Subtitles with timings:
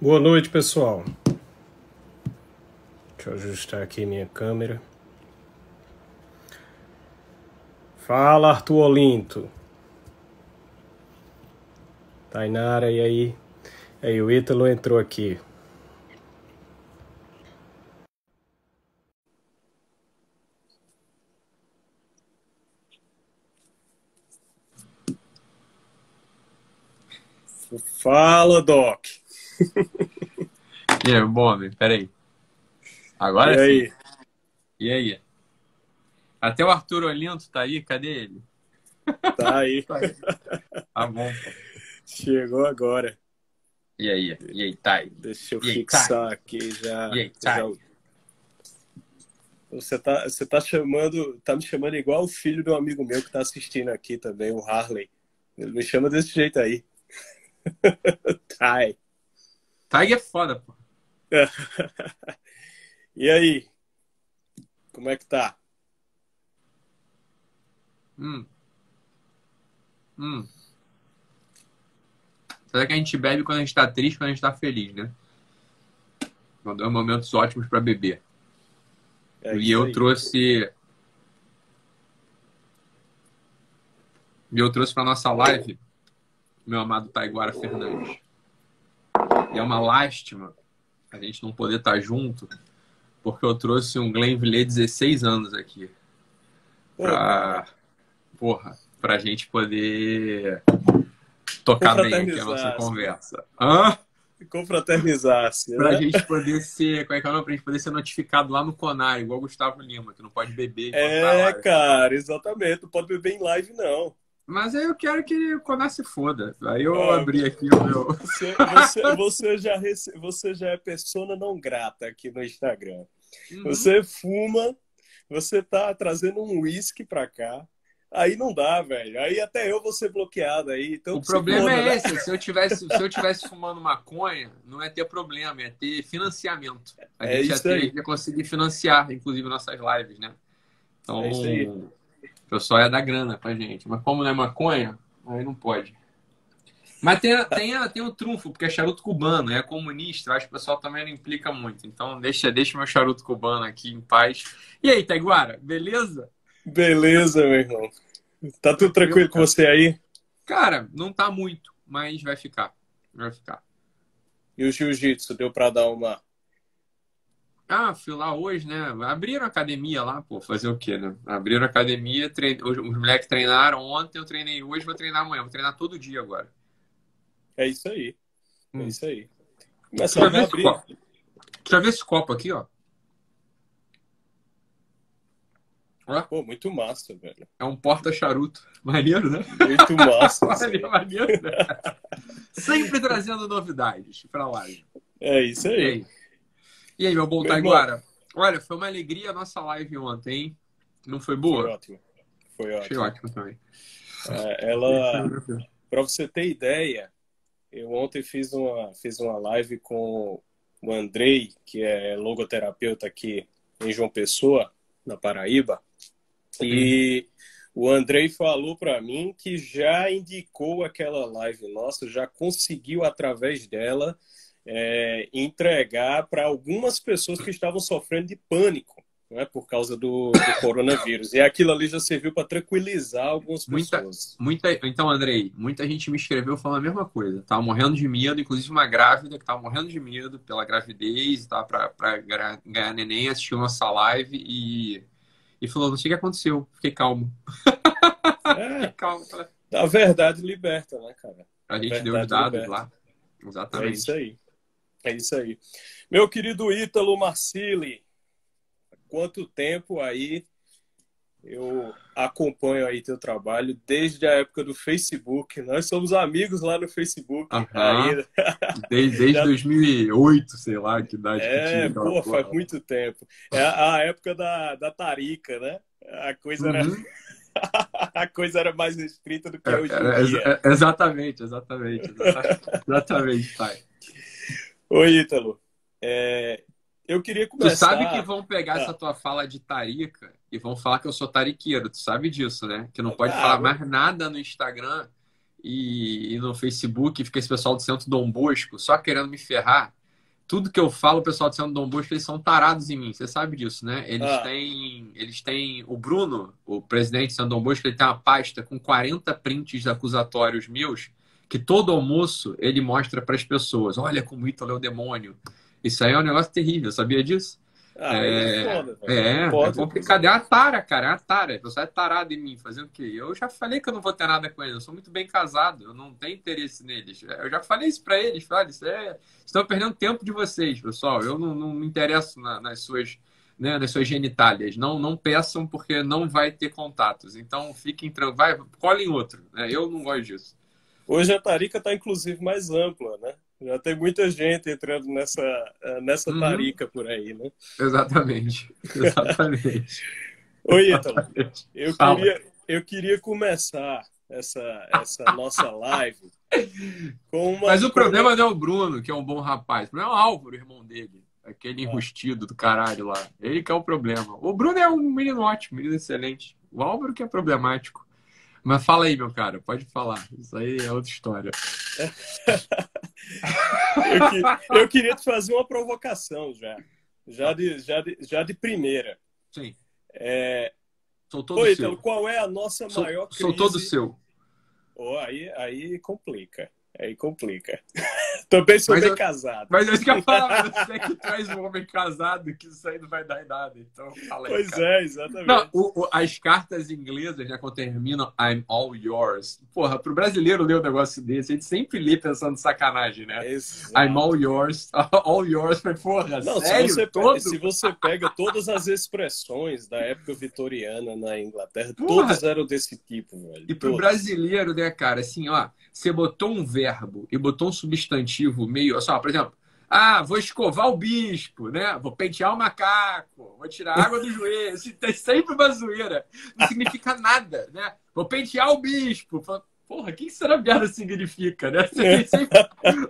[0.00, 1.04] Boa noite, pessoal.
[3.16, 4.80] Deixa eu ajustar aqui minha câmera.
[7.96, 9.50] Fala, Arthur Olinto.
[12.30, 13.34] Tainara, e aí?
[14.00, 15.36] Aí, o Ítalo entrou aqui.
[28.00, 29.08] Fala, Doc.
[31.06, 32.10] E aí, bom, peraí.
[33.18, 33.62] Agora e sim.
[33.62, 33.92] aí?
[34.80, 35.20] E aí?
[36.40, 38.42] Até o Arthur Olinto tá aí, cadê ele?
[39.36, 39.84] Tá aí.
[40.94, 41.30] Tá bom.
[42.04, 43.16] Chegou agora.
[43.98, 44.36] E aí?
[44.52, 45.10] E aí, tá aí?
[45.10, 47.08] Deixa eu aí, fixar aqui já.
[47.14, 47.56] E aí, tá.
[47.56, 47.72] já-
[49.70, 53.22] Você tá, você tá chamando, tá me chamando igual o filho de um amigo meu
[53.22, 55.08] que tá assistindo aqui também, o Harley.
[55.56, 56.84] Ele me chama desse jeito aí.
[58.58, 58.96] Tai.
[59.88, 60.74] Tag é foda, pô.
[63.20, 63.68] E aí?
[64.92, 65.56] Como é que tá?
[68.16, 68.46] Hum.
[70.16, 70.46] Hum.
[72.66, 74.94] Será que a gente bebe quando a gente tá triste, quando a gente tá feliz,
[74.94, 75.10] né?
[76.62, 78.22] Quando é momentos ótimos pra beber.
[79.42, 79.92] É e eu aí.
[79.92, 80.72] trouxe.
[84.52, 85.76] E eu trouxe para nossa live
[86.64, 88.27] meu amado Taiguara Fernandes.
[89.58, 90.54] E é uma lástima
[91.10, 92.48] a gente não poder estar junto,
[93.24, 95.90] porque eu trouxe um Glenville 16 anos aqui.
[96.96, 97.66] Pô, Pra,
[98.38, 100.62] porra, pra gente poder
[101.64, 103.44] tocar bem aqui a nossa conversa.
[103.60, 103.98] Hã?
[104.48, 106.02] Confraternizar-se, Pra né?
[106.02, 107.44] gente poder ser, como é que é o nome?
[107.44, 110.52] Pra gente poder ser notificado lá no Conar, igual o Gustavo Lima, que não pode
[110.52, 110.92] beber.
[110.92, 112.82] tá É, cara, exatamente.
[112.82, 114.14] Não pode beber em live, não.
[114.48, 116.56] Mas aí eu quero que Conar se foda.
[116.66, 118.18] Aí eu Ah, abri aqui o meu.
[118.20, 120.10] Você, você, você já, rece...
[120.18, 123.04] você já é persona não grata aqui no Instagram.
[123.52, 123.62] Uhum.
[123.64, 124.76] Você fuma,
[125.28, 127.66] você tá trazendo um uísque pra cá.
[128.10, 129.20] Aí não dá, velho.
[129.20, 130.94] Aí até eu vou ser bloqueado aí.
[130.94, 131.96] Então O problema foda, é né?
[131.96, 132.18] esse.
[132.20, 136.94] Se eu, tivesse, se eu tivesse fumando maconha, não é ter problema, é ter financiamento.
[137.18, 137.92] A É gente ia, isso ter, aí.
[137.94, 140.34] ia conseguir financiar, inclusive, nossas lives, né?
[141.02, 141.66] Então, É isso aí.
[142.48, 143.88] O pessoal ia dar grana pra gente.
[143.88, 145.94] Mas como não é maconha, aí não pode.
[147.00, 150.58] Mas tem, tem, tem o trunfo, porque é charuto cubano, é comunista, acho que o
[150.58, 151.86] pessoal também não implica muito.
[151.86, 154.44] Então, deixa, deixa meu charuto cubano aqui em paz.
[154.82, 156.28] E aí, Taiguara, beleza?
[156.66, 157.88] Beleza, meu irmão.
[158.60, 159.98] Tá tudo tranquilo com você aí?
[160.44, 162.72] Cara, não tá muito, mas vai ficar.
[163.14, 163.62] Vai ficar.
[164.56, 166.20] E o jiu-jitsu deu pra dar uma.
[167.68, 168.80] Ah, fui lá hoje, né?
[169.04, 171.14] Abriram a academia lá, pô, fazer o quê, né?
[171.26, 172.56] Abriram a academia, trein...
[172.62, 176.20] os, os moleques treinaram ontem, eu treinei hoje, vou treinar amanhã, vou treinar todo dia
[176.20, 176.50] agora.
[177.56, 178.16] É isso aí.
[178.72, 178.86] É Hum.
[178.86, 179.28] isso aí.
[179.92, 180.86] Deixa Começar eu ver esse copo.
[180.86, 182.66] Deixa eu ver esse copo aqui, ó.
[186.06, 187.46] Ó, Pô, muito massa, velho.
[187.58, 188.66] é um porta-charuto.
[188.82, 189.40] Maneiro, né?
[189.66, 190.46] Muito massa.
[190.46, 191.50] Maneiro, maneiro, né?
[192.52, 194.86] Sempre trazendo novidades pra live.
[195.20, 195.84] É isso aí.
[195.86, 196.06] aí?
[196.98, 197.72] E aí, meu bom Meu irmão.
[197.72, 198.02] Taiguara?
[198.34, 200.56] Olha, foi uma alegria a nossa live ontem, hein?
[201.06, 201.70] Não foi Foi boa?
[201.70, 202.00] ótimo.
[202.56, 203.02] Foi Achei ótimo.
[203.02, 203.58] ótimo também.
[204.28, 205.30] É, ela,
[205.88, 207.12] Para você ter ideia,
[207.70, 210.42] eu ontem fiz uma, fiz uma live com
[210.82, 213.48] o Andrei, que é logoterapeuta aqui
[213.80, 214.72] em João Pessoa,
[215.06, 215.80] na Paraíba.
[216.60, 217.28] E
[217.72, 224.18] o Andrei falou para mim que já indicou aquela live nossa, já conseguiu através dela
[224.70, 229.02] é, entregar para algumas pessoas que estavam sofrendo de pânico.
[229.30, 231.34] Né, por causa do, do coronavírus.
[231.34, 234.34] E aquilo ali já serviu para tranquilizar algumas Muita- pessoas.
[234.40, 237.42] Muita, então, Andrei, muita gente me escreveu falando a mesma coisa.
[237.42, 241.62] Tava morrendo de medo, inclusive uma grávida que tava morrendo de medo pela gravidez, tá,
[242.26, 245.04] gra- ganhar neném, assistiu nossa live e,
[245.60, 247.30] e falou: não sei o que aconteceu, fiquei calmo.
[248.46, 249.26] É, Fiquei calmo.
[249.74, 251.46] A verdade liberta, né, cara?
[251.68, 252.70] A gente deu os dados liberta.
[252.70, 252.90] lá.
[253.44, 253.94] É Exatamente.
[253.98, 254.36] isso aí.
[255.08, 255.58] É isso aí.
[256.10, 258.02] Meu querido Ítalo Marcili,
[259.08, 260.44] quanto tempo aí
[261.42, 265.62] eu acompanho aí teu trabalho desde a época do Facebook.
[265.62, 267.48] Nós somos amigos lá no Facebook.
[267.54, 268.02] Aham.
[268.10, 268.28] ainda.
[268.90, 271.86] Desde, desde Já- 2008, sei lá, que idade que É, tinha.
[271.86, 273.26] aquela pô, faz muito tempo.
[273.50, 275.80] É a a época da, da Tarica, né?
[276.20, 277.02] A coisa, era, Uhum.
[278.14, 280.42] a coisa era mais restrita do que É, hoje é, em dia.
[280.44, 282.10] é, é, exatamente, exatamente.
[282.86, 283.78] Exatamente, pai.
[284.90, 285.60] Oi, Ítalo.
[286.02, 286.62] É,
[287.06, 287.76] eu queria Tu começar...
[287.90, 288.80] sabe que vão pegar Ah.
[288.80, 291.90] essa tua fala de tarica e vão falar que eu sou tariqueiro.
[291.90, 292.88] Tu sabe disso, né?
[292.92, 295.08] Que não pode Ah, falar eu- mais nada no Instagram
[295.62, 299.92] e, e no Facebook fica esse pessoal do Centro Dom Bosco só querendo me ferrar,
[300.46, 303.12] tudo que eu falo, o pessoal do Centro Dom Bosco, eles são tarados em mim.
[303.12, 304.04] Você sabe disso, né?
[304.08, 304.38] Eles ah.
[304.38, 305.10] têm.
[305.14, 305.84] Eles têm.
[305.86, 309.86] O Bruno, o presidente do Centro Dom Bosco, ele tem uma pasta com 40 prints
[309.86, 311.10] acusatórios meus,
[311.48, 313.98] que todo almoço ele mostra para as pessoas.
[313.98, 315.36] Olha como o Ítalo é o demônio.
[315.82, 317.58] Isso aí é um negócio terrível, sabia disso?
[318.00, 320.24] Ah, é, é, foda, é, é complicado.
[320.24, 321.06] É uma tara, cara.
[321.06, 321.58] É uma tara.
[321.60, 322.56] Você é tarado em mim.
[322.56, 323.12] Fazendo o quê?
[323.16, 324.74] Eu já falei que eu não vou ter nada com eles.
[324.74, 325.82] Eu sou muito bem casado.
[325.82, 327.24] Eu não tenho interesse neles.
[327.24, 328.44] Eu já falei isso pra eles.
[328.44, 329.18] Falei, isso é...
[329.44, 331.22] Estão perdendo tempo de vocês, pessoal.
[331.22, 333.18] Eu não, não me interesso na, nas suas...
[333.58, 334.76] Né, nas suas genitálias.
[334.76, 337.34] Não, não peçam porque não vai ter contatos.
[337.34, 339.44] Então fiquem vai, colhem outro.
[339.52, 339.68] Né?
[339.72, 340.56] Eu não gosto disso.
[341.10, 343.34] Hoje a tarica está inclusive mais ampla, né?
[343.62, 345.42] Já tem muita gente entrando nessa,
[345.82, 346.38] eh, nessa uhum.
[346.38, 347.50] tarica por aí, né?
[347.80, 348.70] Exatamente.
[348.94, 350.02] Exatamente.
[350.64, 351.26] Oi, Ítalo.
[351.74, 354.60] Eu queria, eu queria começar essa,
[354.92, 356.30] essa nossa live
[357.30, 357.68] com uma.
[357.68, 359.88] Mas o problema não é o Bruno, que é um bom rapaz.
[359.88, 361.24] O problema é o Álvaro, irmão dele.
[361.42, 361.88] Aquele ah.
[361.88, 363.26] enrustido do caralho lá.
[363.40, 364.36] Ele que é o problema.
[364.42, 366.54] O Bruno é um menino ótimo, menino excelente.
[366.70, 368.06] O Álvaro que é problemático.
[368.68, 370.28] Mas fala aí, meu cara, pode falar.
[370.38, 371.50] Isso aí é outra história.
[374.12, 374.42] eu, que,
[374.78, 376.76] eu, queria te fazer uma provocação já.
[377.26, 379.18] Já de, já de, já de primeira.
[379.50, 379.74] Sim.
[380.12, 380.74] É...
[381.30, 381.92] Sou todo Oi, seu.
[381.92, 383.40] Então, qual é a nossa sou, maior crise?
[383.40, 384.14] Sou todo seu.
[384.94, 386.70] Oh, aí, aí complica.
[386.98, 387.78] Aí complica.
[388.48, 389.66] Também sou mas bem eu, casado.
[389.70, 393.08] Mas isso que eu falo, você que traz um homem casado, que isso aí não
[393.08, 393.74] vai dar em nada.
[393.76, 394.84] Então, fala aí, Pois cara.
[394.84, 395.46] é, exatamente.
[395.46, 399.60] Não, o, o, as cartas inglesas, né, quando terminam I'm all yours.
[399.72, 403.46] Porra, pro brasileiro ler um negócio desse, a gente sempre lê pensando sacanagem, né?
[403.46, 403.92] Exato.
[403.98, 404.88] I'm all yours,
[405.24, 405.82] all yours.
[405.82, 406.88] Mas, porra, não, sério?
[406.88, 407.40] Se você, Todo...
[407.40, 412.08] se você pega todas as expressões da época vitoriana na Inglaterra, porra.
[412.08, 413.66] todas eram desse tipo, velho.
[413.68, 416.87] E pro brasileiro, né, cara, assim, ó, você botou um verbo
[417.30, 419.00] e botou um substantivo meio.
[419.00, 419.52] Só, por exemplo,
[419.90, 421.98] ah, vou escovar o bispo, né?
[422.02, 424.76] Vou pentear o macaco, vou tirar água do joelho.
[425.00, 426.26] Tem sempre uma zoeira.
[426.56, 427.94] Não significa nada, né?
[428.14, 429.42] Vou pentear o bispo.
[429.88, 431.86] Porra, o que essa merda significa, né?
[431.86, 432.48] Sempre...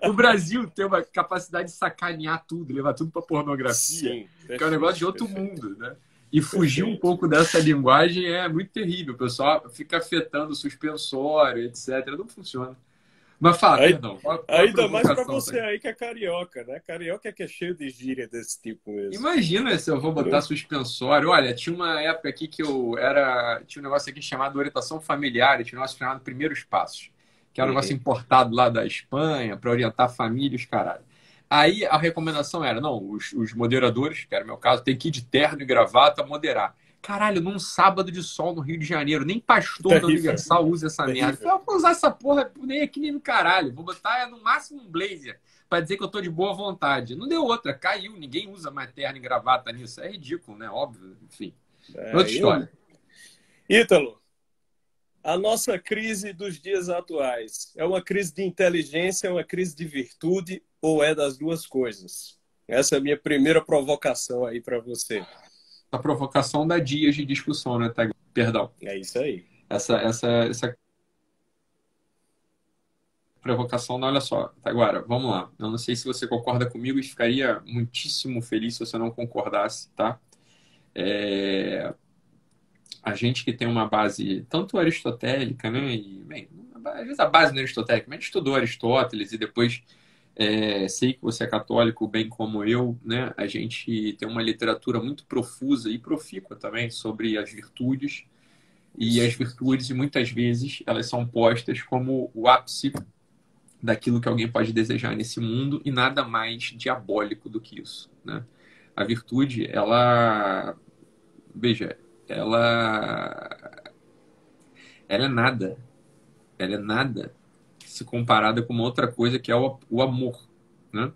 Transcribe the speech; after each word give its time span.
o 0.08 0.12
Brasil 0.12 0.70
tem 0.70 0.86
uma 0.86 1.02
capacidade 1.02 1.68
de 1.68 1.74
sacanear 1.74 2.44
tudo, 2.46 2.72
levar 2.72 2.94
tudo 2.94 3.10
pra 3.10 3.20
pornografia, 3.20 3.74
Sim, 3.74 4.28
que 4.46 4.62
é 4.62 4.66
um 4.66 4.70
negócio 4.70 4.98
de 4.98 5.04
outro 5.04 5.28
mundo, 5.28 5.76
né? 5.76 5.96
E 6.30 6.40
fugir 6.40 6.84
um 6.84 6.96
pouco 6.96 7.26
dessa 7.26 7.58
linguagem 7.58 8.26
é 8.26 8.48
muito 8.48 8.70
terrível. 8.70 9.14
O 9.14 9.18
pessoal 9.18 9.68
fica 9.70 9.96
afetando 9.96 10.52
o 10.52 10.54
suspensório, 10.54 11.64
etc. 11.64 12.06
Não 12.16 12.28
funciona. 12.28 12.76
Mas 13.40 13.56
fala, 13.58 13.82
aí, 13.82 13.92
perdão. 13.92 14.18
Qual, 14.20 14.38
qual 14.38 14.60
ainda 14.60 14.88
mais 14.88 15.06
para 15.06 15.24
você 15.24 15.60
aí 15.60 15.78
que 15.78 15.86
é 15.86 15.94
carioca, 15.94 16.64
né? 16.64 16.80
Carioca 16.84 17.28
é 17.28 17.32
que 17.32 17.42
é 17.44 17.48
cheio 17.48 17.74
de 17.74 17.88
gíria 17.88 18.26
desse 18.26 18.60
tipo 18.60 18.90
mesmo. 18.90 19.14
Imagina 19.14 19.78
se 19.78 19.90
eu 19.90 20.00
vou 20.00 20.12
botar 20.12 20.40
suspensório. 20.40 21.30
Olha, 21.30 21.54
tinha 21.54 21.74
uma 21.74 22.00
época 22.00 22.28
aqui 22.28 22.48
que 22.48 22.62
eu 22.62 22.98
era. 22.98 23.62
Tinha 23.66 23.80
um 23.80 23.84
negócio 23.84 24.10
aqui 24.10 24.20
chamado 24.20 24.58
orientação 24.58 25.00
familiar, 25.00 25.62
tinha 25.62 25.78
um 25.78 25.80
negócio 25.80 25.96
chamado 25.96 26.20
Primeiros 26.20 26.64
Passos, 26.64 27.12
que 27.52 27.60
era 27.60 27.68
um 27.68 27.70
uhum. 27.70 27.76
negócio 27.76 27.94
importado 27.94 28.52
lá 28.54 28.68
da 28.68 28.84
Espanha 28.84 29.56
para 29.56 29.70
orientar 29.70 30.12
famílias, 30.12 30.64
caralho. 30.64 31.04
Aí 31.48 31.86
a 31.86 31.96
recomendação 31.96 32.64
era: 32.64 32.80
não, 32.80 32.98
os, 33.10 33.32
os 33.32 33.54
moderadores, 33.54 34.24
que 34.24 34.34
era 34.34 34.42
o 34.42 34.46
meu 34.48 34.56
caso, 34.56 34.82
tem 34.82 34.96
que 34.96 35.08
ir 35.08 35.12
de 35.12 35.24
terno 35.24 35.62
e 35.62 35.64
gravata 35.64 36.26
moderar. 36.26 36.74
Caralho, 37.00 37.40
num 37.40 37.58
sábado 37.58 38.10
de 38.10 38.22
sol 38.22 38.54
no 38.54 38.60
Rio 38.60 38.78
de 38.78 38.84
Janeiro, 38.84 39.24
nem 39.24 39.38
pastor 39.38 39.92
Terrível. 39.92 40.00
da 40.00 40.06
Universal 40.08 40.66
usa 40.68 40.86
essa 40.88 41.06
Terrível. 41.06 41.28
merda. 41.28 41.48
Eu 41.48 41.62
vou 41.64 41.76
usar 41.76 41.90
essa 41.90 42.10
porra 42.10 42.50
nem 42.60 42.82
aqui 42.82 43.00
nem 43.00 43.12
no 43.12 43.20
caralho. 43.20 43.72
Vou 43.72 43.84
botar 43.84 44.28
no 44.28 44.42
máximo 44.42 44.82
um 44.82 44.88
blazer 44.88 45.40
para 45.68 45.80
dizer 45.80 45.96
que 45.96 46.02
eu 46.02 46.08
tô 46.08 46.20
de 46.20 46.30
boa 46.30 46.54
vontade. 46.54 47.14
Não 47.14 47.28
deu 47.28 47.44
outra, 47.44 47.72
caiu. 47.72 48.16
Ninguém 48.16 48.50
usa 48.50 48.70
mais 48.70 48.90
terno 48.92 49.16
e 49.16 49.20
gravata 49.20 49.70
nisso. 49.72 50.00
É 50.00 50.10
ridículo, 50.10 50.58
né? 50.58 50.68
Óbvio, 50.68 51.16
enfim. 51.22 51.54
É, 51.94 52.16
outra 52.16 52.32
história. 52.32 52.72
Ítalo, 53.68 54.20
a 55.22 55.36
nossa 55.36 55.78
crise 55.78 56.32
dos 56.32 56.60
dias 56.60 56.88
atuais 56.88 57.72
é 57.76 57.84
uma 57.84 58.02
crise 58.02 58.32
de 58.34 58.42
inteligência, 58.42 59.28
é 59.28 59.30
uma 59.30 59.44
crise 59.44 59.74
de 59.76 59.84
virtude 59.84 60.62
ou 60.80 61.02
é 61.02 61.14
das 61.14 61.36
duas 61.36 61.66
coisas? 61.66 62.38
Essa 62.66 62.96
é 62.96 62.98
a 62.98 63.00
minha 63.00 63.16
primeira 63.16 63.62
provocação 63.62 64.44
aí 64.44 64.60
para 64.60 64.78
você 64.80 65.24
a 65.90 65.98
provocação 65.98 66.66
dá 66.66 66.78
dias 66.78 67.14
de 67.14 67.24
discussão, 67.24 67.78
né, 67.78 67.88
Tag? 67.88 68.12
Perdão. 68.32 68.70
É 68.82 68.96
isso 68.96 69.18
aí. 69.18 69.44
Essa, 69.68 69.96
essa, 69.98 70.28
essa 70.28 70.76
provocação, 73.40 74.00
olha 74.00 74.20
só, 74.20 74.52
agora, 74.64 75.02
vamos 75.02 75.30
lá. 75.30 75.50
Eu 75.58 75.70
não 75.70 75.78
sei 75.78 75.96
se 75.96 76.04
você 76.04 76.26
concorda 76.26 76.68
comigo 76.68 76.98
e 76.98 77.02
ficaria 77.02 77.60
muitíssimo 77.66 78.42
feliz 78.42 78.74
se 78.74 78.80
você 78.80 78.98
não 78.98 79.10
concordasse, 79.10 79.90
tá? 79.90 80.18
É... 80.94 81.94
A 83.02 83.14
gente 83.14 83.44
que 83.44 83.52
tem 83.52 83.66
uma 83.66 83.86
base 83.86 84.46
tanto 84.50 84.76
aristotélica, 84.78 85.70
né? 85.70 85.94
E, 85.94 86.22
bem, 86.24 86.48
às 86.84 87.04
vezes 87.04 87.20
a 87.20 87.26
base 87.26 87.52
não 87.52 87.58
é 87.58 87.62
aristotélica, 87.62 88.06
mas 88.08 88.16
a 88.16 88.18
gente 88.18 88.26
estudou 88.26 88.54
Aristóteles 88.54 89.32
e 89.32 89.38
depois 89.38 89.82
é, 90.38 90.86
sei 90.86 91.14
que 91.14 91.20
você 91.20 91.42
é 91.44 91.46
católico, 91.48 92.06
bem 92.06 92.28
como 92.28 92.64
eu, 92.64 92.96
né? 93.04 93.34
A 93.36 93.48
gente 93.48 94.12
tem 94.18 94.28
uma 94.28 94.40
literatura 94.40 95.00
muito 95.00 95.26
profusa 95.26 95.90
e 95.90 95.98
profícua 95.98 96.56
também 96.56 96.90
sobre 96.90 97.36
as 97.36 97.52
virtudes. 97.52 98.24
E 98.96 99.20
as 99.20 99.34
virtudes, 99.34 99.90
muitas 99.90 100.30
vezes, 100.30 100.82
elas 100.86 101.06
são 101.08 101.26
postas 101.26 101.82
como 101.82 102.30
o 102.34 102.48
ápice 102.48 102.92
daquilo 103.82 104.20
que 104.20 104.28
alguém 104.28 104.48
pode 104.50 104.72
desejar 104.72 105.16
nesse 105.16 105.40
mundo 105.40 105.82
e 105.84 105.90
nada 105.90 106.24
mais 106.24 106.62
diabólico 106.62 107.48
do 107.48 107.60
que 107.60 107.80
isso, 107.80 108.08
né? 108.24 108.44
A 108.94 109.04
virtude, 109.04 109.66
ela... 109.70 110.76
Veja, 111.54 111.98
ela... 112.28 113.76
Ela 115.08 115.24
é 115.24 115.28
nada. 115.28 115.78
Ela 116.58 116.74
é 116.74 116.78
nada 116.78 117.34
se 117.98 118.04
comparada 118.04 118.62
com 118.62 118.72
uma 118.72 118.84
outra 118.84 119.08
coisa 119.08 119.38
que 119.38 119.50
é 119.50 119.56
o, 119.56 119.78
o 119.90 120.00
amor. 120.00 120.48
Né? 120.92 121.12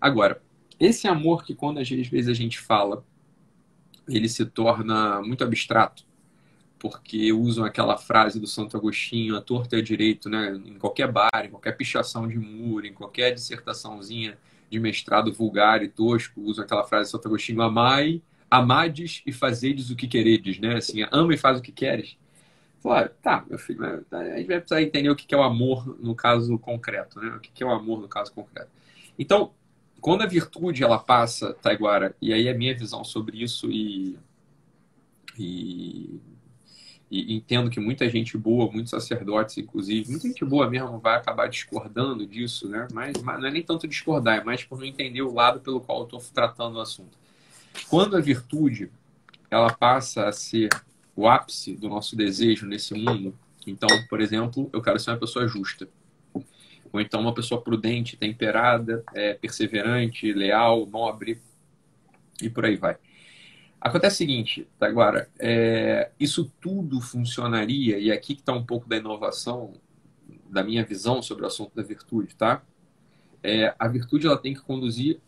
Agora, 0.00 0.40
esse 0.78 1.06
amor 1.06 1.44
que 1.44 1.54
quando 1.54 1.78
às 1.78 1.88
vezes 1.88 2.28
a 2.28 2.34
gente 2.34 2.58
fala, 2.58 3.04
ele 4.08 4.28
se 4.28 4.46
torna 4.46 5.20
muito 5.22 5.44
abstrato, 5.44 6.04
porque 6.78 7.32
usam 7.32 7.64
aquela 7.64 7.98
frase 7.98 8.40
do 8.40 8.46
Santo 8.46 8.76
Agostinho, 8.76 9.36
a 9.36 9.40
torta 9.40 9.76
é 9.76 9.82
direito, 9.82 10.30
né? 10.30 10.54
em 10.64 10.78
qualquer 10.78 11.10
bar, 11.10 11.44
em 11.44 11.50
qualquer 11.50 11.76
pichação 11.76 12.26
de 12.26 12.38
muro, 12.38 12.86
em 12.86 12.94
qualquer 12.94 13.32
dissertaçãozinha 13.32 14.38
de 14.70 14.78
mestrado 14.78 15.32
vulgar 15.32 15.82
e 15.82 15.88
tosco, 15.88 16.40
usam 16.40 16.64
aquela 16.64 16.84
frase 16.84 17.08
do 17.08 17.12
Santo 17.12 17.28
Agostinho, 17.28 17.60
amai, 17.60 18.22
amades 18.50 19.20
e 19.26 19.32
fazedes 19.32 19.90
o 19.90 19.96
que 19.96 20.06
queredes, 20.06 20.58
né? 20.58 20.76
Assim, 20.76 21.04
ama 21.10 21.34
e 21.34 21.36
faz 21.36 21.58
o 21.58 21.62
que 21.62 21.72
queres. 21.72 22.16
Claro, 22.82 23.10
tá, 23.22 23.44
meu 23.48 23.58
filho, 23.58 23.80
né? 23.80 24.00
a 24.10 24.38
gente 24.38 24.46
vai 24.46 24.58
precisar 24.58 24.82
entender 24.82 25.10
o 25.10 25.16
que 25.16 25.34
é 25.34 25.38
o 25.38 25.42
amor 25.42 25.98
no 26.00 26.14
caso 26.14 26.58
concreto, 26.58 27.20
né? 27.20 27.36
O 27.36 27.40
que 27.40 27.62
é 27.62 27.66
o 27.66 27.70
amor 27.70 28.00
no 28.00 28.08
caso 28.08 28.32
concreto. 28.32 28.70
Então, 29.18 29.52
quando 30.00 30.22
a 30.22 30.26
virtude 30.26 30.82
ela 30.82 30.98
passa, 30.98 31.52
Taiguara, 31.54 32.16
e 32.22 32.32
aí 32.32 32.48
a 32.48 32.54
minha 32.54 32.74
visão 32.74 33.04
sobre 33.04 33.42
isso 33.42 33.70
e, 33.70 34.18
e 35.38 36.20
e 37.10 37.34
entendo 37.34 37.68
que 37.68 37.80
muita 37.80 38.08
gente 38.08 38.38
boa, 38.38 38.70
muitos 38.70 38.90
sacerdotes, 38.90 39.58
inclusive, 39.58 40.08
muita 40.08 40.28
gente 40.28 40.44
boa 40.44 40.70
mesmo 40.70 40.96
vai 41.00 41.16
acabar 41.16 41.48
discordando 41.48 42.24
disso, 42.24 42.68
né? 42.68 42.86
Mas, 42.92 43.20
mas 43.20 43.40
não 43.40 43.48
é 43.48 43.50
nem 43.50 43.62
tanto 43.64 43.88
discordar, 43.88 44.38
é 44.38 44.44
mais 44.44 44.62
por 44.62 44.78
não 44.78 44.86
entender 44.86 45.20
o 45.20 45.34
lado 45.34 45.58
pelo 45.58 45.80
qual 45.80 45.98
eu 45.98 46.04
estou 46.04 46.20
tratando 46.32 46.76
o 46.76 46.80
assunto. 46.80 47.18
Quando 47.88 48.16
a 48.16 48.20
virtude 48.20 48.92
ela 49.50 49.72
passa 49.72 50.28
a 50.28 50.32
ser 50.32 50.68
o 51.20 51.28
ápice 51.28 51.76
do 51.76 51.86
nosso 51.86 52.16
desejo 52.16 52.66
nesse 52.66 52.94
mundo, 52.94 53.34
então, 53.66 53.88
por 54.08 54.22
exemplo, 54.22 54.70
eu 54.72 54.80
quero 54.80 54.98
ser 54.98 55.10
uma 55.10 55.18
pessoa 55.18 55.46
justa. 55.46 55.86
Ou 56.90 56.98
então 56.98 57.20
uma 57.20 57.34
pessoa 57.34 57.60
prudente, 57.60 58.16
temperada, 58.16 59.04
é, 59.14 59.34
perseverante, 59.34 60.32
leal, 60.32 60.86
nobre, 60.86 61.38
e 62.40 62.48
por 62.48 62.64
aí 62.64 62.76
vai. 62.76 62.96
Acontece 63.78 64.14
o 64.14 64.18
seguinte, 64.18 64.66
agora, 64.80 65.28
é, 65.38 66.10
isso 66.18 66.50
tudo 66.58 67.02
funcionaria, 67.02 67.98
e 67.98 68.10
aqui 68.10 68.34
que 68.34 68.40
está 68.40 68.54
um 68.54 68.64
pouco 68.64 68.88
da 68.88 68.96
inovação, 68.96 69.74
da 70.48 70.64
minha 70.64 70.84
visão 70.84 71.20
sobre 71.20 71.44
o 71.44 71.46
assunto 71.46 71.74
da 71.74 71.82
virtude, 71.82 72.34
tá? 72.34 72.62
É, 73.42 73.74
a 73.78 73.86
virtude 73.86 74.26
ela 74.26 74.38
tem 74.38 74.54
que 74.54 74.62
conduzir. 74.62 75.20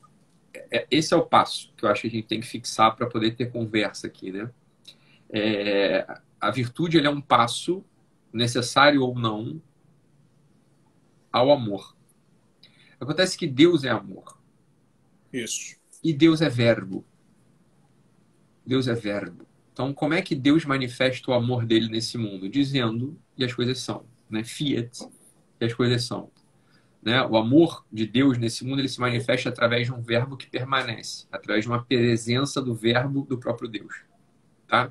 É, 0.71 0.87
esse 0.91 1.13
é 1.13 1.17
o 1.19 1.23
passo 1.23 1.71
que 1.77 1.85
eu 1.85 1.91
acho 1.91 2.01
que 2.01 2.09
a 2.09 2.11
gente 2.11 2.27
tem 2.27 2.41
que 2.41 2.47
fixar 2.47 2.97
para 2.97 3.07
poder 3.07 3.37
ter 3.37 3.53
conversa 3.53 4.07
aqui, 4.07 4.33
né? 4.33 4.51
É, 5.33 6.07
a 6.41 6.51
virtude 6.51 6.99
é 6.99 7.11
um 7.11 7.21
passo 7.21 7.85
necessário 8.33 9.03
ou 9.03 9.19
não 9.19 9.61
ao 11.33 11.51
amor. 11.51 11.97
Acontece 13.01 13.37
que 13.37 13.47
Deus 13.47 13.85
é 13.85 13.89
amor. 13.89 14.39
Isso. 15.33 15.77
E 16.05 16.13
Deus 16.13 16.43
é 16.43 16.49
verbo. 16.49 17.05
Deus 18.65 18.87
é 18.87 18.95
verbo. 18.95 19.47
Então, 19.73 19.95
como 19.95 20.15
é 20.15 20.21
que 20.21 20.35
Deus 20.35 20.65
manifesta 20.65 21.31
o 21.31 21.35
amor 21.35 21.65
dele 21.65 21.89
nesse 21.89 22.19
mundo? 22.19 22.49
Dizendo 22.49 23.19
e 23.37 23.45
as 23.45 23.55
coisas 23.55 23.79
são, 23.79 24.05
né? 24.29 24.45
Fiat 24.45 25.09
e 25.59 25.65
as 25.65 25.73
coisas 25.73 26.05
são. 26.05 26.31
Né? 27.03 27.21
O 27.25 27.37
amor 27.37 27.85
de 27.91 28.07
Deus 28.07 28.39
nesse 28.39 28.65
mundo 28.65 28.81
ele 28.81 28.89
se 28.89 29.01
manifesta 29.01 29.49
através 29.49 29.87
de 29.87 29.93
um 29.93 30.03
verbo 30.03 30.37
que 30.37 30.49
permanece, 30.49 31.27
através 31.33 31.65
de 31.65 31.71
uma 31.71 31.83
presença 31.83 32.61
do 32.63 32.75
verbo 32.75 33.23
do 33.23 33.39
próprio 33.39 33.69
Deus, 33.69 33.93
tá? 34.73 34.91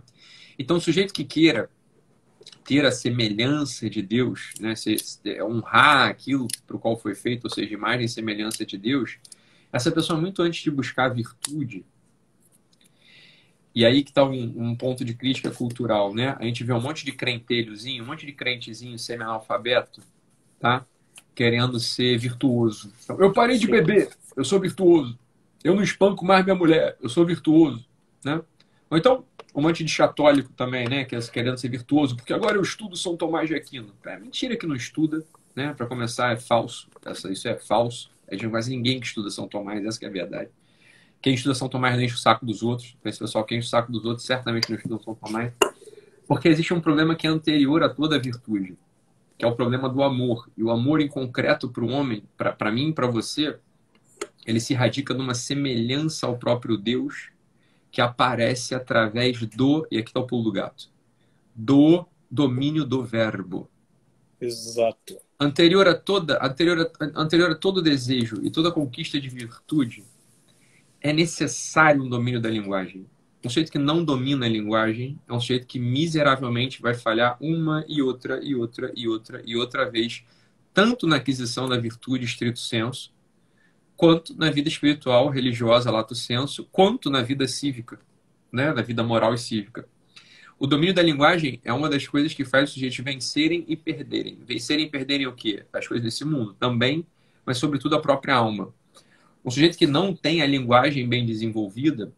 Então, 0.60 0.78
o 0.78 0.82
sujeito 0.82 1.12
que 1.12 1.24
queira 1.24 1.68
ter 2.64 2.86
a 2.86 2.92
semelhança 2.92 3.90
de 3.90 4.00
Deus, 4.04 4.54
né, 4.60 4.76
se, 4.76 4.96
é, 5.26 5.44
honrar 5.44 6.08
aquilo 6.08 6.48
para 6.68 6.76
o 6.76 6.80
qual 6.80 6.96
foi 6.96 7.16
feito, 7.16 7.46
ou 7.46 7.50
seja, 7.50 7.74
imagem 7.74 8.06
e 8.06 8.10
semelhança 8.10 8.64
de 8.64 8.78
Deus, 8.78 9.18
essa 9.74 9.92
pessoa 9.92 10.22
muito 10.22 10.44
antes 10.44 10.62
de 10.62 10.70
buscar 10.70 11.06
a 11.06 11.14
virtude, 11.14 11.84
e 13.74 13.84
aí 13.84 14.04
que 14.04 14.12
está 14.12 14.24
um, 14.24 14.54
um, 14.56 14.76
ponto 14.76 15.04
de 15.04 15.16
crítica 15.16 15.50
cultural, 15.50 16.14
né? 16.14 16.36
A 16.40 16.44
gente 16.44 16.64
vê 16.64 16.74
um 16.74 16.82
monte 16.82 17.06
de 17.06 17.14
crentelhozinho, 17.14 18.04
um 18.04 18.08
monte 18.08 18.26
de 18.26 18.34
crentezinho 18.34 19.00
semi-analfabeto, 19.00 20.02
tá? 20.60 20.86
Querendo 21.34 21.80
ser 21.80 22.18
virtuoso. 22.18 22.94
Eu 23.18 23.32
parei 23.32 23.58
de 23.58 23.68
beber, 23.68 24.10
eu 24.36 24.44
sou 24.44 24.60
virtuoso. 24.60 25.18
Eu 25.64 25.74
não 25.74 25.82
espanco 25.82 26.24
mais 26.26 26.44
minha 26.44 26.56
mulher, 26.56 26.98
eu 27.02 27.08
sou 27.08 27.26
virtuoso, 27.26 27.84
né? 28.24 28.42
Ou 28.92 28.98
então, 28.98 29.26
um 29.53 29.62
monte 29.62 29.84
de 29.84 29.96
católico 29.96 30.51
também, 30.53 30.88
né? 30.88 31.01
É 31.01 31.05
querendo 31.05 31.58
ser 31.58 31.70
virtuoso, 31.70 32.15
porque 32.15 32.34
agora 32.34 32.55
eu 32.58 32.62
estudo 32.62 32.96
São 32.96 33.17
Tomás 33.17 33.50
de 33.50 33.55
Aquino. 33.55 33.93
É 34.05 34.17
mentira 34.17 34.55
que 34.55 34.65
não 34.65 34.75
estuda, 34.75 35.24
né? 35.55 35.74
Para 35.74 35.86
começar, 35.86 36.31
é 36.31 36.38
falso. 36.38 36.88
Essa, 37.05 37.31
isso 37.31 37.48
é 37.48 37.58
falso. 37.58 38.10
É 38.27 38.36
de 38.36 38.48
quase 38.48 38.70
ninguém 38.72 39.00
que 39.00 39.08
estuda 39.08 39.29
São 39.29 39.48
Tomás, 39.48 39.86
essa 39.86 40.03
é 40.05 40.08
a 40.08 40.12
verdade. 40.12 40.50
Quem 41.22 41.34
estuda 41.34 41.53
São 41.53 41.67
Tomás 41.67 41.96
não 41.96 42.03
enche 42.03 42.15
o 42.15 42.17
saco 42.17 42.46
dos 42.46 42.63
outros. 42.63 42.96
Esse 43.03 43.20
pessoal 43.20 43.43
que 43.43 43.55
enche 43.55 43.67
o 43.67 43.70
saco 43.70 43.91
dos 43.91 44.05
outros 44.05 44.25
certamente 44.25 44.70
não 44.70 44.77
estuda 44.77 44.98
São 45.03 45.13
Tomás. 45.13 45.51
Porque 46.25 46.48
existe 46.48 46.74
um 46.74 46.79
problema 46.79 47.13
que 47.13 47.27
é 47.27 47.29
anterior 47.29 47.84
a 47.84 47.89
toda 47.89 48.15
a 48.15 48.20
virtude, 48.20 48.77
que 49.38 49.43
é 49.43 49.48
o 49.48 49.55
problema 49.55 49.89
do 49.89 50.01
amor. 50.01 50.50
E 50.55 50.63
o 50.63 50.72
amor 50.72 51.01
em 51.01 51.10
concreto 51.10 51.70
para 51.70 51.84
o 51.84 51.89
homem, 51.89 52.24
para 52.38 52.72
mim 52.72 52.89
e 52.89 52.93
para 52.93 53.05
você, 53.05 53.58
ele 54.46 54.62
se 54.62 54.74
radica 54.74 55.13
numa 55.13 55.36
semelhança 55.36 56.25
ao 56.25 56.38
próprio 56.38 56.77
Deus 56.77 57.31
que 57.91 58.01
aparece 58.01 58.74
através 58.74 59.39
do, 59.45 59.86
e 59.91 59.98
aqui 59.98 60.10
está 60.10 60.19
o 60.19 60.27
pulo 60.27 60.43
do 60.43 60.51
gato, 60.51 60.89
do 61.53 62.05
domínio 62.29 62.86
do 62.86 63.03
verbo. 63.03 63.69
Exato. 64.39 65.17
Anterior 65.39 65.88
a 65.88 65.93
toda, 65.93 66.39
anterior 66.43 66.79
a, 67.00 67.21
anterior 67.21 67.51
a 67.51 67.55
todo 67.55 67.81
desejo 67.81 68.39
e 68.43 68.50
toda 68.50 68.71
conquista 68.71 69.19
de 69.19 69.27
virtude, 69.27 70.05
é 71.01 71.12
necessário 71.12 72.03
um 72.03 72.10
domínio 72.10 72.39
da 72.39 72.50
linguagem. 72.50 73.05
Um 73.43 73.50
sujeito 73.50 73.71
que 73.71 73.79
não 73.79 74.05
domina 74.05 74.45
a 74.45 74.50
linguagem 74.50 75.19
é 75.27 75.33
um 75.33 75.39
sujeito 75.39 75.65
que 75.65 75.79
miseravelmente 75.79 76.81
vai 76.81 76.93
falhar 76.93 77.38
uma 77.41 77.83
e 77.88 78.01
outra 78.01 78.39
e 78.43 78.55
outra 78.55 78.93
e 78.95 79.07
outra 79.07 79.41
e 79.43 79.57
outra 79.57 79.89
vez, 79.89 80.24
tanto 80.74 81.07
na 81.07 81.17
aquisição 81.17 81.67
da 81.67 81.77
virtude 81.77 82.24
estrito 82.24 82.60
senso, 82.60 83.12
quanto 84.01 84.36
na 84.36 84.50
vida 84.50 84.67
espiritual, 84.67 85.29
religiosa, 85.29 85.91
lato 85.91 86.15
senso, 86.15 86.67
quanto 86.72 87.08
na 87.08 87.22
vida 87.22 87.48
cívica, 87.48 88.00
né, 88.51 88.74
na 88.74 88.81
vida 88.81 89.03
moral 89.03 89.31
e 89.36 89.38
cívica. 89.38 89.88
O 90.58 90.65
domínio 90.65 90.96
da 90.96 91.03
linguagem 91.03 91.62
é 91.63 91.72
uma 91.72 91.88
das 91.88 92.08
coisas 92.08 92.34
que 92.34 92.43
faz 92.43 92.70
os 92.70 92.74
sujeitos 92.74 92.98
vencerem 92.98 93.63
e 93.67 93.75
perderem. 93.75 94.39
Vencerem 94.43 94.88
e 94.88 94.89
perderem 94.89 95.27
o 95.27 95.34
quê? 95.34 95.67
As 95.72 95.88
coisas 95.88 96.03
desse 96.03 96.25
mundo 96.25 96.55
também, 96.55 97.05
mas 97.46 97.60
sobretudo 97.60 97.96
a 97.96 98.01
própria 98.01 98.34
alma. 98.34 98.74
Um 99.46 99.51
sujeito 99.51 99.77
que 99.77 99.86
não 99.86 100.15
tem 100.15 100.41
a 100.41 100.48
linguagem 100.48 101.08
bem 101.08 101.24
desenvolvida, 101.24 102.12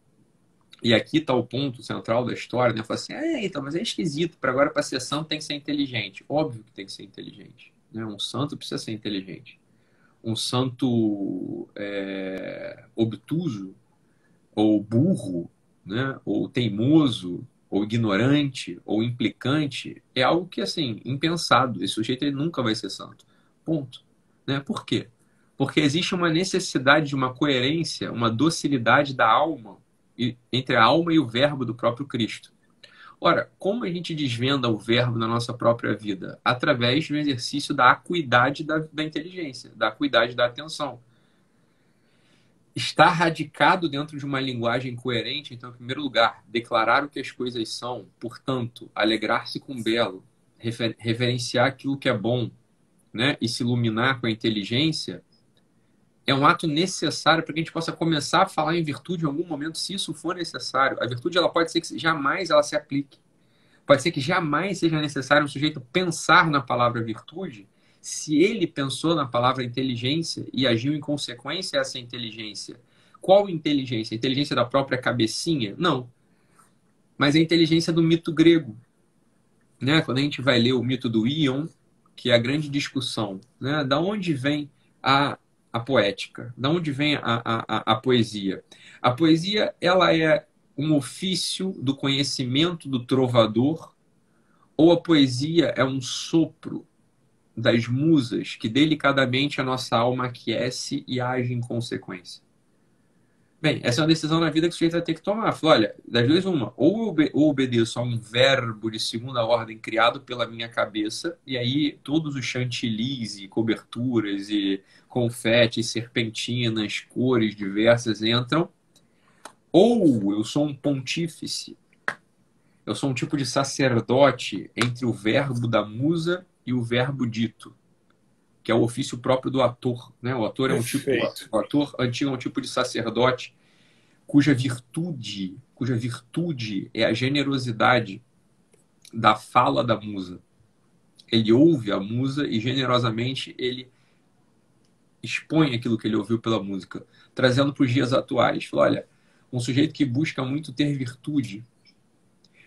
e 0.82 0.94
aqui 0.94 1.18
está 1.18 1.34
o 1.34 1.44
ponto 1.44 1.82
central 1.82 2.24
da 2.24 2.32
história, 2.32 2.74
né? 2.74 2.82
Fala 2.82 2.98
assim, 2.98 3.12
é, 3.12 3.44
então, 3.44 3.62
mas 3.62 3.74
é 3.74 3.82
esquisito, 3.82 4.38
para 4.38 4.50
agora 4.50 4.70
para 4.70 4.82
ser 4.82 5.02
santo 5.02 5.28
tem 5.28 5.36
que 5.36 5.44
ser 5.44 5.52
inteligente. 5.52 6.24
Óbvio 6.30 6.64
que 6.64 6.72
tem 6.72 6.86
que 6.86 6.92
ser 6.92 7.02
inteligente. 7.02 7.74
Né? 7.92 8.06
Um 8.06 8.18
santo 8.18 8.56
precisa 8.56 8.78
ser 8.78 8.92
inteligente. 8.92 9.60
Um 10.24 10.34
santo 10.34 11.68
é, 11.76 12.84
obtuso, 12.96 13.74
ou 14.54 14.82
burro, 14.82 15.50
né? 15.84 16.18
ou 16.24 16.48
teimoso, 16.48 17.46
ou 17.68 17.84
ignorante, 17.84 18.80
ou 18.84 19.02
implicante, 19.02 20.02
é 20.14 20.22
algo 20.22 20.48
que, 20.48 20.60
assim, 20.60 21.00
impensado. 21.04 21.84
Esse 21.84 21.94
sujeito 21.94 22.24
ele 22.24 22.34
nunca 22.34 22.62
vai 22.62 22.74
ser 22.74 22.88
santo. 22.88 23.26
Ponto. 23.64 24.02
Né? 24.46 24.60
Por 24.60 24.86
quê? 24.86 25.08
Porque 25.56 25.80
existe 25.80 26.14
uma 26.14 26.30
necessidade 26.30 27.08
de 27.08 27.14
uma 27.14 27.34
coerência, 27.34 28.10
uma 28.10 28.30
docilidade 28.30 29.14
da 29.14 29.30
alma, 29.30 29.76
entre 30.52 30.76
a 30.76 30.84
alma 30.84 31.12
e 31.12 31.18
o 31.18 31.26
verbo 31.26 31.64
do 31.64 31.74
próprio 31.74 32.06
Cristo. 32.06 32.53
Ora, 33.26 33.50
como 33.58 33.84
a 33.84 33.90
gente 33.90 34.14
desvenda 34.14 34.68
o 34.68 34.76
verbo 34.76 35.16
na 35.16 35.26
nossa 35.26 35.54
própria 35.54 35.96
vida? 35.96 36.38
Através 36.44 37.08
do 37.08 37.16
exercício 37.16 37.74
da 37.74 37.90
acuidade 37.90 38.62
da, 38.62 38.86
da 38.92 39.02
inteligência, 39.02 39.70
da 39.74 39.88
acuidade 39.88 40.34
da 40.34 40.44
atenção. 40.44 41.00
Estar 42.76 43.08
radicado 43.08 43.88
dentro 43.88 44.18
de 44.18 44.26
uma 44.26 44.38
linguagem 44.42 44.94
coerente, 44.94 45.54
então, 45.54 45.70
em 45.70 45.72
primeiro 45.72 46.02
lugar, 46.02 46.44
declarar 46.46 47.02
o 47.02 47.08
que 47.08 47.18
as 47.18 47.30
coisas 47.30 47.66
são, 47.70 48.06
portanto, 48.20 48.90
alegrar-se 48.94 49.58
com 49.58 49.72
o 49.72 49.82
belo, 49.82 50.22
refer, 50.58 50.94
reverenciar 50.98 51.68
aquilo 51.68 51.96
que 51.96 52.10
é 52.10 52.18
bom, 52.18 52.50
né, 53.10 53.38
e 53.40 53.48
se 53.48 53.62
iluminar 53.62 54.20
com 54.20 54.26
a 54.26 54.30
inteligência, 54.30 55.22
é 56.26 56.34
um 56.34 56.46
ato 56.46 56.66
necessário 56.66 57.44
para 57.44 57.52
que 57.52 57.60
a 57.60 57.62
gente 57.62 57.72
possa 57.72 57.92
começar 57.92 58.42
a 58.42 58.46
falar 58.46 58.76
em 58.76 58.82
virtude 58.82 59.24
em 59.24 59.26
algum 59.26 59.46
momento, 59.46 59.78
se 59.78 59.92
isso 59.92 60.14
for 60.14 60.34
necessário. 60.34 60.96
A 61.00 61.06
virtude 61.06 61.36
ela 61.36 61.50
pode 61.50 61.70
ser 61.70 61.80
que 61.80 61.98
jamais 61.98 62.50
ela 62.50 62.62
se 62.62 62.74
aplique. 62.74 63.18
Pode 63.86 64.02
ser 64.02 64.10
que 64.10 64.20
jamais 64.20 64.78
seja 64.78 65.00
necessário 65.00 65.44
um 65.44 65.48
sujeito 65.48 65.80
pensar 65.80 66.50
na 66.50 66.62
palavra 66.62 67.02
virtude, 67.02 67.68
se 68.00 68.38
ele 68.38 68.66
pensou 68.66 69.14
na 69.14 69.26
palavra 69.26 69.62
inteligência 69.62 70.46
e 70.52 70.66
agiu 70.66 70.94
em 70.94 71.00
consequência 71.00 71.78
a 71.78 71.82
essa 71.82 71.98
inteligência. 71.98 72.80
Qual 73.20 73.48
inteligência? 73.48 74.14
A 74.14 74.16
inteligência 74.16 74.56
da 74.56 74.64
própria 74.64 74.98
cabecinha? 74.98 75.74
Não. 75.78 76.10
Mas 77.16 77.34
a 77.34 77.38
inteligência 77.38 77.92
do 77.92 78.02
mito 78.02 78.32
grego. 78.32 78.76
Né? 79.80 80.00
Quando 80.00 80.18
a 80.18 80.20
gente 80.22 80.40
vai 80.40 80.58
ler 80.58 80.72
o 80.72 80.82
mito 80.82 81.08
do 81.08 81.26
Ion, 81.26 81.66
que 82.16 82.30
é 82.30 82.34
a 82.34 82.38
grande 82.38 82.68
discussão, 82.68 83.40
né? 83.60 83.84
da 83.84 83.98
onde 84.00 84.32
vem 84.32 84.70
a 85.02 85.38
a 85.74 85.80
poética? 85.80 86.54
Da 86.56 86.70
onde 86.70 86.92
vem 86.92 87.16
a, 87.16 87.42
a, 87.44 87.92
a 87.94 87.96
poesia? 87.96 88.62
A 89.02 89.10
poesia 89.10 89.74
ela 89.80 90.16
é 90.16 90.46
um 90.78 90.94
ofício 90.94 91.72
do 91.82 91.96
conhecimento 91.96 92.88
do 92.88 93.04
trovador 93.04 93.92
ou 94.76 94.92
a 94.92 95.00
poesia 95.00 95.74
é 95.76 95.84
um 95.84 96.00
sopro 96.00 96.86
das 97.56 97.88
musas 97.88 98.54
que 98.54 98.68
delicadamente 98.68 99.60
a 99.60 99.64
nossa 99.64 99.96
alma 99.96 100.26
aquece 100.26 101.04
e 101.08 101.20
age 101.20 101.52
em 101.52 101.60
consequência? 101.60 102.43
Bem, 103.64 103.80
essa 103.82 103.98
é 103.98 104.02
uma 104.02 104.08
decisão 104.08 104.40
na 104.40 104.50
vida 104.50 104.68
que 104.68 104.74
o 104.74 104.76
sujeito 104.76 104.92
vai 104.92 105.00
ter 105.00 105.14
que 105.14 105.22
tomar. 105.22 105.50
Fala, 105.52 105.72
olha, 105.72 105.94
das 106.06 106.28
duas, 106.28 106.44
uma. 106.44 106.74
Ou 106.76 106.98
eu 106.98 107.08
obe 107.08 107.30
obedeço 107.32 107.98
a 107.98 108.02
um 108.02 108.18
verbo 108.18 108.90
de 108.90 109.00
segunda 109.00 109.42
ordem 109.42 109.78
criado 109.78 110.20
pela 110.20 110.46
minha 110.46 110.68
cabeça, 110.68 111.38
e 111.46 111.56
aí 111.56 111.98
todos 112.04 112.36
os 112.36 112.44
chantilis 112.44 113.38
e 113.38 113.48
coberturas 113.48 114.50
e 114.50 114.82
confetes, 115.08 115.86
serpentinas, 115.86 117.00
cores 117.08 117.56
diversas 117.56 118.22
entram. 118.22 118.68
Ou 119.72 120.30
eu 120.34 120.44
sou 120.44 120.66
um 120.66 120.74
pontífice 120.74 121.74
Eu 122.84 122.94
sou 122.94 123.08
um 123.08 123.14
tipo 123.14 123.34
de 123.34 123.46
sacerdote 123.46 124.70
entre 124.76 125.06
o 125.06 125.12
verbo 125.14 125.66
da 125.66 125.82
musa 125.82 126.46
e 126.66 126.74
o 126.74 126.82
verbo 126.82 127.26
dito, 127.26 127.74
que 128.64 128.72
é 128.72 128.74
o 128.74 128.80
ofício 128.80 129.18
próprio 129.18 129.52
do 129.52 129.62
ator. 129.62 130.10
Né? 130.22 130.34
O 130.34 130.44
ator 130.44 130.70
é 130.70 130.74
um 130.74 130.82
tipo, 130.82 131.10
o 131.52 131.58
ator 131.58 131.94
antigo 131.98 132.30
é 132.30 132.32
um 132.32 132.38
tipo 132.38 132.62
de 132.62 132.66
sacerdote 132.66 133.54
cuja 134.26 134.54
virtude, 134.54 135.58
cuja 135.74 135.94
virtude 135.94 136.90
é 136.94 137.04
a 137.04 137.12
generosidade 137.12 138.22
da 139.12 139.36
fala 139.36 139.84
da 139.84 140.00
musa. 140.00 140.40
Ele 141.30 141.52
ouve 141.52 141.92
a 141.92 142.00
musa 142.00 142.46
e 142.48 142.58
generosamente 142.58 143.54
ele 143.58 143.92
expõe 145.22 145.74
aquilo 145.74 145.98
que 145.98 146.06
ele 146.06 146.16
ouviu 146.16 146.38
pela 146.38 146.62
música, 146.62 147.06
trazendo 147.34 147.72
para 147.72 147.84
os 147.84 147.92
dias 147.92 148.14
atuais. 148.14 148.64
Fala, 148.64 148.82
olha, 148.84 149.06
um 149.52 149.60
sujeito 149.60 149.92
que 149.92 150.06
busca 150.06 150.42
muito 150.42 150.72
ter 150.72 150.96
virtude, 150.96 151.66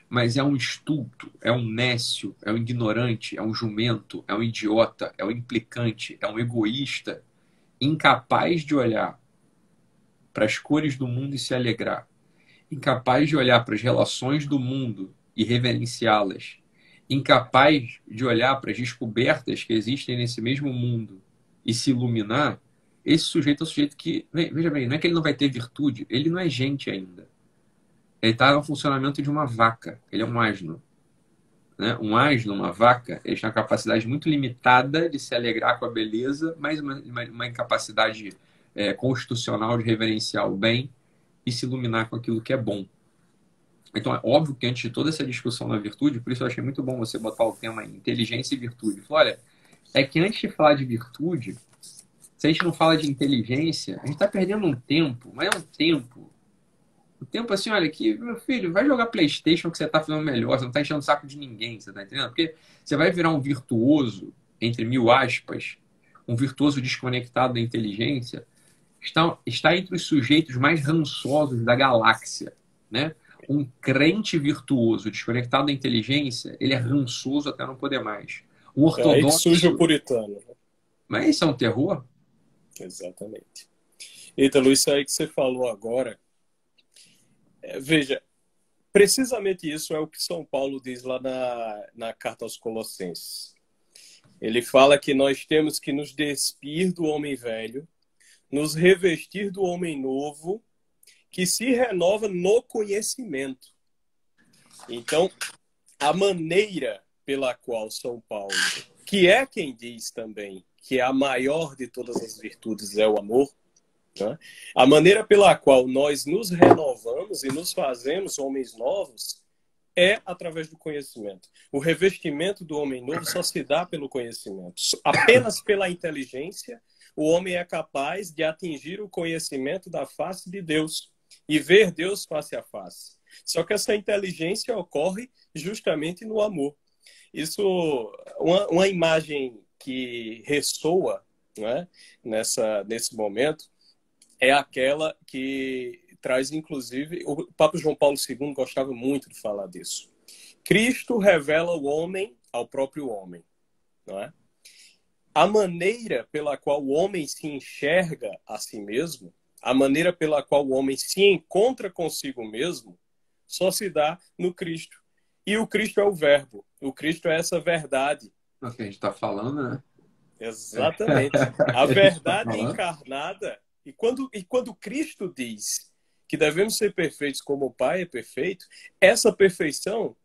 mas 0.10 0.38
é 0.38 0.44
um 0.44 0.56
estulto, 0.56 1.32
é 1.42 1.52
um 1.52 1.66
nécio, 1.68 2.36
é 2.42 2.52
um 2.52 2.58
ignorante, 2.58 3.38
é 3.38 3.42
um 3.42 3.54
jumento, 3.54 4.24
é 4.28 4.34
um 4.34 4.42
idiota, 4.42 5.14
é 5.18 5.26
um 5.26 5.32
implicante, 5.32 6.18
é 6.22 6.28
um 6.28 6.40
egoísta, 6.40 7.24
incapaz 7.80 8.64
de 8.64 8.74
olhar 8.74 9.20
para 10.34 10.46
as 10.46 10.58
cores 10.58 10.96
do 10.96 11.08
mundo 11.08 11.36
e 11.36 11.40
se 11.40 11.54
alegrar, 11.54 12.08
incapaz 12.72 13.28
de 13.28 13.36
olhar 13.36 13.64
para 13.66 13.76
as 13.76 13.82
relações 13.82 14.46
do 14.46 14.60
mundo 14.60 15.14
e 15.36 15.44
reverenciá-las, 15.44 16.58
incapaz 17.10 18.00
de 18.08 18.26
olhar 18.26 18.56
para 18.58 18.72
as 18.72 18.78
descobertas 18.78 19.64
que 19.64 19.74
existem 19.74 20.18
nesse 20.18 20.42
mesmo 20.42 20.72
mundo 20.72 21.22
e 21.66 21.74
se 21.74 21.90
iluminar, 21.90 22.60
esse 23.04 23.26
sujeito 23.26 23.62
é 23.62 23.64
um 23.64 23.68
sujeito 23.68 23.96
que, 23.96 24.26
veja 24.34 24.70
bem, 24.70 24.88
não 24.88 24.96
é 24.96 25.00
que 25.00 25.08
ele 25.08 25.14
não 25.14 25.22
vai 25.22 25.34
ter 25.34 25.50
virtude, 25.50 26.06
ele 26.10 26.30
não 26.30 26.40
é 26.40 26.50
gente 26.50 26.90
ainda. 26.90 27.27
Ele 28.22 28.32
está 28.32 28.54
no 28.54 28.64
funcionamento 28.64 29.22
de 29.22 29.30
uma 29.30 29.46
vaca, 29.46 30.00
ele 30.12 30.24
é 30.24 30.26
um 30.26 30.40
asno. 30.40 30.82
Né? 31.78 31.98
Um 32.02 32.18
asno, 32.18 32.54
uma 32.54 32.72
vaca, 32.72 33.22
ele 33.24 33.40
tem 33.40 33.48
uma 33.48 33.54
capacidade 33.54 34.08
muito 34.08 34.28
limitada 34.28 35.10
de 35.10 35.20
se 35.20 35.36
alegrar 35.36 35.80
com 35.80 35.86
a 35.86 35.92
beleza, 35.92 36.56
mas 36.60 36.80
uma, 36.80 36.96
uma, 36.96 37.24
uma 37.26 37.48
incapacidade 37.48 38.34
é, 38.76 38.94
constitucional 38.94 39.78
de 39.78 39.84
reverenciar 39.84 40.50
o 40.50 40.56
bem 40.56 40.90
e 41.46 41.52
se 41.52 41.66
iluminar 41.66 42.10
com 42.10 42.16
aquilo 42.16 42.42
que 42.42 42.52
é 42.52 42.58
bom. 42.58 42.86
Então, 43.96 44.14
é 44.14 44.20
óbvio 44.24 44.56
que 44.56 44.68
antes 44.68 44.82
de 44.82 44.90
toda 44.90 45.10
essa 45.10 45.26
discussão 45.26 45.68
na 45.68 45.78
virtude, 45.78 46.20
por 46.20 46.32
isso 46.32 46.44
eu 46.44 46.48
achei 46.48 46.64
muito 46.64 46.84
bom 46.84 46.98
você 46.98 47.18
botar 47.18 47.46
o 47.46 47.54
tema 47.54 47.86
inteligência 47.86 48.54
e 48.54 48.58
virtude. 48.58 49.02
Olha, 49.10 49.40
é 49.94 50.04
que 50.04 50.20
antes 50.20 50.40
de 50.40 50.50
falar 50.50 50.76
de 50.76 50.86
virtude, 50.86 51.58
se 52.38 52.46
a 52.46 52.52
gente 52.52 52.64
não 52.64 52.74
fala 52.74 52.98
de 52.98 53.10
inteligência, 53.10 53.96
a 53.96 54.06
gente 54.06 54.14
está 54.14 54.28
perdendo 54.28 54.68
um 54.68 54.76
tempo, 54.76 55.32
mas 55.34 55.50
é 55.52 55.58
um 55.58 55.62
tempo. 55.62 56.30
Um 57.22 57.26
tempo 57.26 57.52
assim, 57.54 57.70
olha, 57.70 57.90
que, 57.90 58.16
meu 58.16 58.38
filho, 58.38 58.72
vai 58.72 58.86
jogar 58.86 59.08
Playstation 59.08 59.72
que 59.72 59.78
você 59.78 59.86
está 59.86 60.00
fazendo 60.00 60.24
melhor, 60.24 60.58
você 60.58 60.64
não 60.64 60.70
está 60.70 60.82
enchendo 60.82 61.00
o 61.00 61.04
saco 61.04 61.26
de 61.26 61.38
ninguém, 61.38 61.80
você 61.80 61.90
está 61.90 62.04
entendendo? 62.04 62.28
Porque 62.28 62.54
você 62.84 62.96
vai 62.96 63.12
virar 63.12 63.32
um 63.32 63.40
virtuoso, 63.40 64.34
entre 64.62 64.86
mil 64.86 65.10
aspas, 65.10 65.78
um 66.28 66.36
virtuoso 66.36 66.82
desconectado 66.82 67.56
da 67.56 67.60
inteligência, 67.60 68.46
está, 69.02 69.38
está 69.46 69.76
entre 69.76 69.96
os 69.96 70.04
sujeitos 70.04 70.56
mais 70.56 70.86
rançosos 70.86 71.64
da 71.64 71.76
galáxia, 71.76 72.54
né? 72.90 73.16
Um 73.50 73.66
crente 73.82 74.38
virtuoso, 74.38 75.10
desconectado 75.10 75.68
da 75.68 75.72
inteligência, 75.72 76.58
ele 76.60 76.74
é 76.74 76.78
rançoso 76.78 77.50
até 77.50 77.66
não 77.66 77.76
poder 77.76 78.04
mais. 78.04 78.44
Um 78.76 78.84
ortodoxo... 78.84 79.16
É 79.16 79.24
aí 79.24 79.32
surge 79.32 79.68
o 79.68 79.78
puritano. 79.78 80.36
Né? 80.36 80.56
Mas 81.08 81.28
isso 81.30 81.44
é 81.46 81.48
um 81.48 81.54
terror? 81.54 82.04
Exatamente. 82.80 83.68
Ítalo, 84.38 84.72
isso 84.72 84.92
aí 84.92 85.04
que 85.04 85.12
você 85.12 85.26
falou 85.26 85.70
agora, 85.70 86.12
é, 86.12 86.18
veja, 87.80 88.22
precisamente 88.92 89.72
isso 89.72 89.94
é 89.94 90.00
o 90.00 90.08
que 90.08 90.22
São 90.22 90.46
Paulo 90.46 90.82
diz 90.82 91.04
lá 91.04 91.20
na, 91.20 91.88
na 91.94 92.14
carta 92.14 92.46
aos 92.46 92.58
Colossenses. 92.58 93.56
Ele 94.40 94.62
fala 94.62 95.00
que 95.00 95.14
nós 95.14 95.46
temos 95.46 95.80
que 95.80 95.92
nos 95.92 96.14
despir 96.14 96.94
do 96.94 97.06
homem 97.06 97.36
velho 97.36 97.88
nos 98.52 98.76
revestir 98.76 99.52
do 99.52 99.62
homem 99.62 100.00
novo 100.02 100.64
que 101.30 101.46
se 101.46 101.72
renova 101.72 102.28
no 102.28 102.62
conhecimento. 102.64 103.68
Então, 104.90 105.30
a 106.00 106.14
maneira 106.14 107.04
pela 107.26 107.54
qual 107.54 107.92
São 107.92 108.22
Paulo, 108.22 108.54
que 109.06 109.28
é 109.28 109.46
quem 109.46 109.76
diz 109.76 110.12
também 110.12 110.66
que 110.82 111.02
a 111.02 111.12
maior 111.12 111.76
de 111.76 111.88
todas 111.88 112.16
as 112.18 112.38
virtudes 112.38 112.98
é 112.98 113.08
o 113.08 113.20
amor, 113.20 113.54
né? 114.20 114.38
a 114.76 114.86
maneira 114.86 115.24
pela 115.24 115.56
qual 115.56 115.88
nós 115.88 116.26
nos 116.26 116.50
renovamos 116.50 117.44
e 117.44 117.48
nos 117.48 117.74
fazemos 117.74 118.38
homens 118.38 118.78
novos 118.78 119.44
é 119.96 120.22
através 120.26 120.70
do 120.70 120.78
conhecimento. 120.78 121.50
O 121.72 121.80
revestimento 121.80 122.64
do 122.64 122.78
homem 122.78 123.04
novo 123.04 123.26
só 123.26 123.42
se 123.42 123.64
dá 123.64 123.84
pelo 123.84 124.08
conhecimento. 124.08 124.76
Apenas 125.04 125.60
pela 125.60 125.90
inteligência 125.90 126.80
o 127.16 127.30
homem 127.30 127.56
é 127.56 127.66
capaz 127.66 128.32
de 128.32 128.44
atingir 128.44 129.02
o 129.02 129.10
conhecimento 129.10 129.90
da 129.90 130.06
face 130.06 130.52
de 130.52 130.62
Deus 130.62 131.12
e 131.50 131.58
ver 131.58 131.92
Deus 131.92 132.26
face 132.26 132.56
a 132.56 132.62
face. 132.62 133.18
Só 133.44 133.64
que 133.64 133.74
essa 133.74 133.96
inteligência 133.96 134.78
ocorre 134.78 135.32
justamente 135.56 136.24
no 136.26 136.40
amor. 136.40 136.76
Isso, 137.34 137.62
uma, 138.40 138.68
uma 138.68 138.88
imagem 138.88 139.60
que 139.80 140.44
ressoa 140.46 141.26
né, 141.58 141.88
nessa, 142.24 142.84
nesse 142.84 143.16
momento 143.16 143.66
é 144.40 144.52
aquela 144.52 145.16
que 145.26 146.00
traz, 146.22 146.52
inclusive, 146.52 147.24
o 147.26 147.52
Papa 147.54 147.78
João 147.78 147.96
Paulo 147.96 148.18
II 148.18 148.54
gostava 148.54 148.92
muito 148.92 149.30
de 149.30 149.40
falar 149.40 149.68
disso. 149.68 150.10
Cristo 150.64 151.18
revela 151.18 151.76
o 151.76 151.86
homem 151.86 152.36
ao 152.52 152.68
próprio 152.68 153.08
homem, 153.08 153.44
não 154.06 154.20
é? 154.20 154.34
a 155.38 155.46
maneira 155.46 156.28
pela 156.32 156.58
qual 156.58 156.84
o 156.84 156.90
homem 156.90 157.28
se 157.28 157.46
enxerga 157.46 158.32
a 158.48 158.58
si 158.58 158.82
mesmo, 158.82 159.32
a 159.62 159.72
maneira 159.72 160.12
pela 160.12 160.42
qual 160.42 160.66
o 160.66 160.72
homem 160.72 160.98
se 160.98 161.24
encontra 161.24 161.92
consigo 161.92 162.44
mesmo, 162.44 162.98
só 163.46 163.70
se 163.70 163.88
dá 163.88 164.18
no 164.36 164.52
Cristo. 164.52 164.98
E 165.46 165.56
o 165.56 165.68
Cristo 165.68 166.00
é 166.00 166.04
o 166.04 166.12
Verbo. 166.12 166.66
O 166.82 166.92
Cristo 166.92 167.28
é 167.28 167.38
essa 167.38 167.60
verdade. 167.60 168.34
É 168.64 168.66
o 168.66 168.72
que 168.72 168.82
a 168.82 168.86
gente 168.86 168.96
está 168.96 169.14
falando, 169.14 169.70
né? 169.70 169.84
Exatamente. 170.40 171.38
A 171.72 171.86
verdade 171.86 172.50
tá 172.50 172.58
encarnada. 172.58 173.60
E 173.88 173.94
quando, 173.94 174.30
e 174.34 174.44
quando 174.44 174.76
Cristo 174.76 175.34
diz 175.34 175.92
que 176.28 176.38
devemos 176.38 176.78
ser 176.78 176.94
perfeitos 176.94 177.42
como 177.42 177.66
o 177.66 177.74
Pai 177.74 178.02
é 178.02 178.06
perfeito, 178.06 178.66
essa 179.00 179.34
perfeição, 179.34 180.16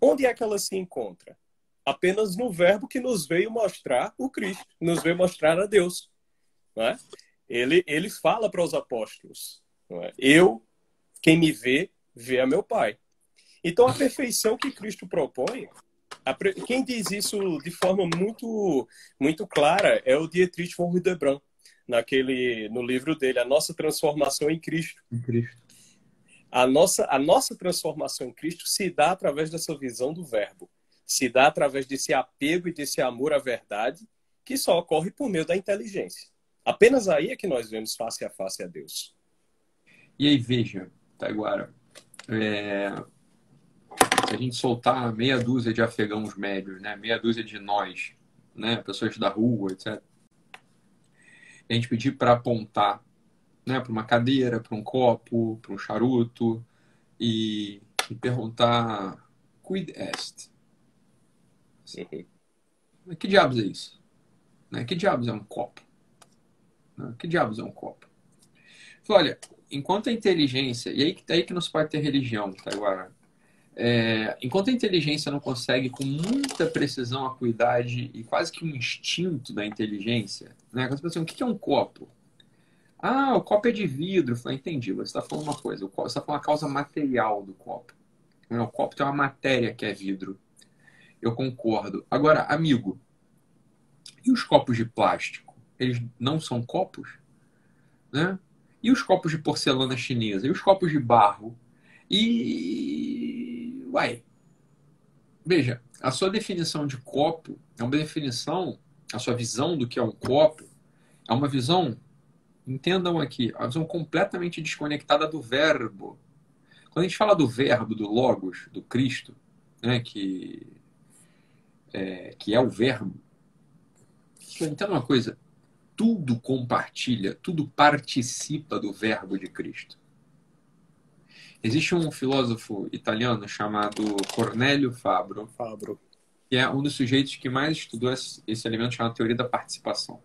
onde 0.00 0.26
é 0.26 0.34
que 0.34 0.42
ela 0.42 0.58
se 0.58 0.76
encontra? 0.76 1.36
apenas 1.84 2.36
no 2.36 2.50
verbo 2.50 2.88
que 2.88 3.00
nos 3.00 3.26
veio 3.26 3.50
mostrar 3.50 4.14
o 4.16 4.30
Cristo, 4.30 4.64
nos 4.80 5.02
veio 5.02 5.16
mostrar 5.16 5.58
a 5.58 5.66
Deus. 5.66 6.10
Não 6.74 6.84
é? 6.84 6.96
ele, 7.48 7.84
ele 7.86 8.08
fala 8.08 8.50
para 8.50 8.62
os 8.62 8.72
apóstolos: 8.72 9.62
é? 9.90 10.12
Eu, 10.18 10.64
quem 11.20 11.38
me 11.38 11.52
vê, 11.52 11.90
vê 12.14 12.40
a 12.40 12.46
meu 12.46 12.62
Pai. 12.62 12.98
Então, 13.62 13.86
a 13.86 13.94
perfeição 13.94 14.56
que 14.58 14.70
Cristo 14.70 15.06
propõe, 15.06 15.68
quem 16.66 16.84
diz 16.84 17.10
isso 17.10 17.58
de 17.58 17.70
forma 17.70 18.06
muito, 18.16 18.86
muito 19.18 19.46
clara 19.46 20.02
é 20.04 20.16
o 20.16 20.28
Dietrich 20.28 20.74
von 20.76 20.94
Hildebrand, 20.94 21.40
naquele, 21.86 22.68
no 22.68 22.82
livro 22.82 23.16
dele, 23.16 23.38
A 23.38 23.44
Nossa 23.44 23.74
Transformação 23.74 24.50
em 24.50 24.58
Cristo. 24.58 25.02
Em 25.12 25.20
Cristo. 25.20 25.56
A 26.50 26.66
nossa, 26.66 27.06
a 27.10 27.18
nossa 27.18 27.56
transformação 27.56 28.28
em 28.28 28.32
Cristo 28.32 28.66
se 28.66 28.88
dá 28.88 29.10
através 29.10 29.50
dessa 29.50 29.76
visão 29.76 30.12
do 30.12 30.24
Verbo 30.24 30.70
se 31.06 31.28
dá 31.28 31.46
através 31.46 31.86
desse 31.86 32.12
apego 32.12 32.68
e 32.68 32.72
desse 32.72 33.00
amor 33.00 33.32
à 33.32 33.38
verdade 33.38 34.08
que 34.44 34.56
só 34.56 34.78
ocorre 34.78 35.10
por 35.10 35.28
meio 35.28 35.46
da 35.46 35.56
inteligência. 35.56 36.28
Apenas 36.64 37.08
aí 37.08 37.28
é 37.28 37.36
que 37.36 37.46
nós 37.46 37.70
vemos 37.70 37.94
face 37.94 38.24
a 38.24 38.30
face 38.30 38.62
a 38.62 38.66
Deus. 38.66 39.14
E 40.18 40.28
aí, 40.28 40.38
veja, 40.38 40.90
Taiguara, 41.18 41.74
é... 42.28 42.90
se 44.28 44.34
a 44.34 44.36
gente 44.36 44.54
soltar 44.54 45.14
meia 45.14 45.38
dúzia 45.38 45.72
de 45.72 45.82
afegãos 45.82 46.34
médios, 46.36 46.80
né? 46.80 46.96
meia 46.96 47.18
dúzia 47.18 47.44
de 47.44 47.58
nós, 47.58 48.12
né? 48.54 48.76
pessoas 48.76 49.16
da 49.18 49.28
rua, 49.28 49.72
etc., 49.72 50.02
a 51.68 51.74
gente 51.74 51.88
pedir 51.88 52.12
para 52.12 52.32
apontar 52.32 53.02
né? 53.66 53.80
para 53.80 53.90
uma 53.90 54.04
cadeira, 54.04 54.60
para 54.60 54.76
um 54.76 54.82
copo, 54.82 55.58
para 55.62 55.72
um 55.72 55.78
charuto 55.78 56.64
e, 57.18 57.80
e 58.10 58.14
perguntar: 58.14 59.28
quid 59.62 59.90
est? 59.96 60.50
Que 63.18 63.28
diabos 63.28 63.58
é 63.58 63.62
isso? 63.62 64.02
Né? 64.70 64.84
Que 64.84 64.94
diabos 64.94 65.28
é 65.28 65.32
um 65.32 65.44
copo? 65.44 65.82
Né? 66.96 67.14
Que 67.18 67.28
diabos 67.28 67.58
é 67.58 67.62
um 67.62 67.70
copo? 67.70 68.08
Olha, 69.08 69.38
enquanto 69.70 70.08
a 70.08 70.12
inteligência, 70.12 70.90
e 70.90 71.02
aí, 71.02 71.16
aí 71.28 71.42
que 71.42 71.52
não 71.52 71.60
se 71.60 71.70
pode 71.70 71.90
ter 71.90 71.98
religião, 71.98 72.52
tá, 72.52 72.70
agora? 72.72 73.12
É, 73.76 74.38
enquanto 74.40 74.70
a 74.70 74.72
inteligência 74.72 75.32
não 75.32 75.40
consegue 75.40 75.90
com 75.90 76.04
muita 76.04 76.64
precisão, 76.66 77.26
acuidade 77.26 78.10
e 78.14 78.22
quase 78.22 78.52
que 78.52 78.64
um 78.64 78.68
instinto 78.68 79.52
da 79.52 79.66
inteligência, 79.66 80.54
né? 80.74 80.86
Quando 80.88 80.98
você 80.98 81.02
pensa, 81.02 81.20
o 81.20 81.24
que 81.24 81.42
é 81.42 81.46
um 81.46 81.56
copo? 81.56 82.08
Ah, 82.98 83.36
o 83.36 83.42
copo 83.42 83.68
é 83.68 83.72
de 83.72 83.86
vidro. 83.86 84.34
Eu 84.34 84.38
falei, 84.38 84.58
entendi, 84.58 84.92
você 84.92 85.10
está 85.10 85.22
falando 85.22 85.44
uma 85.44 85.56
coisa, 85.56 85.86
você 85.86 86.06
está 86.06 86.20
falando 86.20 86.40
a 86.40 86.44
causa 86.44 86.68
material 86.68 87.42
do 87.42 87.54
copo. 87.54 87.94
O 88.50 88.66
copo 88.68 88.94
tem 88.94 89.04
uma 89.04 89.12
matéria 89.12 89.74
que 89.74 89.84
é 89.84 89.92
vidro. 89.92 90.38
Eu 91.20 91.34
concordo. 91.34 92.06
Agora, 92.10 92.42
amigo, 92.42 93.00
e 94.24 94.30
os 94.30 94.42
copos 94.42 94.76
de 94.76 94.84
plástico? 94.84 95.54
Eles 95.78 96.02
não 96.18 96.40
são 96.40 96.62
copos? 96.62 97.18
Né? 98.12 98.38
E 98.82 98.90
os 98.90 99.02
copos 99.02 99.30
de 99.32 99.38
porcelana 99.38 99.96
chinesa? 99.96 100.46
E 100.46 100.50
os 100.50 100.60
copos 100.60 100.90
de 100.90 100.98
barro? 100.98 101.58
E. 102.10 103.82
Uai. 103.92 104.22
Veja, 105.44 105.82
a 106.00 106.10
sua 106.10 106.30
definição 106.30 106.86
de 106.86 106.96
copo 106.98 107.58
é 107.78 107.82
uma 107.82 107.90
definição, 107.90 108.78
a 109.14 109.18
sua 109.18 109.34
visão 109.34 109.78
do 109.78 109.86
que 109.86 109.98
é 109.98 110.02
um 110.02 110.10
copo, 110.10 110.64
é 111.28 111.32
uma 111.32 111.46
visão, 111.46 111.96
entendam 112.66 113.20
aqui, 113.20 113.52
uma 113.56 113.68
visão 113.68 113.84
completamente 113.84 114.60
desconectada 114.60 115.26
do 115.26 115.40
verbo. 115.40 116.18
Quando 116.90 117.04
a 117.04 117.08
gente 117.08 117.16
fala 117.16 117.34
do 117.34 117.46
verbo, 117.46 117.94
do 117.94 118.10
logos, 118.10 118.68
do 118.72 118.82
Cristo, 118.82 119.34
né, 119.80 120.00
que, 120.00 120.66
é, 121.92 122.34
que 122.38 122.54
é 122.54 122.60
o 122.60 122.68
verbo, 122.68 123.14
entenda 124.60 124.90
uma 124.90 125.02
coisa, 125.02 125.38
tudo 125.96 126.40
compartilha, 126.40 127.34
tudo 127.34 127.68
participa 127.68 128.80
do 128.80 128.92
verbo 128.92 129.38
de 129.38 129.46
Cristo. 129.46 129.96
Existe 131.62 131.94
um 131.94 132.10
filósofo 132.10 132.88
italiano 132.92 133.48
chamado 133.48 134.16
Cornélio 134.34 134.92
Fabro, 134.92 135.46
Fabro, 135.46 135.98
que 136.54 136.58
é 136.58 136.70
um 136.70 136.80
dos 136.80 136.94
sujeitos 136.94 137.34
que 137.34 137.48
mais 137.48 137.78
estudou 137.78 138.12
esse 138.12 138.68
elemento 138.68 138.94
chamado 138.94 139.12
teoria 139.12 139.34
da 139.34 139.42
participação. 139.42 140.20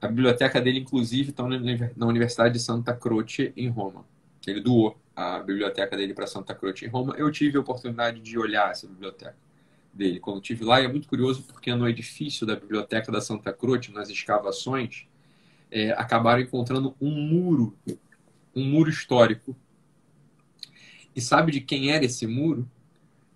A 0.00 0.08
biblioteca 0.08 0.60
dele, 0.60 0.80
inclusive, 0.80 1.30
está 1.30 1.44
na 1.46 2.06
Universidade 2.08 2.54
de 2.54 2.58
Santa 2.58 2.92
Croce, 2.92 3.52
em 3.56 3.68
Roma. 3.68 4.04
Ele 4.44 4.60
doou 4.60 5.00
a 5.14 5.38
biblioteca 5.38 5.96
dele 5.96 6.12
para 6.12 6.26
Santa 6.26 6.56
Croce, 6.56 6.86
em 6.86 6.88
Roma. 6.88 7.14
Eu 7.16 7.30
tive 7.30 7.56
a 7.56 7.60
oportunidade 7.60 8.18
de 8.18 8.36
olhar 8.36 8.72
essa 8.72 8.88
biblioteca 8.88 9.36
dele 9.94 10.18
quando 10.18 10.38
estive 10.38 10.64
lá. 10.64 10.80
E 10.80 10.86
é 10.86 10.88
muito 10.88 11.06
curioso 11.06 11.44
porque 11.44 11.72
no 11.72 11.88
edifício 11.88 12.44
da 12.44 12.56
biblioteca 12.56 13.12
da 13.12 13.20
Santa 13.20 13.52
Croce, 13.52 13.92
nas 13.92 14.10
escavações, 14.10 15.06
é, 15.70 15.92
acabaram 15.92 16.42
encontrando 16.42 16.96
um 17.00 17.12
muro, 17.12 17.78
um 18.56 18.64
muro 18.64 18.90
histórico. 18.90 19.54
E 21.14 21.20
sabe 21.20 21.52
de 21.52 21.60
quem 21.60 21.92
era 21.92 22.04
esse 22.04 22.26
muro? 22.26 22.68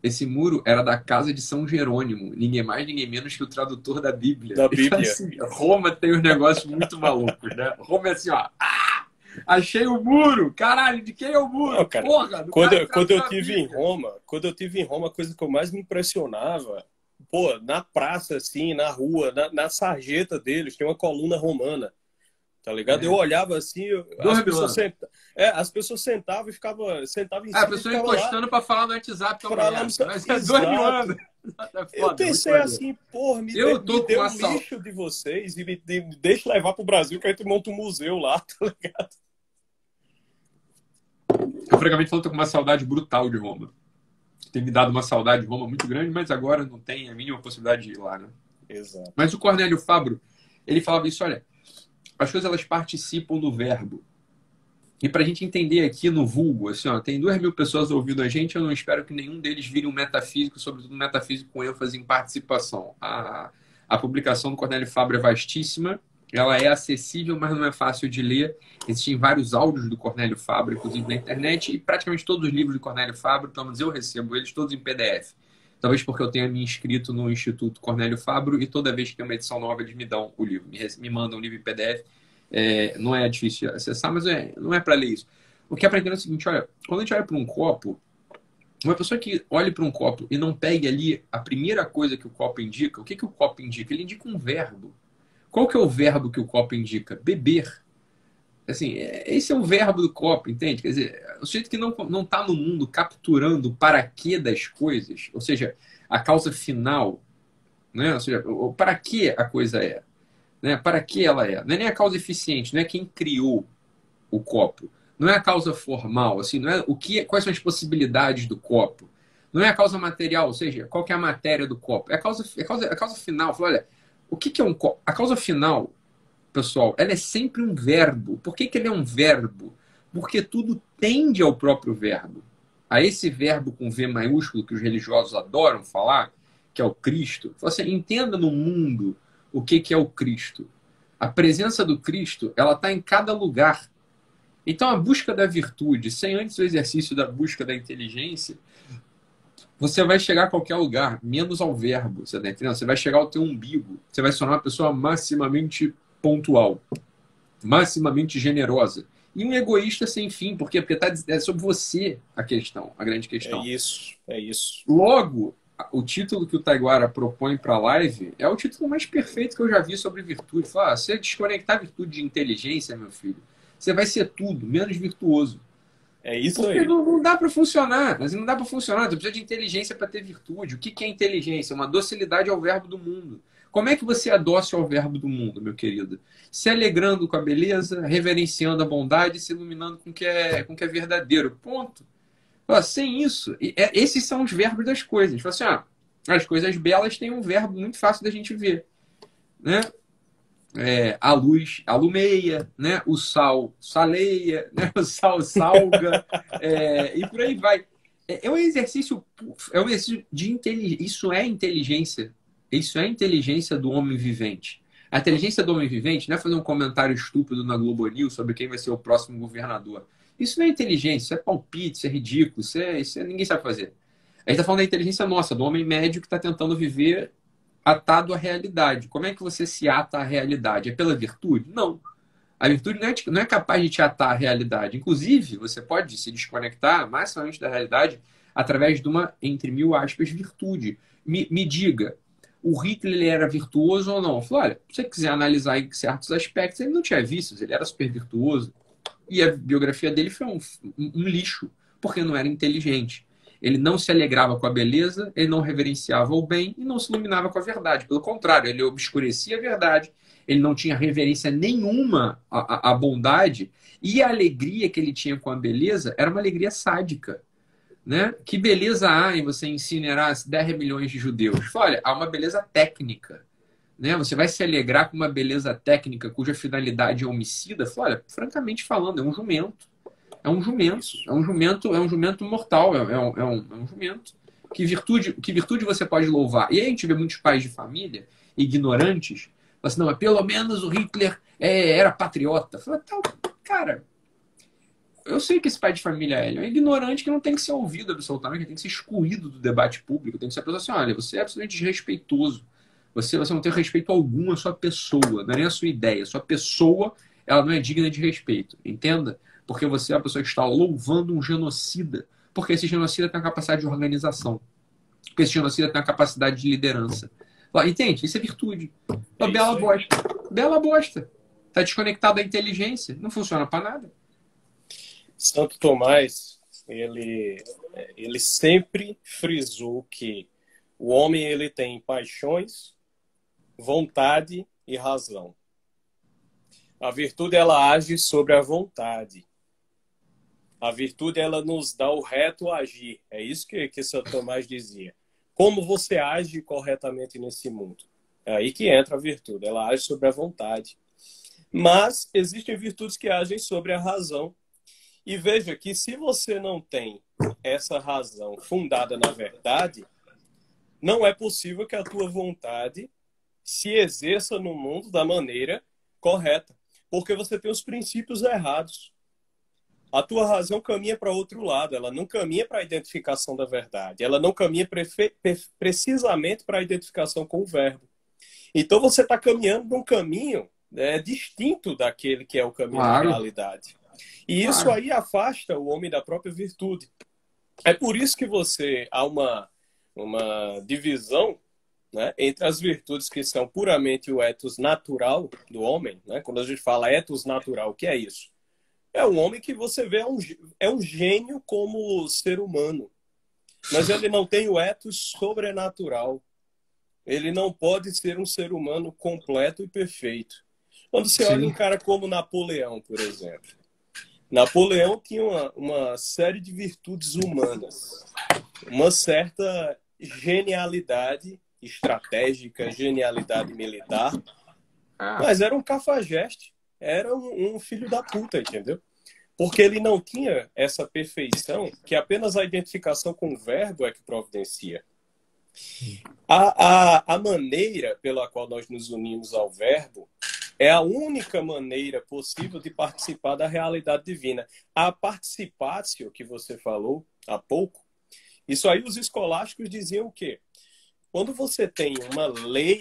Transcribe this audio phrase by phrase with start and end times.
[0.07, 4.01] Esse muro era da casa de São Jerônimo, ninguém mais, ninguém menos que o tradutor
[4.01, 4.55] da Bíblia.
[4.55, 4.87] Da Bíblia.
[4.87, 7.75] Então, assim, Roma tem uns negócios muito malucos, né?
[7.81, 8.49] Roma é assim, ó.
[8.59, 9.07] Ah,
[9.45, 10.55] achei o muro!
[10.55, 11.77] Caralho, de quem é o muro?
[11.77, 15.09] Não, cara, Porra, quando, eu, quando eu tive em Roma, quando eu tive em Roma,
[15.09, 16.85] a coisa que eu mais me impressionava,
[17.29, 21.93] pô, na praça, assim, na rua, na, na sarjeta deles, tem uma coluna romana
[22.67, 23.05] tá ligado?
[23.05, 23.07] É.
[23.07, 23.87] Eu olhava assim,
[24.19, 25.09] as pessoas, senta...
[25.37, 27.61] é, as pessoas sentavam e ficavam sentavam em cima.
[27.61, 29.91] É, a pessoa encostando para falar no WhatsApp pra lá no...
[30.05, 31.17] Mas é dois mil anos.
[31.93, 35.77] eu pensei assim, porra, me, eu dê, me dê um lixo de vocês e me,
[35.77, 39.11] de, me deixa levar pro Brasil que a gente monta um museu lá, tá ligado?
[41.71, 43.73] Eu francamente falo, tô com uma saudade brutal de Roma.
[44.53, 47.41] Tem me dado uma saudade de Roma muito grande, mas agora não tem a mínima
[47.41, 48.29] possibilidade de ir lá, né?
[48.69, 49.13] Exato.
[49.15, 50.21] Mas o Cornélio Fabro,
[50.67, 51.47] ele falava isso, olha,
[52.19, 54.03] as coisas elas participam do verbo.
[55.03, 58.23] E para a gente entender aqui no vulgo, assim, ó, tem duas mil pessoas ouvindo
[58.23, 61.63] a gente, eu não espero que nenhum deles vire um metafísico, sobretudo um metafísico com
[61.63, 62.95] ênfase em participação.
[62.99, 63.51] A,
[63.87, 66.01] a publicação do Cornélio Fabra é vastíssima,
[66.33, 68.57] ela é acessível, mas não é fácil de ler.
[68.89, 72.81] Existem vários áudios do Cornélio Fabra, inclusive na internet, e praticamente todos os livros do
[72.81, 75.35] Cornélio Fabra, pelo menos eu recebo eles todos em PDF.
[75.87, 79.25] Talvez porque eu tenha me inscrito no Instituto Cornélio Fabro e toda vez que tem
[79.25, 82.03] uma edição nova eles me dão o livro, me, me mandam um livro em PDF.
[82.51, 85.29] É, não é difícil acessar, mas é, não é para ler isso.
[85.71, 87.47] O que é para entender é o seguinte: olha, quando a gente olha para um
[87.47, 88.01] copo,
[88.85, 92.27] uma pessoa que olhe para um copo e não pegue ali a primeira coisa que
[92.27, 93.95] o copo indica, o que, que o copo indica?
[93.95, 94.93] Ele indica um verbo.
[95.53, 97.15] Qual que é o verbo que o copo indica?
[97.23, 97.81] Beber.
[98.69, 100.83] Assim, é, esse é o verbo do copo, entende?
[100.83, 104.67] Quer dizer, o sujeito que não não está no mundo capturando o para quê das
[104.67, 105.77] coisas, ou seja,
[106.09, 107.23] a causa final,
[107.95, 108.15] né?
[108.15, 110.03] Ou seja, o para que a coisa é,
[110.61, 110.77] né?
[110.77, 111.65] Para que ela é?
[111.65, 113.65] Não é nem a causa eficiente, não é quem criou
[114.31, 117.59] o copo, não é a causa formal, assim, não é o que, quais são as
[117.59, 119.09] possibilidades do copo,
[119.53, 122.17] não é a causa material, ou seja, qual que é a matéria do copo, é
[122.17, 123.57] a causa, é a causa, a causa final.
[123.61, 123.87] Olha,
[124.29, 125.01] o que, que é um copo?
[125.07, 125.91] A causa final
[126.57, 128.39] pessoal, ela é sempre um verbo.
[128.39, 129.75] Por que, que ele é um verbo?
[130.11, 132.43] Porque tudo tende ao próprio verbo.
[132.89, 136.33] A esse verbo com V maiúsculo que os religiosos adoram falar,
[136.73, 137.55] que é o Cristo.
[137.59, 139.15] Você entenda no mundo
[139.53, 140.67] o que, que é o Cristo.
[141.21, 143.91] A presença do Cristo, ela está em cada lugar.
[144.67, 148.57] Então, a busca da virtude, sem antes o exercício da busca da inteligência,
[149.79, 152.75] você vai chegar a qualquer lugar, menos ao verbo, você entendendo?
[152.75, 156.81] Você vai chegar ao teu umbigo, você vai se tornar uma pessoa maximamente pontual,
[157.63, 159.07] maximamente generosa.
[159.35, 163.29] E um egoísta sem fim, porque porque tá, é sobre você a questão, a grande
[163.29, 163.63] questão.
[163.63, 164.83] É isso, é isso.
[164.89, 165.55] Logo,
[165.93, 169.63] o título que o Taiguara propõe para a live é o título mais perfeito que
[169.63, 170.69] eu já vi sobre virtude.
[170.69, 173.37] Fala, ah, você desconectar virtude de inteligência, meu filho,
[173.79, 175.61] você vai ser tudo, menos virtuoso.
[176.25, 176.87] É isso Porque aí.
[176.87, 179.05] Não, não dá para funcionar, mas não dá para funcionar.
[179.05, 180.75] Você precisa de inteligência para ter virtude.
[180.75, 181.73] O que, que é inteligência?
[181.73, 183.41] Uma docilidade ao verbo do mundo.
[183.77, 186.19] Como é que você dócil ao verbo do mundo, meu querido?
[186.51, 190.75] Se alegrando com a beleza, reverenciando a bondade, se iluminando com o que é, com
[190.75, 191.59] que é verdadeiro.
[191.61, 192.03] Ponto.
[192.83, 195.43] Sem isso, é, esses são os verbos das coisas.
[195.43, 195.85] Fala assim, ah,
[196.27, 198.87] as coisas belas têm um verbo muito fácil da gente ver.
[199.61, 199.83] Né?
[200.75, 203.03] É, a luz alumeia, né?
[203.05, 204.91] o sal saleia, né?
[204.97, 206.25] o sal salga,
[206.63, 207.85] é, e por aí vai.
[208.27, 209.23] É, é um exercício,
[209.71, 211.05] é um exercício de inteligência.
[211.05, 212.35] Isso é inteligência
[212.77, 214.83] isso é inteligência do homem vivente.
[215.11, 218.55] A inteligência do homem vivente não é fazer um comentário estúpido na Globo News sobre
[218.55, 220.07] quem vai ser o próximo governador.
[220.39, 223.45] Isso não é inteligência, isso é palpite, isso é ridículo, isso, é, isso é, ninguém
[223.45, 223.93] sabe fazer.
[224.45, 227.33] A gente está falando da inteligência nossa, do homem médio que está tentando viver
[227.85, 229.09] atado à realidade.
[229.09, 230.91] Como é que você se ata à realidade?
[230.91, 231.71] É pela virtude?
[231.73, 232.01] Não.
[232.59, 234.97] A virtude não é, não é capaz de te atar à realidade.
[234.97, 238.21] Inclusive, você pode se desconectar maximamente da realidade
[238.55, 240.99] através de uma, entre mil aspas, virtude.
[241.25, 242.17] Me, me diga,
[242.67, 244.37] o Hitler ele era virtuoso ou não?
[244.37, 247.73] Eu falei, olha, se você quiser analisar em certos aspectos, ele não tinha vícios, ele
[247.73, 248.75] era super virtuoso.
[249.31, 250.59] E a biografia dele foi um,
[250.99, 253.25] um, lixo, porque não era inteligente.
[253.63, 257.13] Ele não se alegrava com a beleza, ele não reverenciava o bem e não se
[257.13, 258.05] iluminava com a verdade.
[258.05, 260.13] Pelo contrário, ele obscurecia a verdade,
[260.47, 263.71] ele não tinha reverência nenhuma à, à, bondade
[264.03, 267.43] e a alegria que ele tinha com a beleza era uma alegria sádica.
[268.07, 268.33] Né?
[268.45, 271.75] Que beleza há em você incinerar 10 milhões de judeus?
[271.75, 273.45] Olha, há uma beleza técnica.
[273.99, 274.17] Né?
[274.17, 277.85] Você vai se alegrar com uma beleza técnica cuja finalidade é homicida?
[277.97, 279.89] Olha, francamente falando, é um jumento.
[280.45, 281.09] É um jumento.
[281.27, 282.95] É um jumento, é um jumento mortal.
[282.95, 284.35] É, é, um, é, um, é um jumento.
[284.73, 286.69] Que virtude, que virtude você pode louvar?
[286.71, 289.51] E aí a gente vê muitos pais de família ignorantes
[289.87, 292.79] assim, não, mas pelo menos o Hitler é, era patriota.
[292.79, 293.17] Fala, tá,
[293.63, 294.05] cara,
[295.27, 297.61] eu sei que esse pai de família é, é um ignorante que não tem que
[297.61, 300.63] ser ouvido absolutamente, que tem que ser excluído do debate público, tem que ser a
[300.63, 302.65] pessoa assim, olha, você é absolutamente desrespeitoso,
[303.15, 306.23] você, você não tem respeito algum à sua pessoa, não é nem a sua ideia,
[306.23, 307.15] a sua pessoa,
[307.47, 309.39] ela não é digna de respeito, entenda?
[309.67, 313.45] Porque você é a pessoa que está louvando um genocida, porque esse genocida tem uma
[313.45, 314.61] capacidade de organização,
[315.29, 317.31] porque esse genocida tem uma capacidade de liderança.
[317.85, 318.25] Entende?
[318.25, 318.91] Isso é virtude.
[319.39, 320.17] Uma é bela bosta.
[320.51, 321.31] Bela bosta.
[321.75, 323.15] Tá desconectado da inteligência.
[323.21, 324.13] Não funciona para nada.
[325.49, 327.63] Santo Tomás, ele,
[328.17, 330.49] ele sempre frisou que
[330.99, 332.95] o homem ele tem paixões,
[333.79, 335.55] vontade e razão.
[336.99, 339.47] A virtude ela age sobre a vontade.
[340.81, 343.21] A virtude ela nos dá o reto agir.
[343.31, 345.15] É isso que, que Santo Tomás dizia
[345.57, 348.05] como você age corretamente nesse mundo.
[348.45, 350.99] É aí que entra a virtude, ela age sobre a vontade.
[351.73, 354.55] Mas existem virtudes que agem sobre a razão.
[355.27, 357.21] E veja que se você não tem
[357.63, 360.07] essa razão fundada na verdade,
[361.03, 363.11] não é possível que a tua vontade
[363.63, 365.83] se exerça no mundo da maneira
[366.21, 366.75] correta,
[367.11, 369.13] porque você tem os princípios errados
[370.13, 374.25] a tua razão caminha para outro lado, ela não caminha para a identificação da verdade,
[374.25, 374.89] ela não caminha
[375.79, 378.09] precisamente para a identificação com o verbo.
[378.75, 383.29] Então você está caminhando num caminho né, distinto daquele que é o caminho claro.
[383.29, 383.97] da realidade.
[384.49, 384.71] E claro.
[384.71, 387.11] isso aí afasta o homem da própria virtude.
[387.85, 389.69] É por isso que você há uma,
[390.15, 391.59] uma divisão
[392.13, 396.21] né, entre as virtudes que são puramente o etos natural do homem.
[396.25, 396.41] Né?
[396.41, 398.51] Quando a gente fala etos natural, o que é isso?
[399.13, 400.39] É um homem que você vê é um,
[400.79, 403.11] é um gênio como ser humano.
[403.93, 406.43] Mas ele não tem o ethos sobrenatural.
[407.25, 410.65] Ele não pode ser um ser humano completo e perfeito.
[411.11, 411.53] Quando você Sim.
[411.53, 413.71] olha um cara como Napoleão, por exemplo.
[414.51, 418.25] Napoleão tinha uma, uma série de virtudes humanas.
[418.89, 424.33] Uma certa genialidade estratégica, genialidade militar.
[425.19, 425.39] Ah.
[425.43, 429.01] Mas era um cafajeste era um, um filho da puta, entendeu?
[429.57, 434.23] Porque ele não tinha essa perfeição que apenas a identificação com o verbo é que
[434.23, 435.03] providencia.
[436.49, 440.29] A, a, a maneira pela qual nós nos unimos ao verbo
[440.79, 444.67] é a única maneira possível de participar da realidade divina.
[444.95, 448.05] A participácio que você falou há pouco,
[448.69, 450.61] isso aí os escolásticos diziam o quê?
[451.33, 453.01] Quando você tem uma lei,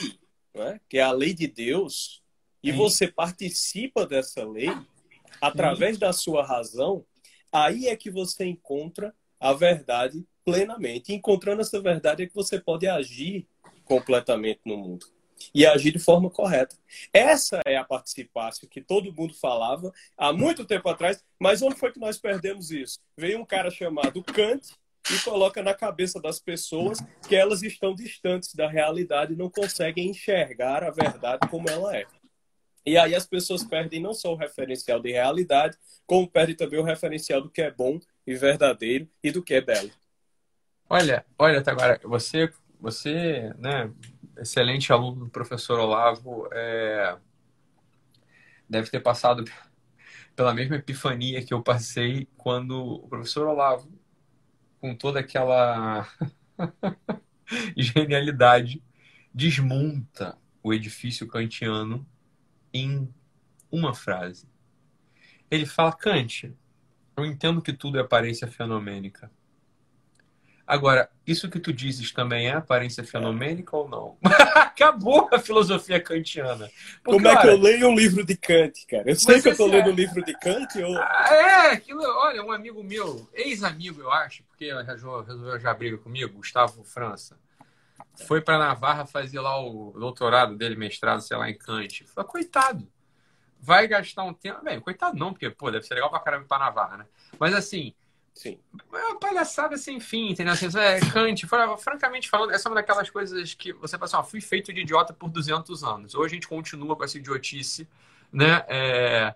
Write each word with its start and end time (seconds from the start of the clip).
né, 0.53 0.79
que 0.89 0.97
é 0.97 1.01
a 1.01 1.11
lei 1.11 1.33
de 1.33 1.47
Deus, 1.47 2.23
e 2.63 2.71
Sim. 2.71 2.77
você 2.77 3.07
participa 3.07 4.05
dessa 4.05 4.47
lei 4.47 4.69
através 5.41 5.95
Sim. 5.95 5.99
da 5.99 6.13
sua 6.13 6.45
razão, 6.45 7.05
aí 7.51 7.87
é 7.87 7.95
que 7.95 8.09
você 8.09 8.45
encontra 8.45 9.13
a 9.39 9.53
verdade 9.53 10.25
plenamente. 10.43 11.11
E 11.11 11.15
encontrando 11.15 11.61
essa 11.61 11.81
verdade 11.81 12.23
é 12.23 12.27
que 12.27 12.33
você 12.35 12.59
pode 12.59 12.87
agir 12.87 13.47
completamente 13.83 14.61
no 14.65 14.77
mundo 14.77 15.14
e 15.53 15.65
agir 15.65 15.91
de 15.91 15.99
forma 15.99 16.29
correta. 16.29 16.75
Essa 17.13 17.61
é 17.65 17.77
a 17.77 17.83
participação 17.83 18.67
que 18.69 18.81
todo 18.81 19.13
mundo 19.13 19.33
falava 19.33 19.93
há 20.17 20.31
muito 20.31 20.65
tempo 20.65 20.87
atrás, 20.89 21.23
mas 21.39 21.61
onde 21.61 21.75
foi 21.75 21.91
que 21.91 21.99
nós 21.99 22.17
perdemos 22.17 22.71
isso? 22.71 22.99
Veio 23.17 23.39
um 23.39 23.45
cara 23.45 23.69
chamado 23.69 24.23
Kant 24.23 24.73
e 25.11 25.19
coloca 25.19 25.61
na 25.61 25.73
cabeça 25.73 26.19
das 26.19 26.39
pessoas 26.39 26.99
que 27.27 27.35
elas 27.35 27.61
estão 27.61 27.93
distantes 27.93 28.55
da 28.55 28.67
realidade 28.67 29.33
e 29.33 29.37
não 29.37 29.49
conseguem 29.49 30.09
enxergar 30.09 30.83
a 30.83 30.89
verdade 30.89 31.47
como 31.49 31.69
ela 31.69 31.95
é. 31.95 32.05
E 32.85 32.97
aí 32.97 33.15
as 33.15 33.25
pessoas 33.25 33.63
perdem 33.63 34.01
não 34.01 34.13
só 34.13 34.31
o 34.31 34.37
referencial 34.37 34.99
de 34.99 35.11
realidade, 35.11 35.77
como 36.05 36.29
perdem 36.29 36.55
também 36.55 36.79
o 36.79 36.83
referencial 36.83 37.41
do 37.41 37.49
que 37.49 37.61
é 37.61 37.71
bom 37.71 37.99
e 38.27 38.35
verdadeiro 38.35 39.07
e 39.23 39.31
do 39.31 39.41
que 39.41 39.55
é 39.55 39.61
belo. 39.61 39.89
Olha, 40.87 41.25
olha, 41.37 41.63
agora 41.65 41.99
você, 42.03 42.51
você, 42.79 43.51
né, 43.57 43.91
excelente 44.37 44.91
aluno 44.91 45.25
do 45.25 45.29
professor 45.29 45.79
Olavo, 45.79 46.47
é, 46.51 47.17
deve 48.69 48.89
ter 48.89 48.99
passado 48.99 49.43
pela 50.35 50.53
mesma 50.53 50.75
epifania 50.75 51.43
que 51.43 51.53
eu 51.53 51.63
passei 51.63 52.27
quando 52.37 52.77
o 52.77 53.07
professor 53.07 53.47
Olavo, 53.47 53.91
com 54.79 54.95
toda 54.95 55.19
aquela 55.19 56.07
genialidade, 57.77 58.83
desmonta 59.33 60.37
o 60.63 60.73
edifício 60.73 61.27
kantiano 61.27 62.07
em 62.73 63.13
uma 63.71 63.93
frase. 63.93 64.47
Ele 65.49 65.65
fala, 65.65 65.93
Kant, 65.93 66.53
Eu 67.17 67.25
entendo 67.25 67.61
que 67.61 67.71
tudo 67.71 67.97
é 67.97 68.01
aparência 68.01 68.47
fenomênica. 68.47 69.31
Agora, 70.67 71.09
isso 71.27 71.49
que 71.49 71.59
tu 71.59 71.71
dizes 71.71 72.11
também 72.11 72.47
é 72.47 72.53
aparência 72.53 73.03
fenomênica 73.03 73.75
é. 73.75 73.79
ou 73.79 73.87
não? 73.87 74.17
Acabou 74.55 75.29
a 75.31 75.37
filosofia 75.37 75.99
kantiana. 76.01 76.69
Como 77.03 77.27
é 77.27 77.39
que 77.39 77.47
eu 77.47 77.57
leio 77.57 77.87
um 77.87 77.95
livro 77.95 78.25
de 78.25 78.35
Kant, 78.35 78.85
cara? 78.87 79.03
Eu 79.05 79.15
sei 79.15 79.41
que 79.41 79.49
eu 79.49 79.55
tô 79.55 79.67
lendo 79.67 79.89
é... 79.89 79.91
um 79.91 79.95
livro 79.95 80.23
de 80.23 80.33
Kant 80.39 80.81
ou... 80.81 80.97
Ah, 80.97 81.27
é, 81.29 81.71
aquilo, 81.71 82.01
olha, 82.01 82.43
um 82.43 82.51
amigo 82.51 82.83
meu, 82.83 83.29
ex-amigo, 83.33 84.01
eu 84.01 84.11
acho, 84.11 84.43
porque 84.43 84.73
resolveu 84.83 85.59
já 85.59 85.73
briga 85.73 85.97
comigo, 85.99 86.37
Gustavo 86.37 86.83
França, 86.83 87.37
foi 88.25 88.41
para 88.41 88.57
Navarra 88.57 89.05
fazer 89.05 89.39
lá 89.39 89.59
o 89.61 89.91
doutorado 89.91 90.55
dele, 90.55 90.75
mestrado, 90.75 91.21
sei 91.21 91.37
lá, 91.37 91.49
em 91.49 91.57
Kant. 91.57 92.05
Falei, 92.05 92.29
coitado, 92.29 92.87
vai 93.59 93.87
gastar 93.87 94.23
um 94.23 94.33
tempo. 94.33 94.63
Bem, 94.63 94.79
coitado 94.79 95.17
não, 95.17 95.31
porque, 95.31 95.49
pô, 95.49 95.69
deve 95.69 95.85
ser 95.85 95.95
legal 95.95 96.09
pra 96.09 96.19
caramba 96.19 96.45
ir 96.45 96.47
pra 96.47 96.59
Navarra, 96.59 96.97
né? 96.97 97.05
Mas 97.39 97.53
assim, 97.53 97.93
Sim. 98.35 98.59
É 98.93 98.97
uma 98.97 99.19
palhaçada 99.19 99.77
sem 99.77 99.99
fim, 99.99 100.29
entendeu? 100.29 100.53
Assim, 100.53 100.67
é, 100.77 100.99
Kant, 101.11 101.47
francamente 101.79 102.29
falando, 102.29 102.51
essa 102.51 102.67
é 102.67 102.69
uma 102.69 102.75
daquelas 102.75 103.09
coisas 103.09 103.53
que 103.53 103.71
você 103.71 103.97
fala 103.97 104.05
assim, 104.05 104.17
ó, 104.17 104.23
fui 104.23 104.41
feito 104.41 104.73
de 104.73 104.81
idiota 104.81 105.13
por 105.13 105.29
200 105.29 105.83
anos. 105.85 106.13
Hoje 106.13 106.33
a 106.33 106.35
gente 106.35 106.47
continua 106.47 106.97
com 106.97 107.03
essa 107.03 107.17
idiotice, 107.17 107.87
né? 108.31 108.65
É, 108.67 109.35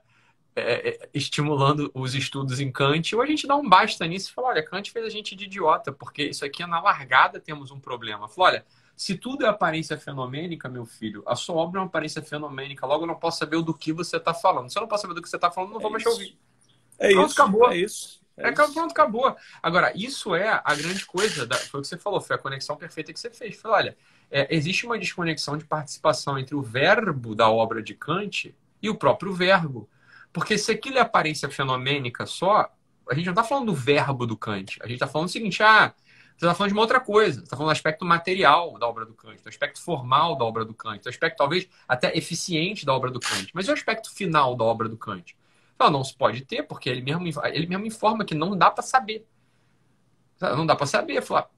é, 0.54 0.90
é, 0.90 1.10
estimulando 1.14 1.90
os 1.94 2.14
estudos 2.14 2.60
em 2.60 2.70
Kant, 2.70 3.16
ou 3.16 3.22
a 3.22 3.26
gente 3.26 3.48
dá 3.48 3.56
um 3.56 3.68
basta 3.68 4.06
nisso 4.06 4.30
e 4.30 4.34
fala, 4.34 4.50
olha, 4.50 4.64
Kant 4.64 4.92
fez 4.92 5.06
a 5.06 5.10
gente 5.10 5.34
de 5.34 5.46
idiota, 5.46 5.94
porque 5.94 6.24
isso 6.24 6.44
aqui, 6.44 6.66
na 6.66 6.82
largada, 6.82 7.40
temos 7.40 7.72
um 7.72 7.80
problema. 7.80 8.28
Fala, 8.28 8.50
olha, 8.50 8.66
se 8.98 9.16
tudo 9.16 9.46
é 9.46 9.48
aparência 9.48 9.98
fenomênica, 9.98 10.68
meu 10.68 10.86
filho, 10.86 11.24
a 11.26 11.38
sua 11.38 11.56
obra 11.56 11.80
é 11.80 11.82
uma 11.82 11.88
aparência 11.88 12.22
fenomênica, 12.22 12.86
logo 12.86 13.04
eu 13.04 13.08
não 13.08 13.16
posso 13.16 13.40
saber 13.40 13.62
do 13.64 13.74
que 13.74 13.94
você 13.94 14.18
está 14.18 14.34
falando. 14.34 14.70
Se 14.70 14.78
eu 14.78 14.82
não 14.82 14.90
posso 14.90 15.04
saber 15.04 15.14
do 15.14 15.22
que 15.22 15.30
você 15.30 15.38
está 15.38 15.50
falando, 15.50 15.72
não 15.72 15.80
vou 15.80 15.90
é 15.90 15.94
mais 15.94 16.04
te 16.04 16.10
ouvir. 16.10 16.38
É 16.98 17.14
Pronto, 17.14 17.32
isso, 17.32 17.42
acabou. 17.42 17.72
É 17.72 17.78
isso. 17.78 18.19
É, 18.40 18.48
é 18.48 18.52
pronto, 18.52 18.80
acabou. 18.80 19.36
Agora, 19.62 19.92
isso 19.96 20.34
é 20.34 20.62
a 20.64 20.76
grande 20.76 21.06
coisa, 21.06 21.46
da, 21.46 21.56
foi 21.56 21.80
o 21.80 21.84
que 21.84 21.90
você 21.90 21.98
falou, 21.98 22.22
foi 22.22 22.36
a 22.36 22.40
conexão 22.40 22.76
perfeita 22.76 23.12
que 23.12 23.20
você 23.20 23.30
fez. 23.30 23.56
Foi, 23.56 23.72
olha, 23.72 23.98
é, 24.32 24.48
existe 24.56 24.86
uma 24.86 24.98
desconexão 24.98 25.58
de 25.58 25.66
participação 25.66 26.38
entre 26.38 26.56
o 26.56 26.62
verbo 26.62 27.36
da 27.36 27.50
obra 27.50 27.82
de 27.82 27.94
Kant 27.94 28.56
e 28.82 28.90
o 28.90 28.96
próprio 28.96 29.34
verbo. 29.34 29.90
Porque 30.32 30.58
se 30.58 30.72
aquilo 30.72 30.98
é 30.98 31.02
aparência 31.02 31.50
fenomênica 31.50 32.26
só, 32.26 32.72
a 33.10 33.14
gente 33.14 33.26
não 33.26 33.34
está 33.34 33.44
falando 33.44 33.68
do 33.68 33.74
verbo 33.74 34.26
do 34.26 34.38
Kant. 34.38 34.78
A 34.82 34.86
gente 34.86 34.96
está 34.96 35.08
falando 35.08 35.28
o 35.28 35.32
seguinte, 35.32 35.62
ah, 35.64 35.94
você 36.38 36.46
está 36.46 36.56
falando 36.56 36.70
de 36.70 36.74
uma 36.74 36.84
outra 36.84 37.00
coisa. 37.02 37.40
Você 37.40 37.44
está 37.44 37.58
falando 37.58 37.70
do 37.70 37.74
aspecto 37.74 38.06
material 38.06 38.78
da 38.80 38.88
obra 38.88 39.06
do 39.06 39.14
Kant, 39.14 39.44
do 39.44 39.50
aspecto 39.50 39.82
formal 39.82 40.38
da 40.38 40.46
obra 40.46 40.64
do 40.64 40.74
Kant, 40.74 41.04
do 41.04 41.10
aspecto 41.10 41.36
talvez 41.36 41.68
até 41.88 42.16
eficiente 42.18 42.86
da 42.86 42.94
obra 42.94 43.12
do 43.12 43.20
Kant. 43.20 43.50
Mas 43.54 43.68
e 43.68 43.72
o 43.72 43.74
aspecto 43.74 44.10
final 44.14 44.56
da 44.56 44.64
obra 44.64 44.88
do 44.88 44.96
Kant? 44.96 45.36
Não, 45.80 45.90
não 45.90 46.04
se 46.04 46.14
pode 46.14 46.44
ter, 46.44 46.64
porque 46.64 46.90
ele 46.90 47.02
mesmo, 47.02 47.26
ele 47.46 47.68
mesmo 47.68 47.86
informa 47.86 48.26
que 48.26 48.36
não 48.36 48.58
dá 48.58 48.70
para 48.70 48.84
saber. 48.84 49.26
Não 50.42 50.66
dá 50.66 50.76
para 50.76 50.86
saber. 50.86 51.22
Falar, 51.22 51.50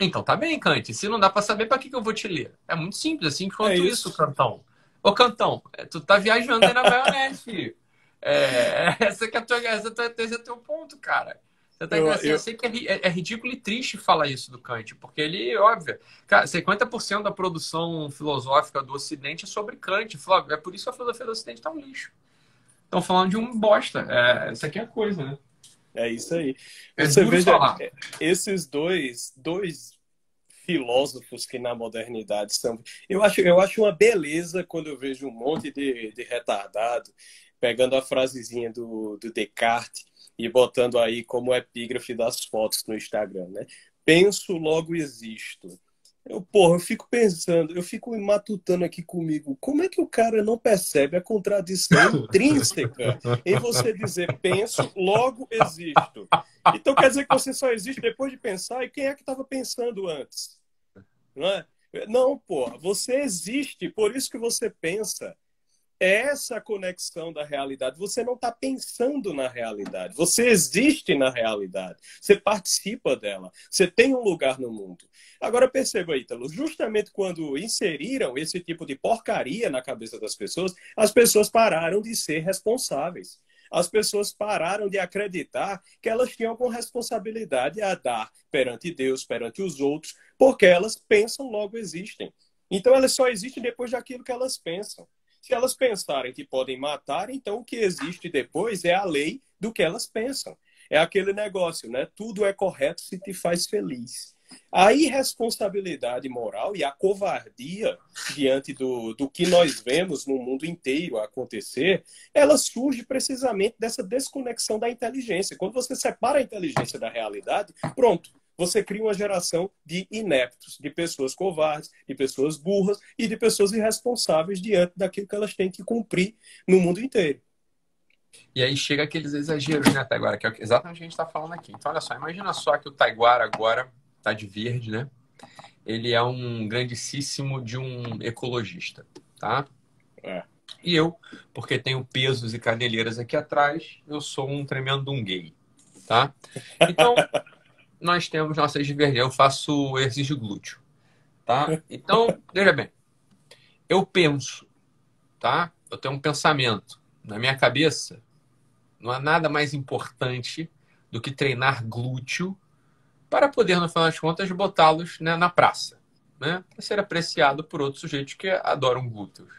então 0.00 0.22
tá 0.22 0.34
bem, 0.34 0.58
Kant. 0.58 0.92
Se 0.94 1.08
não 1.08 1.20
dá 1.20 1.28
para 1.28 1.42
saber, 1.42 1.66
para 1.66 1.78
que, 1.78 1.90
que 1.90 1.96
eu 1.96 2.02
vou 2.02 2.14
te 2.14 2.26
ler? 2.26 2.52
É 2.66 2.74
muito 2.74 2.96
simples, 2.96 3.34
assim 3.34 3.48
quanto 3.48 3.72
é 3.72 3.76
isso. 3.76 4.08
isso, 4.08 4.16
Cantão. 4.16 4.64
Ô, 5.02 5.12
Cantão, 5.12 5.62
é, 5.74 5.84
tu 5.84 6.00
tá 6.00 6.16
viajando 6.16 6.64
aí 6.64 6.72
na 6.72 6.82
maionese, 6.82 7.42
filho. 7.42 7.76
É, 8.22 8.96
essa 9.04 9.28
que 9.28 9.36
é, 9.36 9.40
tua, 9.42 9.58
essa, 9.58 9.92
esse 10.18 10.34
é 10.34 10.38
teu 10.38 10.56
ponto, 10.56 10.96
cara. 10.98 11.38
Você 11.70 11.86
tá 11.86 11.98
eu, 11.98 12.10
assim, 12.10 12.28
eu... 12.28 12.32
eu 12.32 12.38
sei 12.38 12.54
que 12.54 12.66
é, 12.66 12.94
é, 12.94 13.00
é, 13.06 13.08
ridículo 13.10 13.52
e 13.52 13.56
triste 13.56 13.98
falar 13.98 14.28
isso 14.28 14.50
do 14.50 14.58
Kant, 14.58 14.94
porque 14.94 15.20
ele, 15.20 15.54
óbvio, 15.56 15.98
cara, 16.26 16.46
50% 16.46 17.22
da 17.22 17.30
produção 17.30 18.10
filosófica 18.10 18.82
do 18.82 18.94
Ocidente 18.94 19.44
é 19.44 19.48
sobre 19.48 19.76
Kant. 19.76 20.16
É 20.50 20.56
por 20.56 20.74
isso 20.74 20.84
que 20.84 20.90
a 20.90 20.92
filosofia 20.94 21.26
do 21.26 21.32
Ocidente 21.32 21.60
tá 21.60 21.70
um 21.70 21.78
lixo. 21.78 22.10
Estão 22.84 23.02
falando 23.02 23.30
de 23.30 23.36
um 23.36 23.58
bosta. 23.58 24.06
É, 24.08 24.50
essa 24.50 24.66
aqui 24.66 24.78
é 24.78 24.82
a 24.82 24.86
coisa, 24.86 25.24
né? 25.24 25.38
É 25.94 26.08
isso 26.08 26.34
aí. 26.34 26.56
É 26.96 27.06
Você 27.06 27.24
veja, 27.24 27.52
falar. 27.52 27.78
esses 28.20 28.66
dois, 28.66 29.32
dois 29.36 29.92
filósofos 30.64 31.46
que 31.46 31.58
na 31.58 31.74
modernidade 31.74 32.54
são. 32.54 32.82
Eu 33.08 33.22
acho, 33.22 33.40
eu 33.40 33.60
acho 33.60 33.82
uma 33.82 33.92
beleza 33.92 34.64
quando 34.64 34.88
eu 34.88 34.98
vejo 34.98 35.28
um 35.28 35.32
monte 35.32 35.70
de, 35.70 36.12
de 36.12 36.22
retardado 36.22 37.12
pegando 37.60 37.96
a 37.96 38.02
frasezinha 38.02 38.70
do, 38.70 39.16
do 39.16 39.32
Descartes 39.32 40.04
e 40.38 40.48
botando 40.48 40.98
aí 40.98 41.22
como 41.24 41.54
epígrafe 41.54 42.12
das 42.14 42.44
fotos 42.44 42.84
no 42.86 42.94
Instagram, 42.94 43.48
né? 43.48 43.66
Penso, 44.04 44.52
logo 44.58 44.94
existo. 44.94 45.68
Eu, 46.26 46.40
porra, 46.40 46.76
eu 46.76 46.80
fico 46.80 47.06
pensando, 47.10 47.76
eu 47.76 47.82
fico 47.82 48.18
matutando 48.18 48.84
aqui 48.84 49.02
comigo, 49.02 49.56
como 49.60 49.82
é 49.82 49.88
que 49.90 50.00
o 50.00 50.06
cara 50.06 50.42
não 50.42 50.56
percebe 50.56 51.18
a 51.18 51.22
contradição 51.22 52.16
intrínseca 52.24 53.18
em 53.44 53.58
você 53.58 53.92
dizer 53.92 54.38
penso, 54.38 54.90
logo 54.96 55.46
existo? 55.50 56.26
Então 56.74 56.94
quer 56.94 57.08
dizer 57.08 57.26
que 57.26 57.34
você 57.34 57.52
só 57.52 57.70
existe 57.70 58.00
depois 58.00 58.32
de 58.32 58.38
pensar, 58.38 58.82
e 58.84 58.90
quem 58.90 59.06
é 59.06 59.14
que 59.14 59.20
estava 59.20 59.44
pensando 59.44 60.08
antes? 60.08 60.58
Não 61.36 61.46
é? 61.46 61.66
Não, 62.08 62.38
porra, 62.38 62.78
você 62.78 63.16
existe, 63.16 63.90
por 63.90 64.16
isso 64.16 64.30
que 64.30 64.38
você 64.38 64.70
pensa 64.70 65.36
essa 66.04 66.60
conexão 66.60 67.32
da 67.32 67.44
realidade. 67.44 67.98
Você 67.98 68.22
não 68.22 68.34
está 68.34 68.52
pensando 68.52 69.32
na 69.32 69.48
realidade. 69.48 70.14
Você 70.14 70.48
existe 70.48 71.14
na 71.14 71.30
realidade. 71.30 71.98
Você 72.20 72.36
participa 72.36 73.16
dela. 73.16 73.50
Você 73.70 73.86
tem 73.86 74.14
um 74.14 74.22
lugar 74.22 74.58
no 74.58 74.70
mundo. 74.70 75.08
Agora 75.40 75.68
perceba, 75.68 76.16
Ítalo, 76.16 76.48
justamente 76.48 77.10
quando 77.10 77.56
inseriram 77.56 78.36
esse 78.36 78.60
tipo 78.60 78.84
de 78.84 78.94
porcaria 78.94 79.70
na 79.70 79.80
cabeça 79.80 80.20
das 80.20 80.34
pessoas, 80.34 80.74
as 80.96 81.10
pessoas 81.10 81.48
pararam 81.48 82.02
de 82.02 82.14
ser 82.14 82.40
responsáveis. 82.40 83.40
As 83.72 83.88
pessoas 83.88 84.32
pararam 84.32 84.88
de 84.88 84.98
acreditar 84.98 85.82
que 86.02 86.08
elas 86.08 86.36
tinham 86.36 86.50
alguma 86.50 86.72
responsabilidade 86.72 87.80
a 87.80 87.94
dar 87.94 88.30
perante 88.50 88.92
Deus, 88.92 89.24
perante 89.24 89.62
os 89.62 89.80
outros, 89.80 90.14
porque 90.38 90.66
elas 90.66 90.96
pensam, 91.08 91.50
logo 91.50 91.76
existem. 91.76 92.32
Então 92.70 92.94
elas 92.94 93.12
só 93.12 93.28
existem 93.28 93.62
depois 93.62 93.90
daquilo 93.90 94.22
que 94.22 94.32
elas 94.32 94.58
pensam. 94.58 95.08
Se 95.44 95.52
elas 95.52 95.74
pensarem 95.74 96.32
que 96.32 96.42
podem 96.42 96.80
matar, 96.80 97.28
então 97.28 97.58
o 97.58 97.64
que 97.64 97.76
existe 97.76 98.30
depois 98.30 98.82
é 98.82 98.94
a 98.94 99.04
lei 99.04 99.42
do 99.60 99.74
que 99.74 99.82
elas 99.82 100.06
pensam. 100.06 100.56
É 100.88 100.96
aquele 100.96 101.34
negócio, 101.34 101.86
né? 101.90 102.08
Tudo 102.16 102.46
é 102.46 102.52
correto 102.54 103.02
se 103.02 103.18
te 103.18 103.34
faz 103.34 103.66
feliz. 103.66 104.34
A 104.72 104.94
irresponsabilidade 104.94 106.30
moral 106.30 106.74
e 106.74 106.82
a 106.82 106.90
covardia 106.90 107.98
diante 108.34 108.72
do, 108.72 109.12
do 109.12 109.28
que 109.28 109.46
nós 109.46 109.82
vemos 109.82 110.26
no 110.26 110.38
mundo 110.38 110.64
inteiro 110.64 111.18
acontecer, 111.18 112.02
ela 112.32 112.56
surge 112.56 113.04
precisamente 113.04 113.76
dessa 113.78 114.02
desconexão 114.02 114.78
da 114.78 114.88
inteligência. 114.88 115.58
Quando 115.58 115.74
você 115.74 115.94
separa 115.94 116.38
a 116.38 116.42
inteligência 116.42 116.98
da 116.98 117.10
realidade, 117.10 117.74
pronto, 117.94 118.30
você 118.56 118.82
cria 118.82 119.02
uma 119.02 119.14
geração 119.14 119.70
de 119.84 120.06
ineptos, 120.10 120.78
de 120.80 120.90
pessoas 120.90 121.34
covardes, 121.34 121.90
de 122.08 122.14
pessoas 122.14 122.56
burras 122.56 122.98
e 123.18 123.26
de 123.26 123.36
pessoas 123.36 123.72
irresponsáveis 123.72 124.60
diante 124.60 124.92
daquilo 124.96 125.26
que 125.26 125.34
elas 125.34 125.54
têm 125.54 125.70
que 125.70 125.82
cumprir 125.82 126.34
no 126.66 126.80
mundo 126.80 127.00
inteiro. 127.00 127.40
E 128.54 128.62
aí 128.62 128.76
chega 128.76 129.02
aqueles 129.02 129.32
exageros, 129.32 129.92
né, 129.92 130.04
Taiguara? 130.04 130.36
Que 130.36 130.46
é 130.46 130.54
exatamente 130.58 130.96
o 130.96 130.98
que 130.98 131.02
a 131.02 131.06
gente 131.06 131.12
está 131.12 131.26
falando 131.26 131.52
aqui. 131.52 131.72
Então, 131.72 131.90
olha 131.90 132.00
só, 132.00 132.14
imagina 132.14 132.52
só 132.52 132.76
que 132.78 132.88
o 132.88 132.92
Taiguara 132.92 133.44
agora 133.44 133.92
está 134.18 134.32
de 134.32 134.46
verde, 134.46 134.90
né? 134.90 135.08
Ele 135.84 136.12
é 136.12 136.22
um 136.22 136.66
grandíssimo 136.66 137.62
de 137.62 137.76
um 137.76 138.22
ecologista, 138.22 139.06
tá? 139.38 139.66
É. 140.22 140.42
E 140.82 140.94
eu, 140.94 141.16
porque 141.52 141.78
tenho 141.78 142.04
pesos 142.04 142.54
e 142.54 142.58
caneleiras 142.58 143.18
aqui 143.18 143.36
atrás, 143.36 143.98
eu 144.06 144.20
sou 144.20 144.48
um 144.48 144.64
tremendo 144.64 145.10
um 145.10 145.22
gay, 145.22 145.52
tá? 146.06 146.32
Então, 146.80 147.14
nós 148.04 148.28
temos 148.28 148.56
nossas 148.56 148.86
divergências. 148.86 149.24
Eu 149.24 149.30
faço 149.30 149.98
exercício 149.98 150.36
glúteo, 150.36 150.78
tá? 151.44 151.66
Então, 151.88 152.38
veja 152.52 152.72
bem, 152.72 152.92
eu 153.88 154.04
penso, 154.04 154.66
tá? 155.40 155.72
Eu 155.90 155.96
tenho 155.96 156.14
um 156.14 156.20
pensamento 156.20 157.00
na 157.24 157.38
minha 157.38 157.56
cabeça. 157.56 158.22
Não 159.00 159.10
há 159.10 159.18
nada 159.18 159.48
mais 159.48 159.72
importante 159.72 160.70
do 161.10 161.20
que 161.20 161.30
treinar 161.30 161.84
glúteo 161.86 162.56
para 163.30 163.48
poder, 163.48 163.80
no 163.80 163.88
final 163.88 164.04
das 164.04 164.18
contas, 164.18 164.50
botá-los 164.52 165.18
né, 165.18 165.34
na 165.36 165.48
praça, 165.48 165.98
né? 166.38 166.62
Para 166.68 166.82
ser 166.82 167.00
apreciado 167.00 167.64
por 167.64 167.80
outros 167.80 168.02
sujeitos 168.02 168.34
que 168.34 168.50
adoram 168.50 169.08
glúteos. 169.08 169.52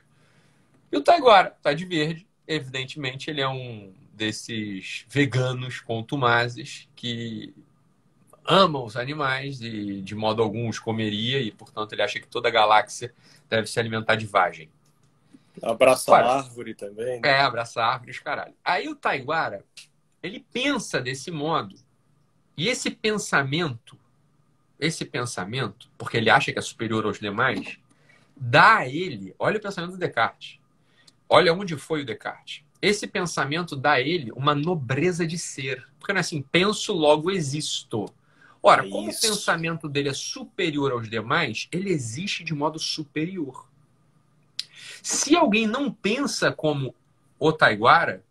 E 0.91 0.97
o 0.97 1.01
Taiguara 1.01 1.57
tá 1.61 1.73
de 1.73 1.83
verde, 1.83 2.27
evidentemente, 2.47 3.29
ele 3.29 3.41
é 3.41 3.47
um 3.47 3.91
desses 4.13 5.05
veganos 5.09 5.79
contumazes 5.79 6.87
que 6.95 7.53
ama 8.45 8.81
os 8.81 8.95
animais 8.95 9.59
e 9.61 10.01
de 10.01 10.15
modo 10.15 10.41
algum 10.41 10.69
os 10.69 10.79
comeria 10.79 11.39
e, 11.39 11.51
portanto, 11.51 11.93
ele 11.93 12.01
acha 12.01 12.19
que 12.19 12.27
toda 12.27 12.47
a 12.47 12.51
galáxia 12.51 13.13
deve 13.49 13.67
se 13.67 13.79
alimentar 13.79 14.15
de 14.15 14.25
vagem. 14.25 14.69
Abraça 15.61 16.15
a 16.15 16.37
árvore 16.37 16.73
também. 16.73 17.19
Né? 17.21 17.29
É, 17.29 17.41
abraça 17.41 17.83
árvores, 17.83 18.19
caralho. 18.19 18.53
Aí 18.63 18.87
o 18.87 18.95
Taiguara, 18.95 19.63
ele 20.21 20.45
pensa 20.51 21.01
desse 21.01 21.31
modo. 21.31 21.75
E 22.57 22.67
esse 22.67 22.91
pensamento, 22.91 23.97
esse 24.79 25.05
pensamento, 25.05 25.89
porque 25.97 26.17
ele 26.17 26.29
acha 26.29 26.51
que 26.51 26.59
é 26.59 26.61
superior 26.61 27.05
aos 27.05 27.19
demais, 27.19 27.77
dá 28.35 28.77
a 28.77 28.87
ele, 28.87 29.33
olha 29.39 29.57
o 29.57 29.61
pensamento 29.61 29.91
do 29.91 29.97
Descartes. 29.97 30.59
Olha 31.27 31.53
onde 31.53 31.75
foi 31.77 32.01
o 32.01 32.05
Descartes. 32.05 32.63
esse 32.81 33.07
pensamento 33.07 33.75
dá 33.75 33.93
a 33.93 34.01
ele 34.01 34.31
uma 34.33 34.53
nobreza 34.53 35.25
de 35.25 35.37
ser. 35.37 35.87
Porque 35.97 36.13
não 36.13 36.19
é 36.19 36.21
assim, 36.21 36.41
penso, 36.41 36.93
logo 36.93 37.31
existo. 37.31 38.05
Ora, 38.67 38.83
é 38.83 38.89
como 38.89 39.11
o 39.11 39.21
pensamento 39.21 39.87
dele 39.87 40.09
é 40.09 40.13
superior 40.13 40.91
aos 40.91 41.07
demais, 41.07 41.67
ele 41.71 41.91
existe 41.91 42.43
de 42.43 42.51
modo 42.51 42.79
superior. 42.79 43.69
Se 45.03 45.35
alguém 45.35 45.67
não 45.67 45.93
pensa 45.93 46.51
como 46.51 46.95
o 47.37 47.53
Taiguara, 47.53 48.25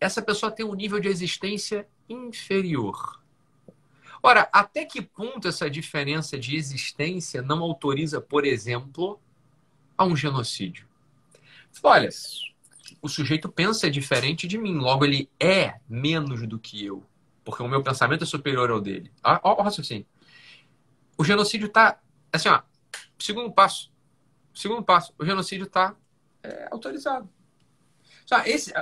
essa 0.00 0.20
pessoa 0.20 0.50
tem 0.50 0.66
um 0.66 0.74
nível 0.74 0.98
de 0.98 1.06
existência 1.06 1.86
inferior. 2.08 3.22
Ora, 4.20 4.48
até 4.52 4.84
que 4.84 5.00
ponto 5.00 5.46
essa 5.46 5.70
diferença 5.70 6.36
de 6.36 6.56
existência 6.56 7.40
não 7.40 7.62
autoriza, 7.62 8.20
por 8.20 8.44
exemplo, 8.44 9.20
a 9.96 10.04
um 10.04 10.16
genocídio? 10.16 10.88
Olha, 11.80 12.08
o 13.00 13.08
sujeito 13.08 13.48
pensa 13.48 13.88
diferente 13.88 14.48
de 14.48 14.58
mim, 14.58 14.78
logo 14.78 15.04
ele 15.04 15.30
é 15.38 15.78
menos 15.88 16.44
do 16.44 16.58
que 16.58 16.84
eu, 16.84 17.04
porque 17.44 17.62
o 17.62 17.68
meu 17.68 17.82
pensamento 17.82 18.24
é 18.24 18.26
superior 18.26 18.70
ao 18.70 18.80
dele. 18.80 19.12
Olha 19.22 19.40
o 19.42 19.62
raciocínio. 19.62 20.06
O 21.16 21.24
genocídio 21.24 21.66
está, 21.66 22.00
assim, 22.32 22.48
ó, 22.48 22.62
segundo 23.18 23.52
passo, 23.52 23.92
segundo 24.54 24.82
passo, 24.82 25.14
o 25.18 25.24
genocídio 25.24 25.66
está 25.66 25.94
é, 26.42 26.68
autorizado. 26.70 27.28
Esse, 28.46 28.72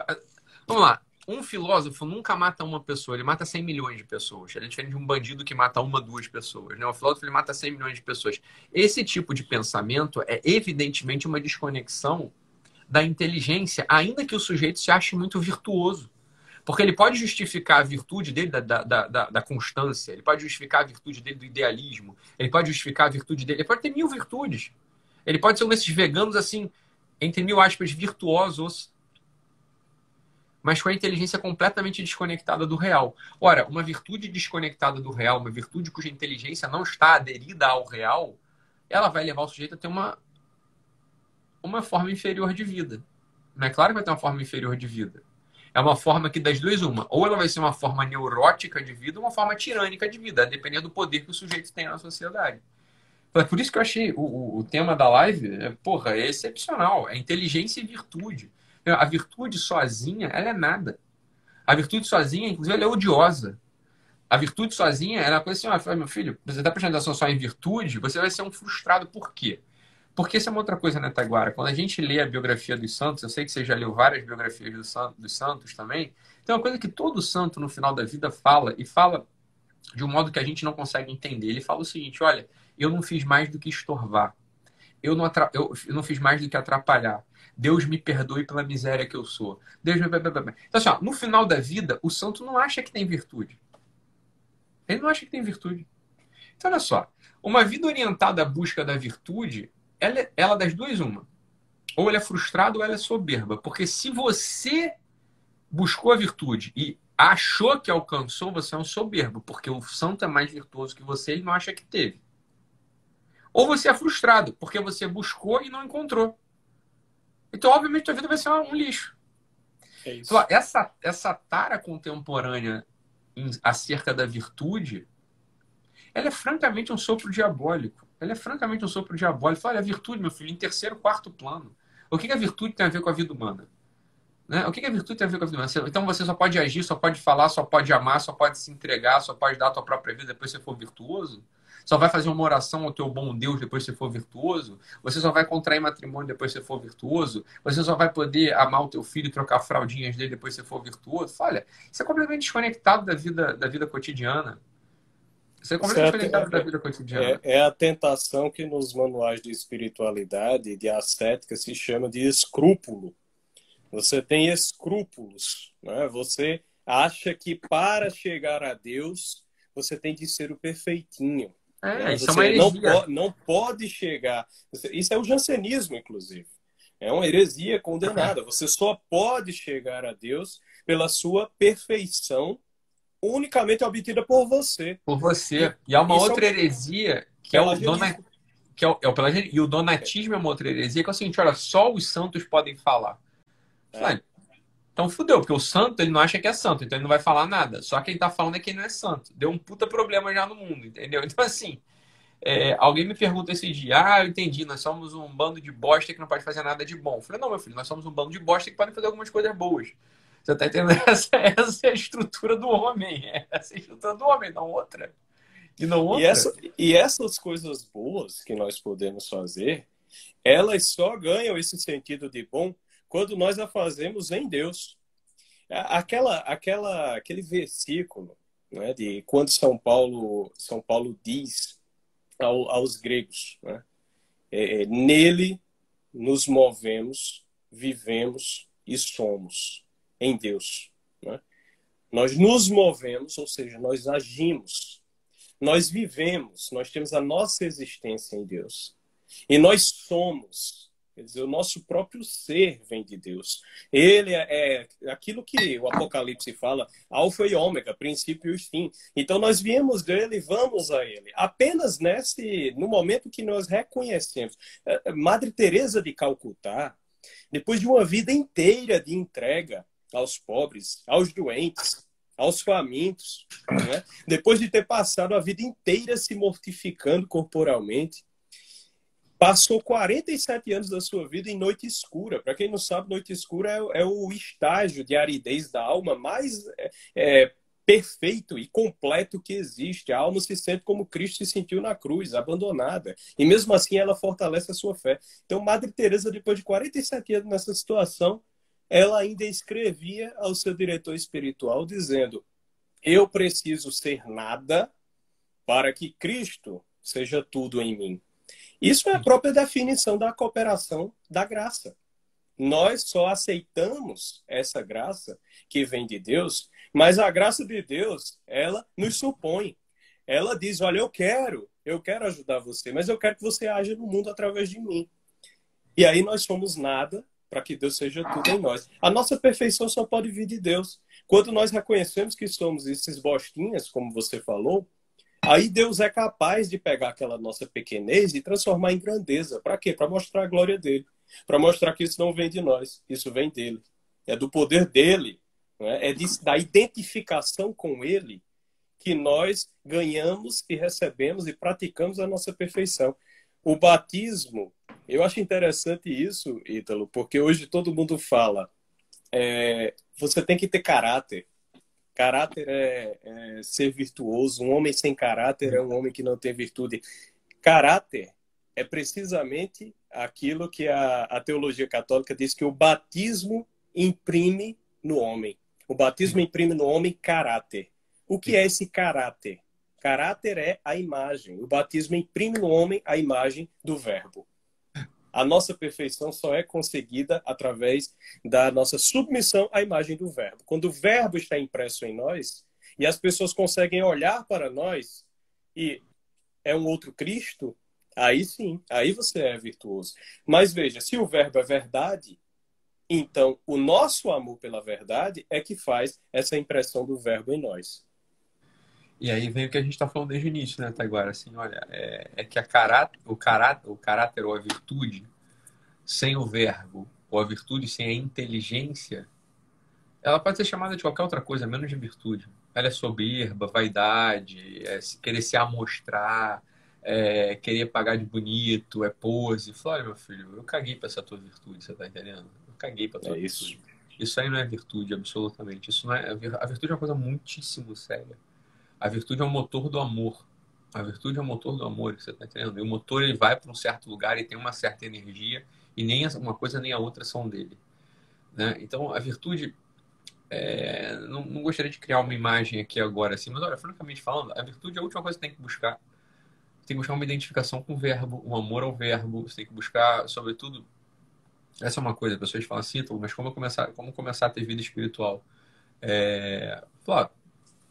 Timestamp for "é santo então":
196.48-196.96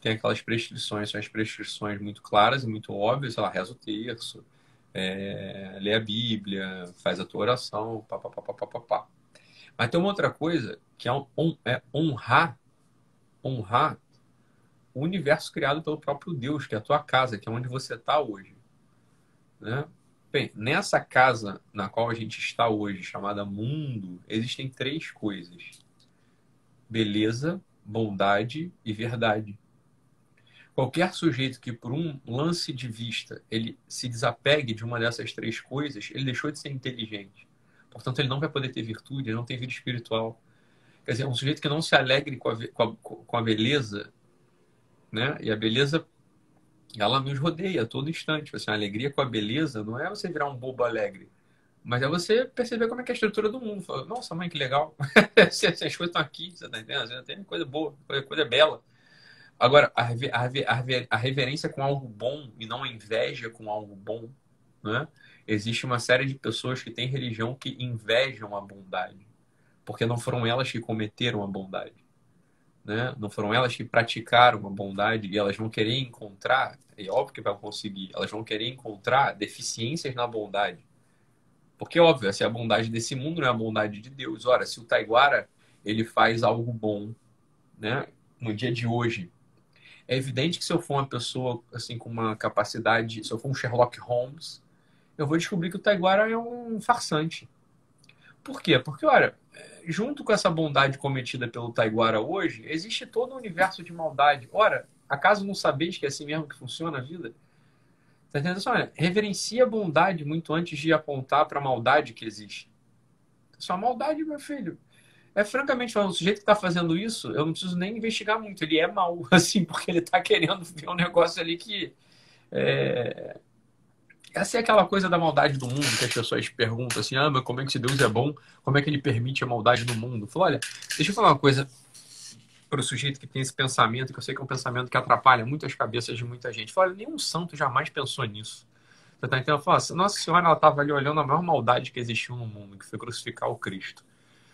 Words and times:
tem 0.02 0.12
aquelas 0.12 0.42
prescrições, 0.42 1.10
são 1.10 1.20
as 1.20 1.28
prescrições 1.28 2.00
muito 2.00 2.20
claras 2.20 2.64
e 2.64 2.66
muito 2.66 2.92
óbvias, 2.92 3.34
sei 3.34 3.42
lá, 3.42 3.48
reza 3.48 3.70
o 3.70 3.76
terço, 3.76 4.44
é, 4.92 5.78
lê 5.80 5.94
a 5.94 6.00
Bíblia, 6.00 6.92
faz 6.96 7.20
a 7.20 7.24
tua 7.24 7.42
oração, 7.42 8.04
pá, 8.08 8.18
pá, 8.18 8.28
pá, 8.28 8.42
pá, 8.42 8.66
pá, 8.66 8.80
pá. 8.80 9.06
Mas 9.78 9.88
tem 9.88 10.00
uma 10.00 10.08
outra 10.08 10.28
coisa 10.28 10.76
que 10.98 11.08
é, 11.08 11.12
é 11.64 11.82
honrar, 11.94 12.58
honrar 13.44 13.96
o 14.92 15.02
universo 15.02 15.52
criado 15.52 15.80
pelo 15.80 15.98
próprio 15.98 16.34
Deus, 16.34 16.66
que 16.66 16.74
é 16.74 16.78
a 16.78 16.82
tua 16.82 16.98
casa, 16.98 17.38
que 17.38 17.48
é 17.48 17.52
onde 17.52 17.68
você 17.68 17.94
está 17.94 18.20
hoje. 18.20 18.56
Né? 19.60 19.84
Bem, 20.32 20.50
nessa 20.52 20.98
casa 20.98 21.60
na 21.72 21.88
qual 21.88 22.10
a 22.10 22.14
gente 22.14 22.40
está 22.40 22.68
hoje, 22.68 23.04
chamada 23.04 23.44
mundo, 23.44 24.20
existem 24.28 24.68
três 24.68 25.12
coisas: 25.12 25.78
beleza, 26.90 27.62
bondade 27.84 28.72
e 28.84 28.92
verdade. 28.92 29.56
Qualquer 30.74 31.12
sujeito 31.12 31.60
que, 31.60 31.72
por 31.72 31.92
um 31.92 32.18
lance 32.26 32.72
de 32.72 32.88
vista, 32.88 33.42
ele 33.50 33.78
se 33.86 34.08
desapegue 34.08 34.72
de 34.72 34.84
uma 34.84 34.98
dessas 34.98 35.32
três 35.32 35.60
coisas, 35.60 36.10
ele 36.12 36.24
deixou 36.24 36.50
de 36.50 36.58
ser 36.58 36.70
inteligente. 36.70 37.46
Portanto, 37.90 38.20
ele 38.20 38.28
não 38.28 38.40
vai 38.40 38.48
poder 38.48 38.70
ter 38.70 38.82
virtude, 38.82 39.28
ele 39.28 39.36
não 39.36 39.44
tem 39.44 39.58
vida 39.58 39.70
espiritual. 39.70 40.40
Quer 41.04 41.12
dizer, 41.12 41.26
um 41.26 41.34
sujeito 41.34 41.60
que 41.60 41.68
não 41.68 41.82
se 41.82 41.94
alegre 41.94 42.36
com 42.38 42.48
a, 42.48 42.68
com 42.68 42.82
a, 42.82 42.96
com 42.96 43.36
a 43.36 43.42
beleza, 43.42 44.12
né? 45.10 45.36
E 45.42 45.50
a 45.50 45.56
beleza, 45.56 46.06
ela 46.98 47.20
nos 47.20 47.38
rodeia 47.38 47.82
a 47.82 47.86
todo 47.86 48.08
instante. 48.08 48.56
Assim, 48.56 48.70
a 48.70 48.74
alegria 48.74 49.10
com 49.10 49.20
a 49.20 49.26
beleza 49.26 49.84
não 49.84 49.98
é 49.98 50.08
você 50.08 50.28
virar 50.28 50.48
um 50.48 50.56
bobo 50.56 50.84
alegre, 50.84 51.28
mas 51.84 52.02
é 52.02 52.08
você 52.08 52.46
perceber 52.46 52.88
como 52.88 53.02
é 53.02 53.04
que 53.04 53.10
é 53.10 53.12
a 53.12 53.16
estrutura 53.16 53.50
do 53.50 53.60
mundo. 53.60 53.82
Fala, 53.82 54.06
Nossa, 54.06 54.34
mãe, 54.34 54.48
que 54.48 54.56
legal. 54.56 54.96
Essas 55.36 55.78
coisas 55.78 56.00
estão 56.00 56.22
aqui, 56.22 56.50
você 56.52 56.66
tá 56.66 56.78
entendendo? 56.80 57.22
Tem 57.24 57.44
coisa 57.44 57.66
boa, 57.66 57.94
coisa 58.26 58.44
bela. 58.46 58.82
Agora, 59.58 59.92
a, 59.94 60.08
a, 60.08 60.84
a, 61.10 61.16
reverência 61.16 61.68
com 61.68 61.82
algo 61.82 62.08
bom 62.08 62.50
e 62.58 62.66
não 62.66 62.82
a 62.82 62.88
inveja 62.88 63.48
com 63.48 63.70
algo 63.70 63.94
bom, 63.94 64.28
né? 64.82 65.06
Existe 65.46 65.86
uma 65.86 65.98
série 65.98 66.24
de 66.24 66.34
pessoas 66.34 66.82
que 66.82 66.90
têm 66.90 67.08
religião 67.08 67.54
que 67.54 67.76
invejam 67.78 68.56
a 68.56 68.60
bondade, 68.60 69.26
porque 69.84 70.06
não 70.06 70.16
foram 70.18 70.46
elas 70.46 70.70
que 70.70 70.80
cometeram 70.80 71.42
a 71.42 71.46
bondade, 71.46 72.04
né? 72.84 73.14
Não 73.18 73.30
foram 73.30 73.54
elas 73.54 73.74
que 73.74 73.84
praticaram 73.84 74.66
a 74.66 74.70
bondade 74.70 75.28
e 75.28 75.38
elas 75.38 75.56
vão 75.56 75.68
querer 75.68 75.98
encontrar, 75.98 76.78
é 76.96 77.08
óbvio 77.10 77.34
que 77.34 77.40
vão 77.40 77.56
conseguir, 77.56 78.10
elas 78.14 78.30
vão 78.30 78.44
querer 78.44 78.68
encontrar 78.68 79.32
deficiências 79.32 80.14
na 80.14 80.26
bondade, 80.26 80.84
Porque, 81.78 81.98
óbvio, 82.00 82.28
essa 82.28 82.44
é 82.44 82.46
a 82.46 82.50
bondade 82.50 82.88
desse 82.90 83.14
mundo, 83.16 83.40
não 83.40 83.48
é 83.48 83.50
a 83.50 83.54
bondade 83.54 84.00
de 84.00 84.10
Deus. 84.10 84.46
Ora, 84.46 84.64
se 84.66 84.78
o 84.80 84.84
Taiguara 84.84 85.48
ele 85.84 86.04
faz 86.04 86.42
algo 86.44 86.72
bom 86.72 87.12
né, 87.78 88.06
no 88.40 88.54
dia 88.54 88.72
de 88.72 88.86
hoje, 88.86 89.32
é 90.06 90.16
evidente 90.16 90.58
que 90.58 90.64
se 90.64 90.72
eu 90.72 90.80
for 90.80 90.94
uma 90.94 91.06
pessoa 91.06 91.62
assim 91.72 91.96
com 91.96 92.10
uma 92.10 92.36
capacidade, 92.36 93.24
se 93.24 93.32
eu 93.32 93.38
for 93.38 93.48
um 93.48 93.54
Sherlock 93.54 93.98
Holmes, 94.00 94.62
eu 95.16 95.26
vou 95.26 95.36
descobrir 95.36 95.70
que 95.70 95.76
o 95.76 95.80
Taiguara 95.80 96.30
é 96.30 96.36
um 96.36 96.80
farsante. 96.80 97.48
Por 98.42 98.60
quê? 98.60 98.78
Porque, 98.78 99.06
olha, 99.06 99.34
junto 99.86 100.24
com 100.24 100.32
essa 100.32 100.50
bondade 100.50 100.98
cometida 100.98 101.46
pelo 101.46 101.72
Taiguara 101.72 102.20
hoje, 102.20 102.64
existe 102.66 103.06
todo 103.06 103.34
um 103.34 103.36
universo 103.36 103.82
de 103.82 103.92
maldade. 103.92 104.48
Ora, 104.52 104.88
acaso 105.08 105.46
não 105.46 105.54
sabeis 105.54 105.96
que 105.98 106.04
é 106.04 106.08
assim 106.08 106.26
mesmo 106.26 106.48
que 106.48 106.56
funciona 106.56 106.98
a 106.98 107.00
vida? 107.00 107.32
Tá 108.30 108.38
entendendo? 108.38 108.56
Assim, 108.56 108.70
olha, 108.70 108.90
reverencia 108.94 109.62
a 109.62 109.66
bondade 109.66 110.24
muito 110.24 110.54
antes 110.54 110.78
de 110.78 110.92
apontar 110.92 111.46
para 111.46 111.60
a 111.60 111.62
maldade 111.62 112.14
que 112.14 112.24
existe. 112.24 112.70
Só 113.58 113.76
maldade, 113.76 114.24
meu 114.24 114.40
filho. 114.40 114.78
É 115.34 115.44
francamente 115.44 115.96
o 115.98 116.12
sujeito 116.12 116.36
que 116.36 116.42
está 116.42 116.54
fazendo 116.54 116.96
isso, 116.96 117.28
eu 117.28 117.46
não 117.46 117.52
preciso 117.52 117.76
nem 117.76 117.96
investigar 117.96 118.38
muito. 118.38 118.62
Ele 118.62 118.78
é 118.78 118.86
mal, 118.86 119.26
assim, 119.30 119.64
porque 119.64 119.90
ele 119.90 120.00
está 120.00 120.20
querendo 120.20 120.62
ver 120.62 120.88
um 120.88 120.94
negócio 120.94 121.40
ali 121.40 121.56
que. 121.56 121.92
É... 122.50 123.38
Essa 124.34 124.56
é 124.56 124.60
aquela 124.60 124.86
coisa 124.86 125.10
da 125.10 125.18
maldade 125.18 125.58
do 125.58 125.66
mundo 125.66 125.86
que 125.98 126.04
as 126.06 126.12
pessoas 126.12 126.48
perguntam 126.48 127.00
assim: 127.00 127.16
ah, 127.16 127.30
mas 127.30 127.42
como 127.42 127.60
é 127.60 127.66
que 127.66 127.72
se 127.72 127.78
Deus 127.78 128.00
é 128.00 128.08
bom? 128.08 128.34
Como 128.62 128.78
é 128.78 128.82
que 128.82 128.88
ele 128.88 129.00
permite 129.00 129.44
a 129.44 129.46
maldade 129.46 129.84
do 129.84 129.94
mundo? 129.94 130.26
Falo, 130.26 130.46
olha, 130.46 130.60
deixa 130.96 131.10
eu 131.10 131.14
falar 131.14 131.28
uma 131.28 131.38
coisa 131.38 131.68
para 132.72 132.80
o 132.80 132.82
sujeito 132.82 133.20
que 133.20 133.26
tem 133.26 133.42
esse 133.42 133.52
pensamento, 133.52 134.14
que 134.14 134.18
eu 134.18 134.22
sei 134.22 134.34
que 134.34 134.40
é 134.40 134.44
um 134.44 134.46
pensamento 134.46 134.90
que 134.90 134.96
atrapalha 134.96 135.44
muito 135.44 135.66
as 135.66 135.74
cabeças 135.74 136.16
de 136.16 136.24
muita 136.24 136.50
gente. 136.50 136.72
Fala, 136.72 136.94
nenhum 136.94 137.18
santo 137.18 137.54
jamais 137.54 137.90
pensou 137.90 138.24
nisso. 138.24 138.66
Você 139.20 139.28
tá 139.28 139.38
entendendo? 139.38 139.62
Fala, 139.62 139.78
Nossa 139.90 140.18
Senhora, 140.18 140.46
ela 140.46 140.54
estava 140.54 140.80
ali 140.80 140.90
olhando 140.90 141.20
a 141.20 141.26
maior 141.26 141.42
maldade 141.42 141.92
que 141.92 142.00
existiu 142.00 142.34
no 142.34 142.46
mundo, 142.46 142.78
que 142.78 142.86
foi 142.86 142.98
crucificar 142.98 143.50
o 143.50 143.56
Cristo. 143.56 144.02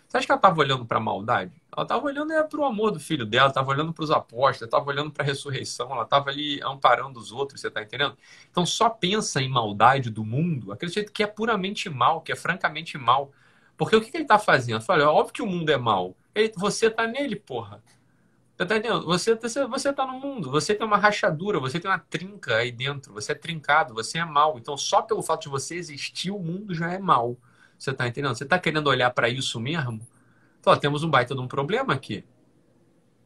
Você 0.09 0.17
acha 0.17 0.25
que 0.25 0.31
ela 0.31 0.39
estava 0.39 0.59
olhando 0.59 0.85
para 0.87 0.97
a 0.97 0.99
maldade? 1.01 1.51
Ela 1.71 1.83
estava 1.83 2.03
olhando 2.03 2.33
é, 2.33 2.41
para 2.43 2.59
o 2.59 2.65
amor 2.65 2.89
do 2.89 2.99
filho 2.99 3.27
dela, 3.27 3.49
estava 3.49 3.69
olhando 3.69 3.93
para 3.93 4.03
os 4.03 4.09
apóstolos, 4.09 4.63
estava 4.63 4.89
olhando 4.89 5.11
para 5.11 5.23
a 5.23 5.25
ressurreição, 5.25 5.91
ela 5.91 6.01
estava 6.01 6.31
ali 6.31 6.59
amparando 6.63 7.19
os 7.19 7.31
outros, 7.31 7.61
você 7.61 7.67
está 7.67 7.83
entendendo? 7.83 8.17
Então 8.49 8.65
só 8.65 8.89
pensa 8.89 9.39
em 9.39 9.47
maldade 9.47 10.09
do 10.09 10.25
mundo, 10.25 10.75
jeito 10.87 11.11
que 11.11 11.21
é 11.21 11.27
puramente 11.27 11.91
mal, 11.91 12.21
que 12.21 12.31
é 12.31 12.35
francamente 12.35 12.97
mal. 12.97 13.31
Porque 13.77 13.95
o 13.95 14.01
que, 14.01 14.09
que 14.09 14.17
ele 14.17 14.23
está 14.23 14.39
fazendo? 14.39 14.81
Fala, 14.81 15.03
é 15.03 15.05
óbvio 15.05 15.33
que 15.33 15.41
o 15.43 15.47
mundo 15.47 15.69
é 15.69 15.77
mal. 15.77 16.15
Ele, 16.33 16.51
você 16.57 16.87
está 16.87 17.05
nele, 17.05 17.35
porra. 17.35 17.81
Você 18.57 18.65
tá 18.65 18.77
entendendo? 18.77 19.05
Você, 19.05 19.35
você, 19.35 19.65
você 19.67 19.93
tá 19.93 20.05
no 20.07 20.19
mundo, 20.19 20.51
você 20.51 20.75
tem 20.75 20.85
uma 20.85 20.97
rachadura, 20.97 21.59
você 21.59 21.79
tem 21.79 21.89
uma 21.89 21.99
trinca 21.99 22.55
aí 22.57 22.71
dentro, 22.71 23.13
você 23.13 23.31
é 23.33 23.35
trincado, 23.35 23.93
você 23.93 24.17
é 24.17 24.25
mal. 24.25 24.57
Então, 24.57 24.75
só 24.75 25.01
pelo 25.03 25.21
fato 25.21 25.43
de 25.43 25.49
você 25.49 25.75
existir, 25.75 26.31
o 26.31 26.39
mundo 26.39 26.73
já 26.73 26.91
é 26.91 26.99
mal. 26.99 27.37
Você 27.79 27.91
está 27.91 28.07
entendendo? 28.07 28.35
Você 28.35 28.43
está 28.43 28.59
querendo 28.59 28.87
olhar 28.87 29.09
para 29.11 29.29
isso 29.29 29.59
mesmo? 29.59 30.05
Então, 30.59 30.73
ó, 30.73 30.75
temos 30.75 31.01
um 31.01 31.09
baita 31.09 31.33
de 31.33 31.39
um 31.39 31.47
problema 31.47 31.93
aqui. 31.93 32.25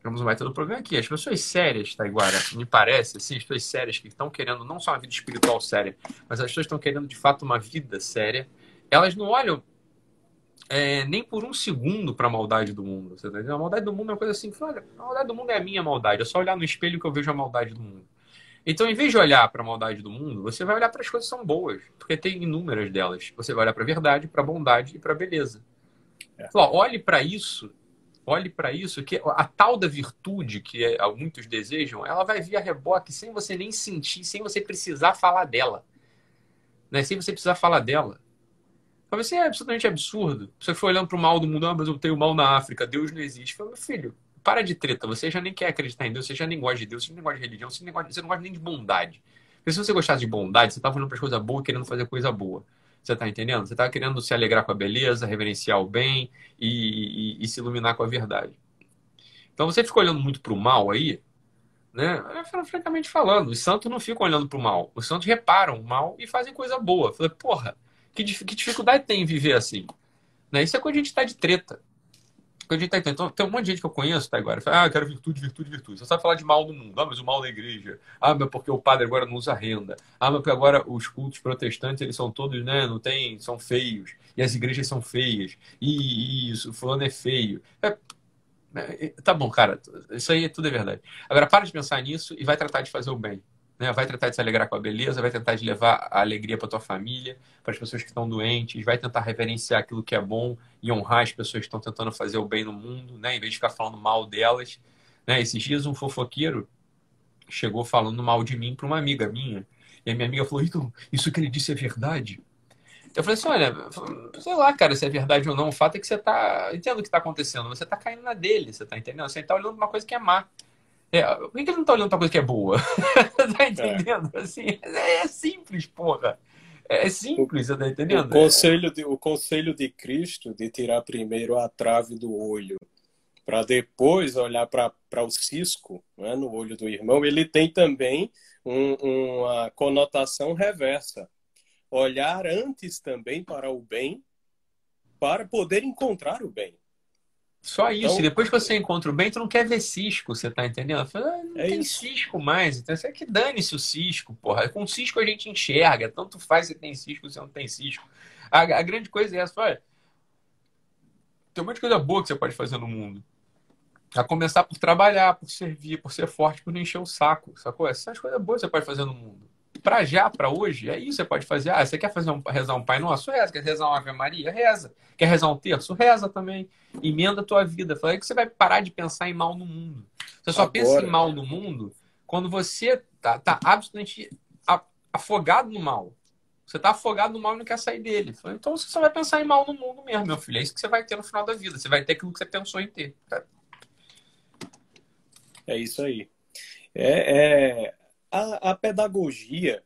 Temos 0.03 0.21
um 0.21 0.25
baita 0.25 0.43
de 0.43 0.51
um 0.51 0.53
problema 0.53 0.79
aqui. 0.79 0.95
As 0.95 1.07
pessoas 1.07 1.41
sérias, 1.41 1.95
Taiguara, 1.95 2.37
me 2.53 2.65
parece, 2.65 3.17
assim, 3.17 3.35
as 3.35 3.41
pessoas 3.41 3.63
sérias 3.63 3.97
que 3.97 4.07
estão 4.07 4.29
querendo 4.29 4.63
não 4.63 4.79
só 4.79 4.91
uma 4.91 4.99
vida 4.99 5.11
espiritual 5.11 5.59
séria, 5.59 5.97
mas 6.29 6.39
as 6.39 6.47
pessoas 6.47 6.65
estão 6.65 6.77
querendo 6.77 7.07
de 7.07 7.15
fato 7.15 7.43
uma 7.43 7.57
vida 7.57 7.99
séria, 7.99 8.47
elas 8.91 9.15
não 9.15 9.25
olham 9.25 9.63
é, 10.69 11.03
nem 11.05 11.23
por 11.23 11.43
um 11.43 11.53
segundo 11.53 12.13
para 12.13 12.27
a 12.27 12.29
maldade 12.29 12.73
do 12.73 12.83
mundo. 12.83 13.17
Você 13.17 13.31
tá 13.31 13.39
A 13.39 13.57
maldade 13.57 13.85
do 13.85 13.93
mundo 13.93 14.11
é 14.11 14.13
uma 14.13 14.17
coisa 14.17 14.31
assim, 14.31 14.53
olha, 14.61 14.83
a 14.97 15.01
maldade 15.01 15.27
do 15.27 15.33
mundo 15.33 15.49
é 15.49 15.57
a 15.57 15.63
minha 15.63 15.81
maldade. 15.81 16.21
É 16.21 16.25
só 16.25 16.37
olhar 16.39 16.55
no 16.55 16.63
espelho 16.63 16.99
que 16.99 17.07
eu 17.07 17.11
vejo 17.11 17.31
a 17.31 17.33
maldade 17.33 17.73
do 17.73 17.81
mundo. 17.81 18.05
Então, 18.65 18.87
em 18.87 18.93
vez 18.93 19.11
de 19.11 19.17
olhar 19.17 19.47
para 19.49 19.61
a 19.61 19.65
maldade 19.65 20.01
do 20.01 20.09
mundo, 20.09 20.41
você 20.41 20.63
vai 20.63 20.75
olhar 20.75 20.89
para 20.89 21.01
as 21.01 21.09
coisas 21.09 21.29
que 21.29 21.35
são 21.35 21.45
boas, 21.45 21.81
porque 21.99 22.15
tem 22.15 22.43
inúmeras 22.43 22.89
delas. 22.91 23.33
Você 23.35 23.53
vai 23.53 23.63
olhar 23.63 23.73
para 23.73 23.83
a 23.83 23.85
verdade, 23.85 24.27
para 24.27 24.41
a 24.41 24.45
bondade 24.45 24.95
e 24.95 24.99
para 24.99 25.11
a 25.11 25.15
beleza. 25.15 25.61
É. 26.37 26.49
olhe 26.55 26.97
para 26.97 27.21
isso, 27.21 27.71
olhe 28.25 28.49
para 28.49 28.71
isso, 28.71 29.03
que 29.03 29.21
a 29.23 29.43
tal 29.45 29.77
da 29.77 29.87
virtude 29.87 30.61
que 30.61 30.83
é, 30.83 30.97
muitos 31.15 31.45
desejam, 31.45 32.05
ela 32.05 32.23
vai 32.23 32.41
vir 32.41 32.55
a 32.55 32.61
reboque 32.61 33.11
sem 33.11 33.31
você 33.33 33.57
nem 33.57 33.71
sentir, 33.71 34.23
sem 34.23 34.41
você 34.41 34.61
precisar 34.61 35.13
falar 35.13 35.45
dela. 35.45 35.85
Né? 36.89 37.03
Sem 37.03 37.19
você 37.21 37.31
precisar 37.31 37.55
falar 37.55 37.79
dela. 37.79 38.19
Talvez 39.09 39.27
seja 39.27 39.43
é 39.43 39.47
absolutamente 39.47 39.85
absurdo. 39.85 40.51
Você 40.59 40.73
foi 40.73 40.89
olhando 40.89 41.07
para 41.07 41.17
o 41.17 41.21
mal 41.21 41.39
do 41.39 41.47
mundo, 41.47 41.67
ah, 41.67 41.75
mas 41.75 41.87
eu 41.87 41.99
tenho 41.99 42.17
mal 42.17 42.33
na 42.33 42.55
África, 42.55 42.87
Deus 42.87 43.11
não 43.11 43.21
existe. 43.21 43.55
Fala, 43.55 43.69
meu 43.69 43.77
filho, 43.77 44.15
para 44.43 44.61
de 44.61 44.75
treta. 44.75 45.07
Você 45.07 45.31
já 45.31 45.39
nem 45.39 45.53
quer 45.53 45.67
acreditar 45.67 46.05
em 46.07 46.13
Deus, 46.13 46.25
você 46.25 46.35
já 46.35 46.45
nem 46.45 46.59
gosta 46.59 46.79
de 46.79 46.85
Deus, 46.85 47.05
você 47.05 47.13
nem 47.13 47.23
gosta 47.23 47.39
de 47.39 47.45
religião, 47.45 47.69
você, 47.69 47.83
nem 47.83 47.93
gosta, 47.93 48.11
você 48.11 48.21
não 48.21 48.27
gosta 48.27 48.43
nem 48.43 48.51
de 48.51 48.59
bondade. 48.59 49.21
Porque 49.57 49.71
se 49.71 49.77
você 49.77 49.93
gostasse 49.93 50.19
de 50.19 50.27
bondade, 50.27 50.73
você 50.73 50.79
estava 50.79 50.95
olhando 50.95 51.07
para 51.07 51.15
as 51.15 51.19
coisas 51.19 51.41
boas 51.41 51.63
querendo 51.63 51.85
fazer 51.85 52.05
coisa 52.07 52.31
boa. 52.31 52.63
Você 53.01 53.13
está 53.13 53.27
entendendo? 53.27 53.65
Você 53.65 53.73
está 53.73 53.89
querendo 53.89 54.19
se 54.21 54.33
alegrar 54.33 54.63
com 54.65 54.71
a 54.71 54.75
beleza, 54.75 55.25
reverenciar 55.25 55.79
o 55.79 55.85
bem 55.85 56.29
e, 56.59 57.37
e, 57.39 57.43
e 57.43 57.47
se 57.47 57.59
iluminar 57.59 57.95
com 57.95 58.03
a 58.03 58.07
verdade. 58.07 58.53
Então 59.53 59.65
você 59.65 59.83
fica 59.83 59.99
olhando 59.99 60.19
muito 60.19 60.41
para 60.41 60.53
o 60.53 60.57
mal 60.57 60.91
aí, 60.91 61.21
né? 61.93 62.23
Francamente 62.65 63.09
falando, 63.09 63.49
os 63.49 63.59
santos 63.59 63.89
não 63.89 63.99
ficam 63.99 64.25
olhando 64.25 64.47
para 64.47 64.57
o 64.57 64.61
mal. 64.61 64.91
Os 64.95 65.07
santos 65.07 65.27
reparam 65.27 65.79
o 65.79 65.83
mal 65.83 66.15
e 66.17 66.27
fazem 66.27 66.53
coisa 66.53 66.79
boa. 66.79 67.13
Falei, 67.13 67.29
porra, 67.29 67.77
que, 68.13 68.23
que 68.23 68.55
dificuldade 68.55 69.05
tem 69.05 69.21
em 69.21 69.25
viver 69.25 69.53
assim? 69.53 69.85
Né? 70.51 70.63
Isso 70.63 70.77
é 70.77 70.79
quando 70.79 70.95
a 70.95 70.97
gente 70.97 71.07
está 71.07 71.23
de 71.23 71.35
treta. 71.35 71.81
Tá 72.89 72.97
então, 72.97 73.29
tem 73.29 73.45
um 73.45 73.49
monte 73.49 73.65
de 73.65 73.71
gente 73.71 73.79
que 73.79 73.85
eu 73.85 73.89
conheço, 73.89 74.29
tá 74.29 74.37
agora, 74.37 74.61
fala, 74.61 74.83
ah, 74.83 74.87
eu 74.87 74.91
quero 74.91 75.07
virtude, 75.07 75.41
virtude, 75.41 75.69
virtude. 75.69 75.99
Você 75.99 76.05
sabe 76.05 76.21
falar 76.21 76.35
de 76.35 76.43
mal 76.43 76.65
do 76.65 76.73
mundo. 76.73 76.99
Ah, 76.99 77.05
mas 77.05 77.19
o 77.19 77.25
mal 77.25 77.41
da 77.41 77.49
igreja. 77.49 77.99
Ah, 78.19 78.33
mas 78.35 78.49
porque 78.49 78.71
o 78.71 78.77
padre 78.79 79.05
agora 79.05 79.25
não 79.25 79.35
usa 79.35 79.53
renda. 79.53 79.95
Ah, 80.19 80.29
mas 80.31 80.39
porque 80.39 80.51
agora 80.51 80.83
os 80.87 81.07
cultos 81.07 81.39
protestantes, 81.39 82.01
eles 82.01 82.15
são 82.15 82.31
todos, 82.31 82.63
né, 82.63 82.87
não 82.87 82.99
tem, 82.99 83.39
são 83.39 83.57
feios. 83.59 84.15
E 84.35 84.41
as 84.41 84.55
igrejas 84.55 84.87
são 84.87 85.01
feias. 85.01 85.57
E, 85.81 86.49
e 86.49 86.51
isso, 86.51 86.71
o 86.71 86.73
fulano 86.73 87.03
é 87.03 87.09
feio. 87.09 87.61
É, 87.81 87.97
é, 88.75 89.09
tá 89.23 89.33
bom, 89.33 89.49
cara, 89.49 89.79
isso 90.11 90.31
aí 90.31 90.49
tudo 90.49 90.67
é 90.67 90.71
verdade. 90.71 91.01
Agora, 91.29 91.47
para 91.47 91.65
de 91.65 91.71
pensar 91.71 92.01
nisso 92.01 92.35
e 92.37 92.43
vai 92.43 92.57
tratar 92.57 92.81
de 92.81 92.89
fazer 92.91 93.09
o 93.11 93.15
bem. 93.15 93.41
Né? 93.79 93.91
Vai 93.91 94.05
tratar 94.05 94.29
de 94.29 94.35
se 94.35 94.41
alegrar 94.41 94.67
com 94.67 94.75
a 94.75 94.79
beleza, 94.79 95.21
vai 95.21 95.31
tentar 95.31 95.55
de 95.55 95.65
levar 95.65 96.07
a 96.11 96.21
alegria 96.21 96.57
para 96.57 96.67
tua 96.67 96.79
família, 96.79 97.37
para 97.63 97.73
as 97.73 97.79
pessoas 97.79 98.01
que 98.01 98.09
estão 98.09 98.27
doentes, 98.27 98.83
vai 98.83 98.97
tentar 98.97 99.21
reverenciar 99.21 99.81
aquilo 99.81 100.03
que 100.03 100.15
é 100.15 100.21
bom 100.21 100.57
e 100.81 100.91
honrar 100.91 101.23
as 101.23 101.31
pessoas 101.31 101.61
que 101.61 101.67
estão 101.67 101.79
tentando 101.79 102.11
fazer 102.11 102.37
o 102.37 102.45
bem 102.45 102.63
no 102.63 102.73
mundo, 102.73 103.17
né? 103.17 103.35
Em 103.35 103.39
vez 103.39 103.51
de 103.51 103.57
ficar 103.57 103.69
falando 103.69 103.97
mal 103.97 104.25
delas, 104.25 104.79
né? 105.25 105.41
Esses 105.41 105.61
dias 105.61 105.85
um 105.85 105.93
fofoqueiro 105.93 106.67
chegou 107.49 107.83
falando 107.83 108.21
mal 108.23 108.43
de 108.43 108.57
mim 108.57 108.75
para 108.75 108.85
uma 108.85 108.97
amiga 108.97 109.27
minha, 109.27 109.65
e 110.05 110.11
a 110.11 110.15
minha 110.15 110.27
amiga 110.27 110.45
falou: 110.45 110.63
"Então, 110.63 110.93
isso 111.11 111.31
que 111.31 111.39
ele 111.39 111.49
disse 111.49 111.71
é 111.71 111.75
verdade?" 111.75 112.41
Eu 113.15 113.23
falei 113.23 113.35
assim, 113.35 113.47
olha, 113.47 113.75
sei 114.39 114.55
lá, 114.55 114.73
cara, 114.73 114.95
se 114.95 115.05
é 115.05 115.09
verdade 115.09 115.47
ou 115.47 115.55
não, 115.55 115.69
o 115.69 115.71
fato 115.71 115.95
é 115.95 115.99
que 115.99 116.07
você 116.07 116.17
tá. 116.17 116.71
Entendo 116.73 116.97
o 116.97 117.01
que 117.01 117.07
está 117.07 117.19
acontecendo, 117.19 117.69
você 117.69 117.83
está 117.83 117.95
caindo 117.95 118.23
na 118.23 118.33
dele, 118.33 118.73
você 118.73 118.83
está 118.83 118.97
entendendo? 118.97 119.29
Você 119.29 119.39
está 119.39 119.53
olhando 119.53 119.75
uma 119.75 119.87
coisa 119.87 120.05
que 120.05 120.15
é 120.15 120.19
má. 120.19 120.47
É, 121.13 121.23
por 121.35 121.51
que 121.51 121.59
ele 121.59 121.77
não 121.77 121.85
tá 121.85 121.93
olhando 121.93 122.09
pra 122.09 122.17
coisa 122.17 122.31
que 122.31 122.39
é 122.39 122.41
boa? 122.41 122.77
tá 123.55 123.69
entendendo? 123.69 124.31
É. 124.33 124.39
Assim, 124.39 124.79
é, 124.81 125.17
é 125.17 125.27
simples, 125.27 125.85
porra. 125.85 126.39
É 126.89 127.07
simples, 127.07 127.67
você 127.67 127.77
tá 127.77 127.87
entendendo? 127.87 128.25
O 128.25 128.29
conselho, 128.29 128.91
de, 128.91 129.05
o 129.05 129.15
conselho 129.15 129.75
de 129.75 129.89
Cristo 129.89 130.55
de 130.55 130.71
tirar 130.71 131.03
primeiro 131.03 131.57
a 131.57 131.69
trave 131.69 132.15
do 132.15 132.35
olho 132.35 132.79
para 133.45 133.63
depois 133.63 134.35
olhar 134.35 134.65
para 134.65 135.23
o 135.23 135.29
cisco 135.29 136.03
né, 136.17 136.35
no 136.35 136.51
olho 136.51 136.75
do 136.75 136.89
irmão, 136.89 137.23
ele 137.23 137.45
tem 137.45 137.71
também 137.71 138.31
um, 138.65 138.93
uma 138.95 139.69
conotação 139.71 140.53
reversa. 140.53 141.29
Olhar 141.91 142.47
antes 142.47 142.99
também 142.99 143.43
para 143.43 143.69
o 143.69 143.79
bem, 143.79 144.23
para 145.19 145.45
poder 145.45 145.83
encontrar 145.83 146.41
o 146.41 146.49
bem. 146.49 146.75
Só 147.63 147.89
isso. 147.91 148.05
Então, 148.07 148.19
e 148.19 148.21
depois 148.23 148.49
que 148.49 148.59
você 148.59 148.75
encontra 148.75 149.09
o 149.09 149.13
bem, 149.13 149.31
tu 149.31 149.39
não 149.39 149.47
quer 149.47 149.65
ver 149.65 149.79
cisco, 149.79 150.35
você 150.35 150.51
tá 150.51 150.65
entendendo? 150.65 151.07
Falo, 151.07 151.27
ah, 151.27 151.43
não 151.43 151.61
é 151.61 151.67
tem 151.69 151.79
isso. 151.79 152.01
cisco 152.01 152.37
mais. 152.37 152.77
Então, 152.77 152.93
você 152.93 153.07
é 153.07 153.11
que 153.13 153.25
dane-se 153.25 153.73
o 153.73 153.79
cisco, 153.79 154.35
porra. 154.41 154.67
Com 154.67 154.85
cisco 154.85 155.17
a 155.17 155.25
gente 155.25 155.49
enxerga. 155.49 156.11
Tanto 156.11 156.37
faz 156.37 156.67
se 156.67 156.75
tem 156.75 156.93
cisco 156.93 157.29
se 157.29 157.39
não 157.39 157.47
tem 157.47 157.65
cisco. 157.65 158.05
A, 158.51 158.63
a 158.63 158.81
grande 158.81 159.09
coisa 159.09 159.37
é 159.37 159.39
essa. 159.39 159.53
Olha, 159.61 159.81
tem 161.53 161.63
um 161.63 161.65
monte 161.65 161.75
de 161.75 161.81
coisa 161.81 161.97
boa 161.97 162.21
que 162.21 162.27
você 162.27 162.35
pode 162.35 162.53
fazer 162.53 162.77
no 162.77 162.87
mundo. 162.87 163.23
A 164.13 164.25
começar 164.25 164.65
por 164.65 164.77
trabalhar, 164.77 165.33
por 165.35 165.49
servir, 165.49 166.01
por 166.01 166.11
ser 166.11 166.27
forte, 166.27 166.61
por 166.61 166.73
não 166.73 166.81
encher 166.81 166.97
o 166.97 167.05
saco. 167.05 167.53
Sacou? 167.57 167.87
Essas 167.87 168.19
coisas 168.19 168.41
boas 168.41 168.59
que 168.59 168.67
você 168.67 168.71
pode 168.71 168.85
fazer 168.85 169.05
no 169.05 169.13
mundo 169.13 169.52
para 169.83 170.05
já, 170.05 170.29
para 170.29 170.49
hoje, 170.49 170.89
é 170.89 170.97
isso 170.97 171.17
você 171.17 171.25
pode 171.25 171.45
fazer. 171.45 171.69
Ah, 171.69 171.85
você 171.85 171.97
quer 171.97 172.11
fazer 172.11 172.31
um, 172.31 172.41
rezar 172.47 172.73
um 172.75 172.83
Pai 172.83 172.99
Nosso? 172.99 173.29
Reza. 173.29 173.51
Quer 173.51 173.63
rezar 173.63 173.87
uma 173.87 173.97
Ave 173.97 174.13
Maria? 174.13 174.49
Reza. 174.49 174.95
Quer 175.17 175.25
rezar 175.25 175.51
um 175.51 175.57
terço? 175.57 175.93
Reza 175.93 176.29
também. 176.29 176.69
Emenda 177.03 177.41
a 177.41 177.43
tua 177.43 177.65
vida. 177.65 177.95
Fala 177.97 178.17
que 178.17 178.25
você 178.25 178.33
vai 178.33 178.49
parar 178.49 178.79
de 178.79 178.89
pensar 178.89 179.29
em 179.29 179.33
mal 179.33 179.55
no 179.55 179.65
mundo. 179.65 180.05
Você 180.41 180.53
só 180.53 180.63
Agora... 180.63 180.71
pensa 180.71 181.01
em 181.01 181.09
mal 181.09 181.31
no 181.31 181.45
mundo 181.45 181.93
quando 182.25 182.49
você 182.49 183.03
tá, 183.21 183.37
tá 183.37 183.59
absolutamente 183.63 184.29
afogado 185.11 185.69
no 185.69 185.79
mal. 185.79 186.13
Você 186.65 186.79
tá 186.79 186.89
afogado 186.91 187.33
no 187.33 187.39
mal 187.39 187.53
e 187.53 187.57
não 187.57 187.65
quer 187.65 187.77
sair 187.77 187.99
dele. 187.99 188.33
Então 188.45 188.75
você 188.75 188.89
só 188.89 189.01
vai 189.01 189.09
pensar 189.09 189.41
em 189.41 189.45
mal 189.45 189.67
no 189.67 189.73
mundo 189.73 190.03
mesmo, 190.03 190.25
meu 190.25 190.37
filho. 190.37 190.57
É 190.57 190.61
isso 190.61 190.73
que 190.73 190.79
você 190.79 190.87
vai 190.87 191.03
ter 191.03 191.15
no 191.15 191.23
final 191.23 191.45
da 191.45 191.53
vida. 191.53 191.77
Você 191.77 191.89
vai 191.89 192.03
ter 192.03 192.13
aquilo 192.13 192.31
que 192.31 192.39
você 192.39 192.45
pensou 192.45 192.79
em 192.79 192.87
ter. 192.87 193.15
É 195.67 195.77
isso 195.77 196.01
aí. 196.01 196.29
É, 196.95 197.85
é, 197.85 197.95
a, 198.33 198.71
a 198.71 198.75
pedagogia, 198.75 199.83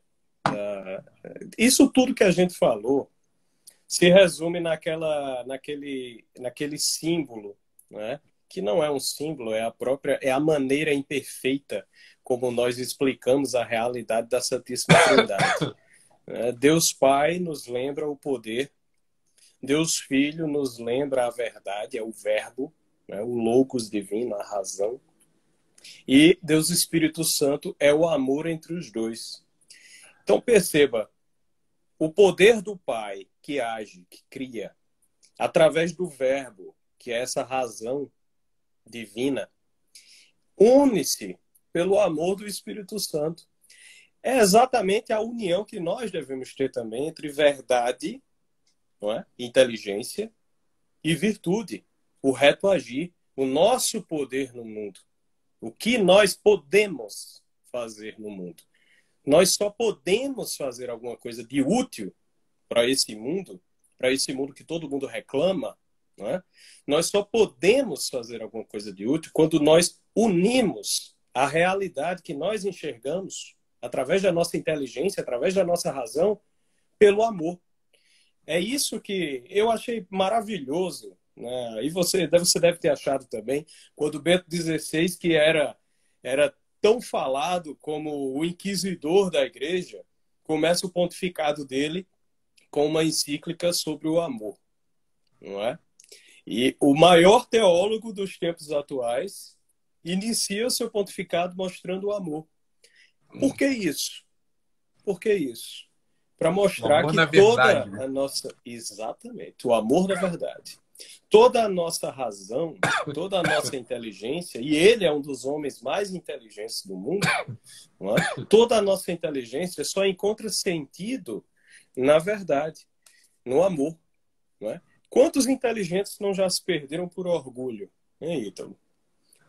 uh, 0.47 1.49
isso 1.57 1.89
tudo 1.89 2.15
que 2.15 2.23
a 2.23 2.31
gente 2.31 2.57
falou, 2.57 3.11
se 3.85 4.09
resume 4.09 4.61
naquela, 4.61 5.43
naquele, 5.45 6.25
naquele 6.39 6.77
símbolo, 6.77 7.57
né? 7.91 8.21
que 8.49 8.61
não 8.61 8.81
é 8.81 8.89
um 8.89 8.99
símbolo, 8.99 9.53
é 9.53 9.61
a 9.61 9.71
própria, 9.71 10.17
é 10.21 10.31
a 10.31 10.39
maneira 10.39 10.93
imperfeita 10.93 11.85
como 12.23 12.49
nós 12.49 12.77
explicamos 12.77 13.53
a 13.53 13.65
realidade 13.65 14.29
da 14.29 14.41
Santíssima 14.41 14.97
Trindade. 15.03 15.75
É, 16.29 16.51
Deus 16.51 16.91
Pai 16.91 17.39
nos 17.39 17.67
lembra 17.67 18.05
o 18.05 18.13
poder, 18.13 18.69
Deus 19.63 19.97
Filho 19.97 20.45
nos 20.45 20.77
lembra 20.77 21.25
a 21.25 21.29
verdade, 21.29 21.97
é 21.97 22.03
o 22.03 22.11
Verbo, 22.11 22.73
né? 23.07 23.21
o 23.21 23.33
Logos 23.33 23.89
divino, 23.89 24.35
a 24.35 24.43
razão. 24.43 24.99
E 26.07 26.38
Deus 26.41 26.69
Espírito 26.69 27.23
Santo 27.23 27.75
é 27.79 27.93
o 27.93 28.07
amor 28.07 28.47
entre 28.47 28.73
os 28.73 28.91
dois. 28.91 29.45
Então 30.23 30.41
perceba, 30.41 31.09
o 31.99 32.11
poder 32.11 32.61
do 32.61 32.77
Pai 32.77 33.27
que 33.41 33.59
age, 33.59 34.05
que 34.09 34.23
cria, 34.29 34.75
através 35.39 35.93
do 35.93 36.07
Verbo, 36.07 36.75
que 36.97 37.11
é 37.11 37.19
essa 37.19 37.43
razão 37.43 38.11
divina, 38.85 39.49
une-se 40.57 41.38
pelo 41.71 41.99
amor 41.99 42.35
do 42.35 42.45
Espírito 42.45 42.99
Santo. 42.99 43.47
É 44.21 44.39
exatamente 44.39 45.13
a 45.13 45.21
união 45.21 45.63
que 45.63 45.79
nós 45.79 46.11
devemos 46.11 46.53
ter 46.53 46.71
também 46.71 47.07
entre 47.07 47.29
verdade, 47.29 48.21
não 48.99 49.13
é? 49.13 49.25
inteligência 49.38 50.31
e 51.03 51.15
virtude, 51.15 51.85
o 52.21 52.31
reto 52.31 52.67
agir, 52.67 53.13
o 53.35 53.45
nosso 53.45 54.01
poder 54.01 54.53
no 54.53 54.65
mundo. 54.65 54.99
O 55.60 55.72
que 55.72 55.97
nós 55.97 56.36
podemos 56.36 57.41
fazer 57.72 58.20
no 58.20 58.30
mundo. 58.30 58.64
Nós 59.26 59.51
só 59.51 59.70
podemos 59.70 60.55
fazer 60.55 60.89
alguma 60.89 61.18
coisa 61.18 61.43
de 61.43 61.62
útil 61.62 62.14
para 62.70 62.89
esse 62.89 63.16
mundo, 63.16 63.62
para 63.97 64.12
esse 64.12 64.34
mundo 64.34 64.53
que 64.53 64.64
todo 64.64 64.89
mundo 64.89 65.05
reclama, 65.05 65.78
não 66.18 66.28
é? 66.28 66.41
Nós 66.86 67.08
só 67.08 67.24
podemos 67.24 68.10
fazer 68.10 68.41
alguma 68.41 68.66
coisa 68.66 68.91
de 68.93 69.05
útil 69.05 69.32
quando 69.34 69.60
nós 69.60 70.01
unimos 70.16 71.16
a 71.34 71.45
realidade 71.45 72.24
que 72.24 72.34
nós 72.34 72.66
enxergamos 72.66 73.55
através 73.82 74.24
da 74.24 74.32
nossa 74.32 74.58
inteligência, 74.58 75.22
através 75.22 75.53
da 75.53 75.64
nossa 75.64 75.91
razão, 75.91 76.39
pelo 76.97 77.22
amor. 77.22 77.60
É 78.45 78.60
isso 78.60 78.99
que 78.99 79.43
eu 79.49 79.70
achei 79.70 80.08
maravilhoso, 80.10 81.18
né? 81.38 81.83
e 81.83 81.89
você, 81.89 82.27
você 82.27 82.59
deve 82.59 82.79
ter 82.79 82.89
achado 82.89 83.25
também, 83.25 83.65
quando 83.95 84.21
Bento 84.21 84.45
XVI, 84.49 85.17
que 85.17 85.35
era, 85.35 85.77
era 86.23 86.53
tão 86.81 86.99
falado 86.99 87.75
como 87.75 88.35
o 88.35 88.43
inquisidor 88.43 89.29
da 89.29 89.43
igreja, 89.43 90.03
começa 90.43 90.85
o 90.85 90.89
pontificado 90.89 91.65
dele 91.65 92.07
com 92.71 92.85
uma 92.85 93.03
encíclica 93.03 93.71
sobre 93.71 94.07
o 94.07 94.19
amor, 94.19 94.57
não 95.39 95.61
é? 95.61 95.77
E 96.45 96.75
o 96.79 96.95
maior 96.95 97.45
teólogo 97.45 98.13
dos 98.13 98.38
tempos 98.38 98.71
atuais 98.71 99.57
inicia 100.03 100.65
o 100.65 100.71
seu 100.71 100.89
pontificado 100.89 101.55
mostrando 101.55 102.07
o 102.07 102.13
amor. 102.13 102.47
Por 103.39 103.55
que 103.55 103.67
isso? 103.67 104.23
Por 105.03 105.19
que 105.19 105.33
isso? 105.33 105.85
Para 106.38 106.51
mostrar 106.51 107.05
que 107.05 107.13
toda 107.13 107.25
verdade, 107.25 107.89
né? 107.89 108.05
a 108.05 108.07
nossa. 108.07 108.55
Exatamente, 108.65 109.67
o 109.67 109.73
amor 109.73 110.07
da 110.07 110.15
verdade. 110.15 110.79
Toda 111.29 111.63
a 111.63 111.69
nossa 111.69 112.09
razão, 112.09 112.75
toda 113.13 113.39
a 113.39 113.43
nossa 113.43 113.75
inteligência, 113.75 114.59
e 114.59 114.75
ele 114.75 115.05
é 115.05 115.11
um 115.11 115.21
dos 115.21 115.45
homens 115.45 115.81
mais 115.81 116.13
inteligentes 116.13 116.85
do 116.85 116.95
mundo, 116.95 117.27
é? 117.27 118.45
toda 118.45 118.77
a 118.77 118.81
nossa 118.81 119.11
inteligência 119.11 119.83
só 119.83 120.05
encontra 120.05 120.49
sentido 120.49 121.43
na 121.97 122.19
verdade, 122.19 122.87
no 123.43 123.63
amor. 123.63 123.97
É? 124.61 124.79
Quantos 125.09 125.47
inteligentes 125.47 126.19
não 126.19 126.33
já 126.33 126.49
se 126.49 126.63
perderam 126.63 127.07
por 127.07 127.27
orgulho, 127.27 127.89
hein, 128.21 128.47
Ítalo? 128.47 128.77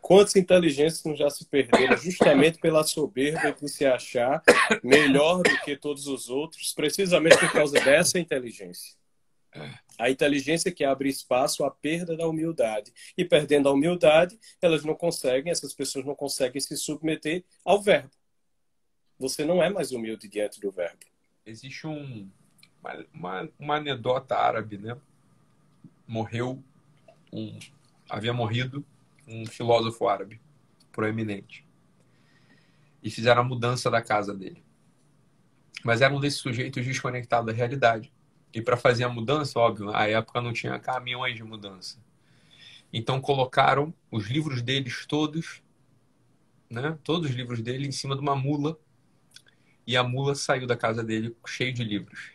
Quantos 0.00 0.36
inteligentes 0.36 1.02
não 1.04 1.14
já 1.14 1.28
se 1.28 1.44
perderam 1.44 1.96
justamente 1.96 2.58
pela 2.58 2.84
soberba 2.84 3.52
de 3.52 3.68
se 3.68 3.84
achar 3.84 4.42
melhor 4.82 5.42
do 5.42 5.60
que 5.60 5.76
todos 5.76 6.06
os 6.06 6.30
outros, 6.30 6.72
precisamente 6.72 7.36
por 7.36 7.52
causa 7.52 7.78
dessa 7.80 8.18
inteligência? 8.18 8.96
A 9.98 10.10
inteligência 10.10 10.70
que 10.70 10.84
abre 10.84 11.08
espaço 11.08 11.64
à 11.64 11.70
perda 11.70 12.16
da 12.16 12.26
humildade. 12.26 12.92
E 13.16 13.24
perdendo 13.24 13.68
a 13.68 13.72
humildade, 13.72 14.38
elas 14.62 14.84
não 14.84 14.94
conseguem, 14.94 15.50
essas 15.50 15.74
pessoas 15.74 16.04
não 16.04 16.14
conseguem 16.14 16.60
se 16.60 16.76
submeter 16.76 17.44
ao 17.64 17.80
verbo. 17.82 18.10
Você 19.18 19.44
não 19.44 19.62
é 19.62 19.68
mais 19.68 19.90
humilde 19.90 20.28
diante 20.28 20.60
do 20.60 20.70
verbo. 20.70 21.00
Existe 21.44 21.86
um, 21.86 22.30
uma, 22.80 23.06
uma, 23.12 23.48
uma 23.58 23.76
anedota 23.76 24.36
árabe, 24.36 24.78
né? 24.78 24.96
Morreu 26.06 26.62
um, 27.32 27.58
havia 28.08 28.32
morrido 28.32 28.84
um 29.26 29.44
filósofo 29.46 30.08
árabe 30.08 30.40
proeminente. 30.92 31.66
E 33.02 33.10
fizeram 33.10 33.42
a 33.42 33.44
mudança 33.44 33.90
da 33.90 34.02
casa 34.02 34.34
dele. 34.34 34.62
Mas 35.84 36.00
era 36.00 36.14
um 36.14 36.20
desses 36.20 36.40
sujeitos 36.40 36.84
desconectados 36.84 37.46
da 37.46 37.52
realidade. 37.52 38.12
E 38.52 38.62
para 38.62 38.76
fazer 38.76 39.04
a 39.04 39.08
mudança, 39.08 39.58
óbvio, 39.58 39.94
a 39.94 40.08
época 40.08 40.40
não 40.40 40.52
tinha 40.52 40.78
caminhões 40.78 41.36
de 41.36 41.44
mudança. 41.44 41.98
Então 42.92 43.20
colocaram 43.20 43.92
os 44.10 44.28
livros 44.28 44.62
deles 44.62 45.04
todos, 45.06 45.62
né? 46.70 46.98
Todos 47.04 47.30
os 47.30 47.36
livros 47.36 47.60
dele 47.60 47.86
em 47.86 47.92
cima 47.92 48.14
de 48.14 48.20
uma 48.20 48.34
mula. 48.34 48.78
E 49.86 49.96
a 49.96 50.02
mula 50.02 50.34
saiu 50.34 50.66
da 50.66 50.76
casa 50.76 51.02
dele 51.02 51.34
cheio 51.46 51.72
de 51.72 51.84
livros. 51.84 52.32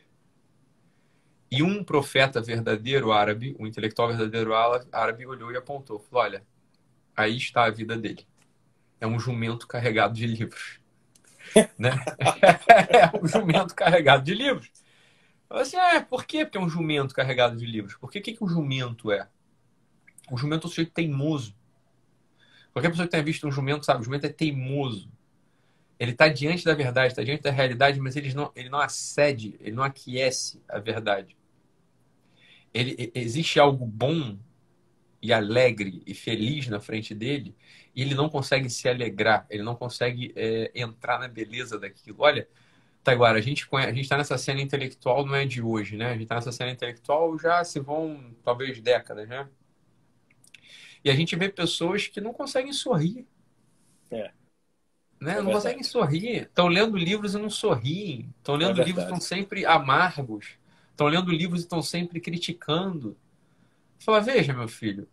E 1.51 1.61
um 1.61 1.84
profeta 1.84 2.41
verdadeiro 2.41 3.11
árabe, 3.11 3.55
um 3.59 3.68
intelectual 3.68 4.07
verdadeiro 4.07 4.53
árabe, 4.91 5.26
olhou 5.26 5.51
e 5.51 5.57
apontou: 5.57 5.99
falou, 5.99 6.24
olha, 6.24 6.43
aí 7.16 7.38
está 7.38 7.66
a 7.66 7.70
vida 7.70 7.95
dele. 7.95 8.26
É 8.99 9.05
um 9.05 9.20
jumento 9.20 9.68
carregado 9.68 10.14
de 10.16 10.26
livros. 10.26 10.80
né? 11.78 11.91
é 12.89 13.18
um 13.22 13.28
jumento 13.28 13.76
carregado 13.76 14.24
de 14.24 14.34
livros. 14.34 14.72
Assim, 15.62 15.78
é, 15.78 15.99
por 15.99 16.26
quê? 16.26 16.43
Porque 16.43 16.58
é 16.58 16.62
um 16.62 16.70
jumento 16.70 17.14
carregado 17.14 17.56
de 17.56 17.66
livros. 17.66 17.95
Por 17.95 18.12
que, 18.12 18.20
que, 18.20 18.34
que 18.34 18.43
o 18.43 18.47
jumento 18.47 19.12
é? 19.12 19.28
O 20.32 20.38
jumento 20.38 20.64
é 20.64 20.68
um 20.68 20.70
sujeito 20.70 20.91
teimoso. 20.91 21.56
Qualquer 22.72 22.89
pessoa 22.89 23.06
que 23.06 23.12
tenha 23.12 23.24
visto 23.24 23.47
um 23.47 23.51
jumento 23.51 23.86
sabe, 23.86 24.01
o 24.01 24.04
jumento 24.04 24.26
é 24.26 24.30
teimoso. 24.30 25.12
Ele 25.99 26.12
está 26.12 26.28
diante 26.28 26.66
da 26.66 26.74
verdade, 26.74 27.10
está 27.10 27.24
diante 27.24 27.43
da 27.43 27.51
realidade, 27.51 27.99
mas 27.99 28.16
ele 28.16 28.34
não, 28.34 28.51
ele 28.56 28.68
não 28.68 28.80
acede, 28.80 29.56
ele 29.60 29.76
não 29.76 29.84
aquece 29.84 30.60
a 30.68 30.80
verdade. 30.80 31.38
Ele, 32.74 33.12
existe 33.14 33.60
algo 33.60 33.86
bom 33.86 34.38
e 35.22 35.32
alegre 35.32 36.01
e 36.08 36.16
feliz 36.16 36.68
na 36.68 36.80
frente 36.80 37.14
dele 37.14 37.56
e 37.95 38.01
ele 38.01 38.16
não 38.16 38.28
consegue 38.28 38.70
se 38.72 38.89
alegrar, 38.89 39.45
ele 39.51 39.62
não 39.62 39.76
consegue 39.76 40.34
é, 40.36 40.72
entrar 40.74 41.20
na 41.20 41.28
beleza 41.28 41.78
daquilo. 41.78 42.18
Olha, 42.20 42.47
Taiguara, 43.04 43.38
a 43.38 43.41
gente 43.41 43.68
a 43.72 43.91
gente 43.91 44.01
está 44.01 44.18
nessa 44.18 44.38
cena 44.38 44.62
intelectual 44.62 45.26
não 45.26 45.36
é 45.36 45.45
de 45.45 45.62
hoje, 45.62 45.97
né? 45.97 46.08
A 46.08 46.14
gente 46.14 46.24
está 46.24 46.36
nessa 46.36 46.51
cena 46.51 46.72
intelectual 46.72 47.38
já 47.38 47.64
se 47.64 47.80
vão 47.80 48.34
talvez 48.43 48.80
décadas, 48.80 49.28
né? 49.28 49.47
E 51.04 51.10
a 51.10 51.16
gente 51.16 51.36
vê 51.36 51.49
pessoas 51.49 52.08
que 52.08 52.22
não 52.22 52.32
conseguem 52.32 52.72
sorrir. 52.72 53.28
É. 54.10 54.32
Né? 55.20 55.38
É 55.38 55.41
não 55.41 55.51
conseguem 55.51 55.84
sorrir. 55.84 56.43
Estão 56.43 56.68
lendo 56.68 56.95
livros 56.95 57.36
e 57.36 57.38
não 57.38 57.49
sorriem. 57.49 58.34
Estão 58.38 58.56
lendo 58.56 58.82
é 58.82 58.86
livros 58.86 59.04
e 59.04 59.08
estão 59.08 59.20
sempre 59.20 59.66
amargos. 59.66 60.58
Estão 60.91 61.08
lendo 61.08 61.30
livros 61.30 61.62
e 61.62 61.64
estão 61.64 61.82
sempre 61.82 62.22
criticando. 62.22 63.18
Fala, 63.99 64.22
veja, 64.22 64.54
meu 64.54 64.68
filho, 64.68 65.10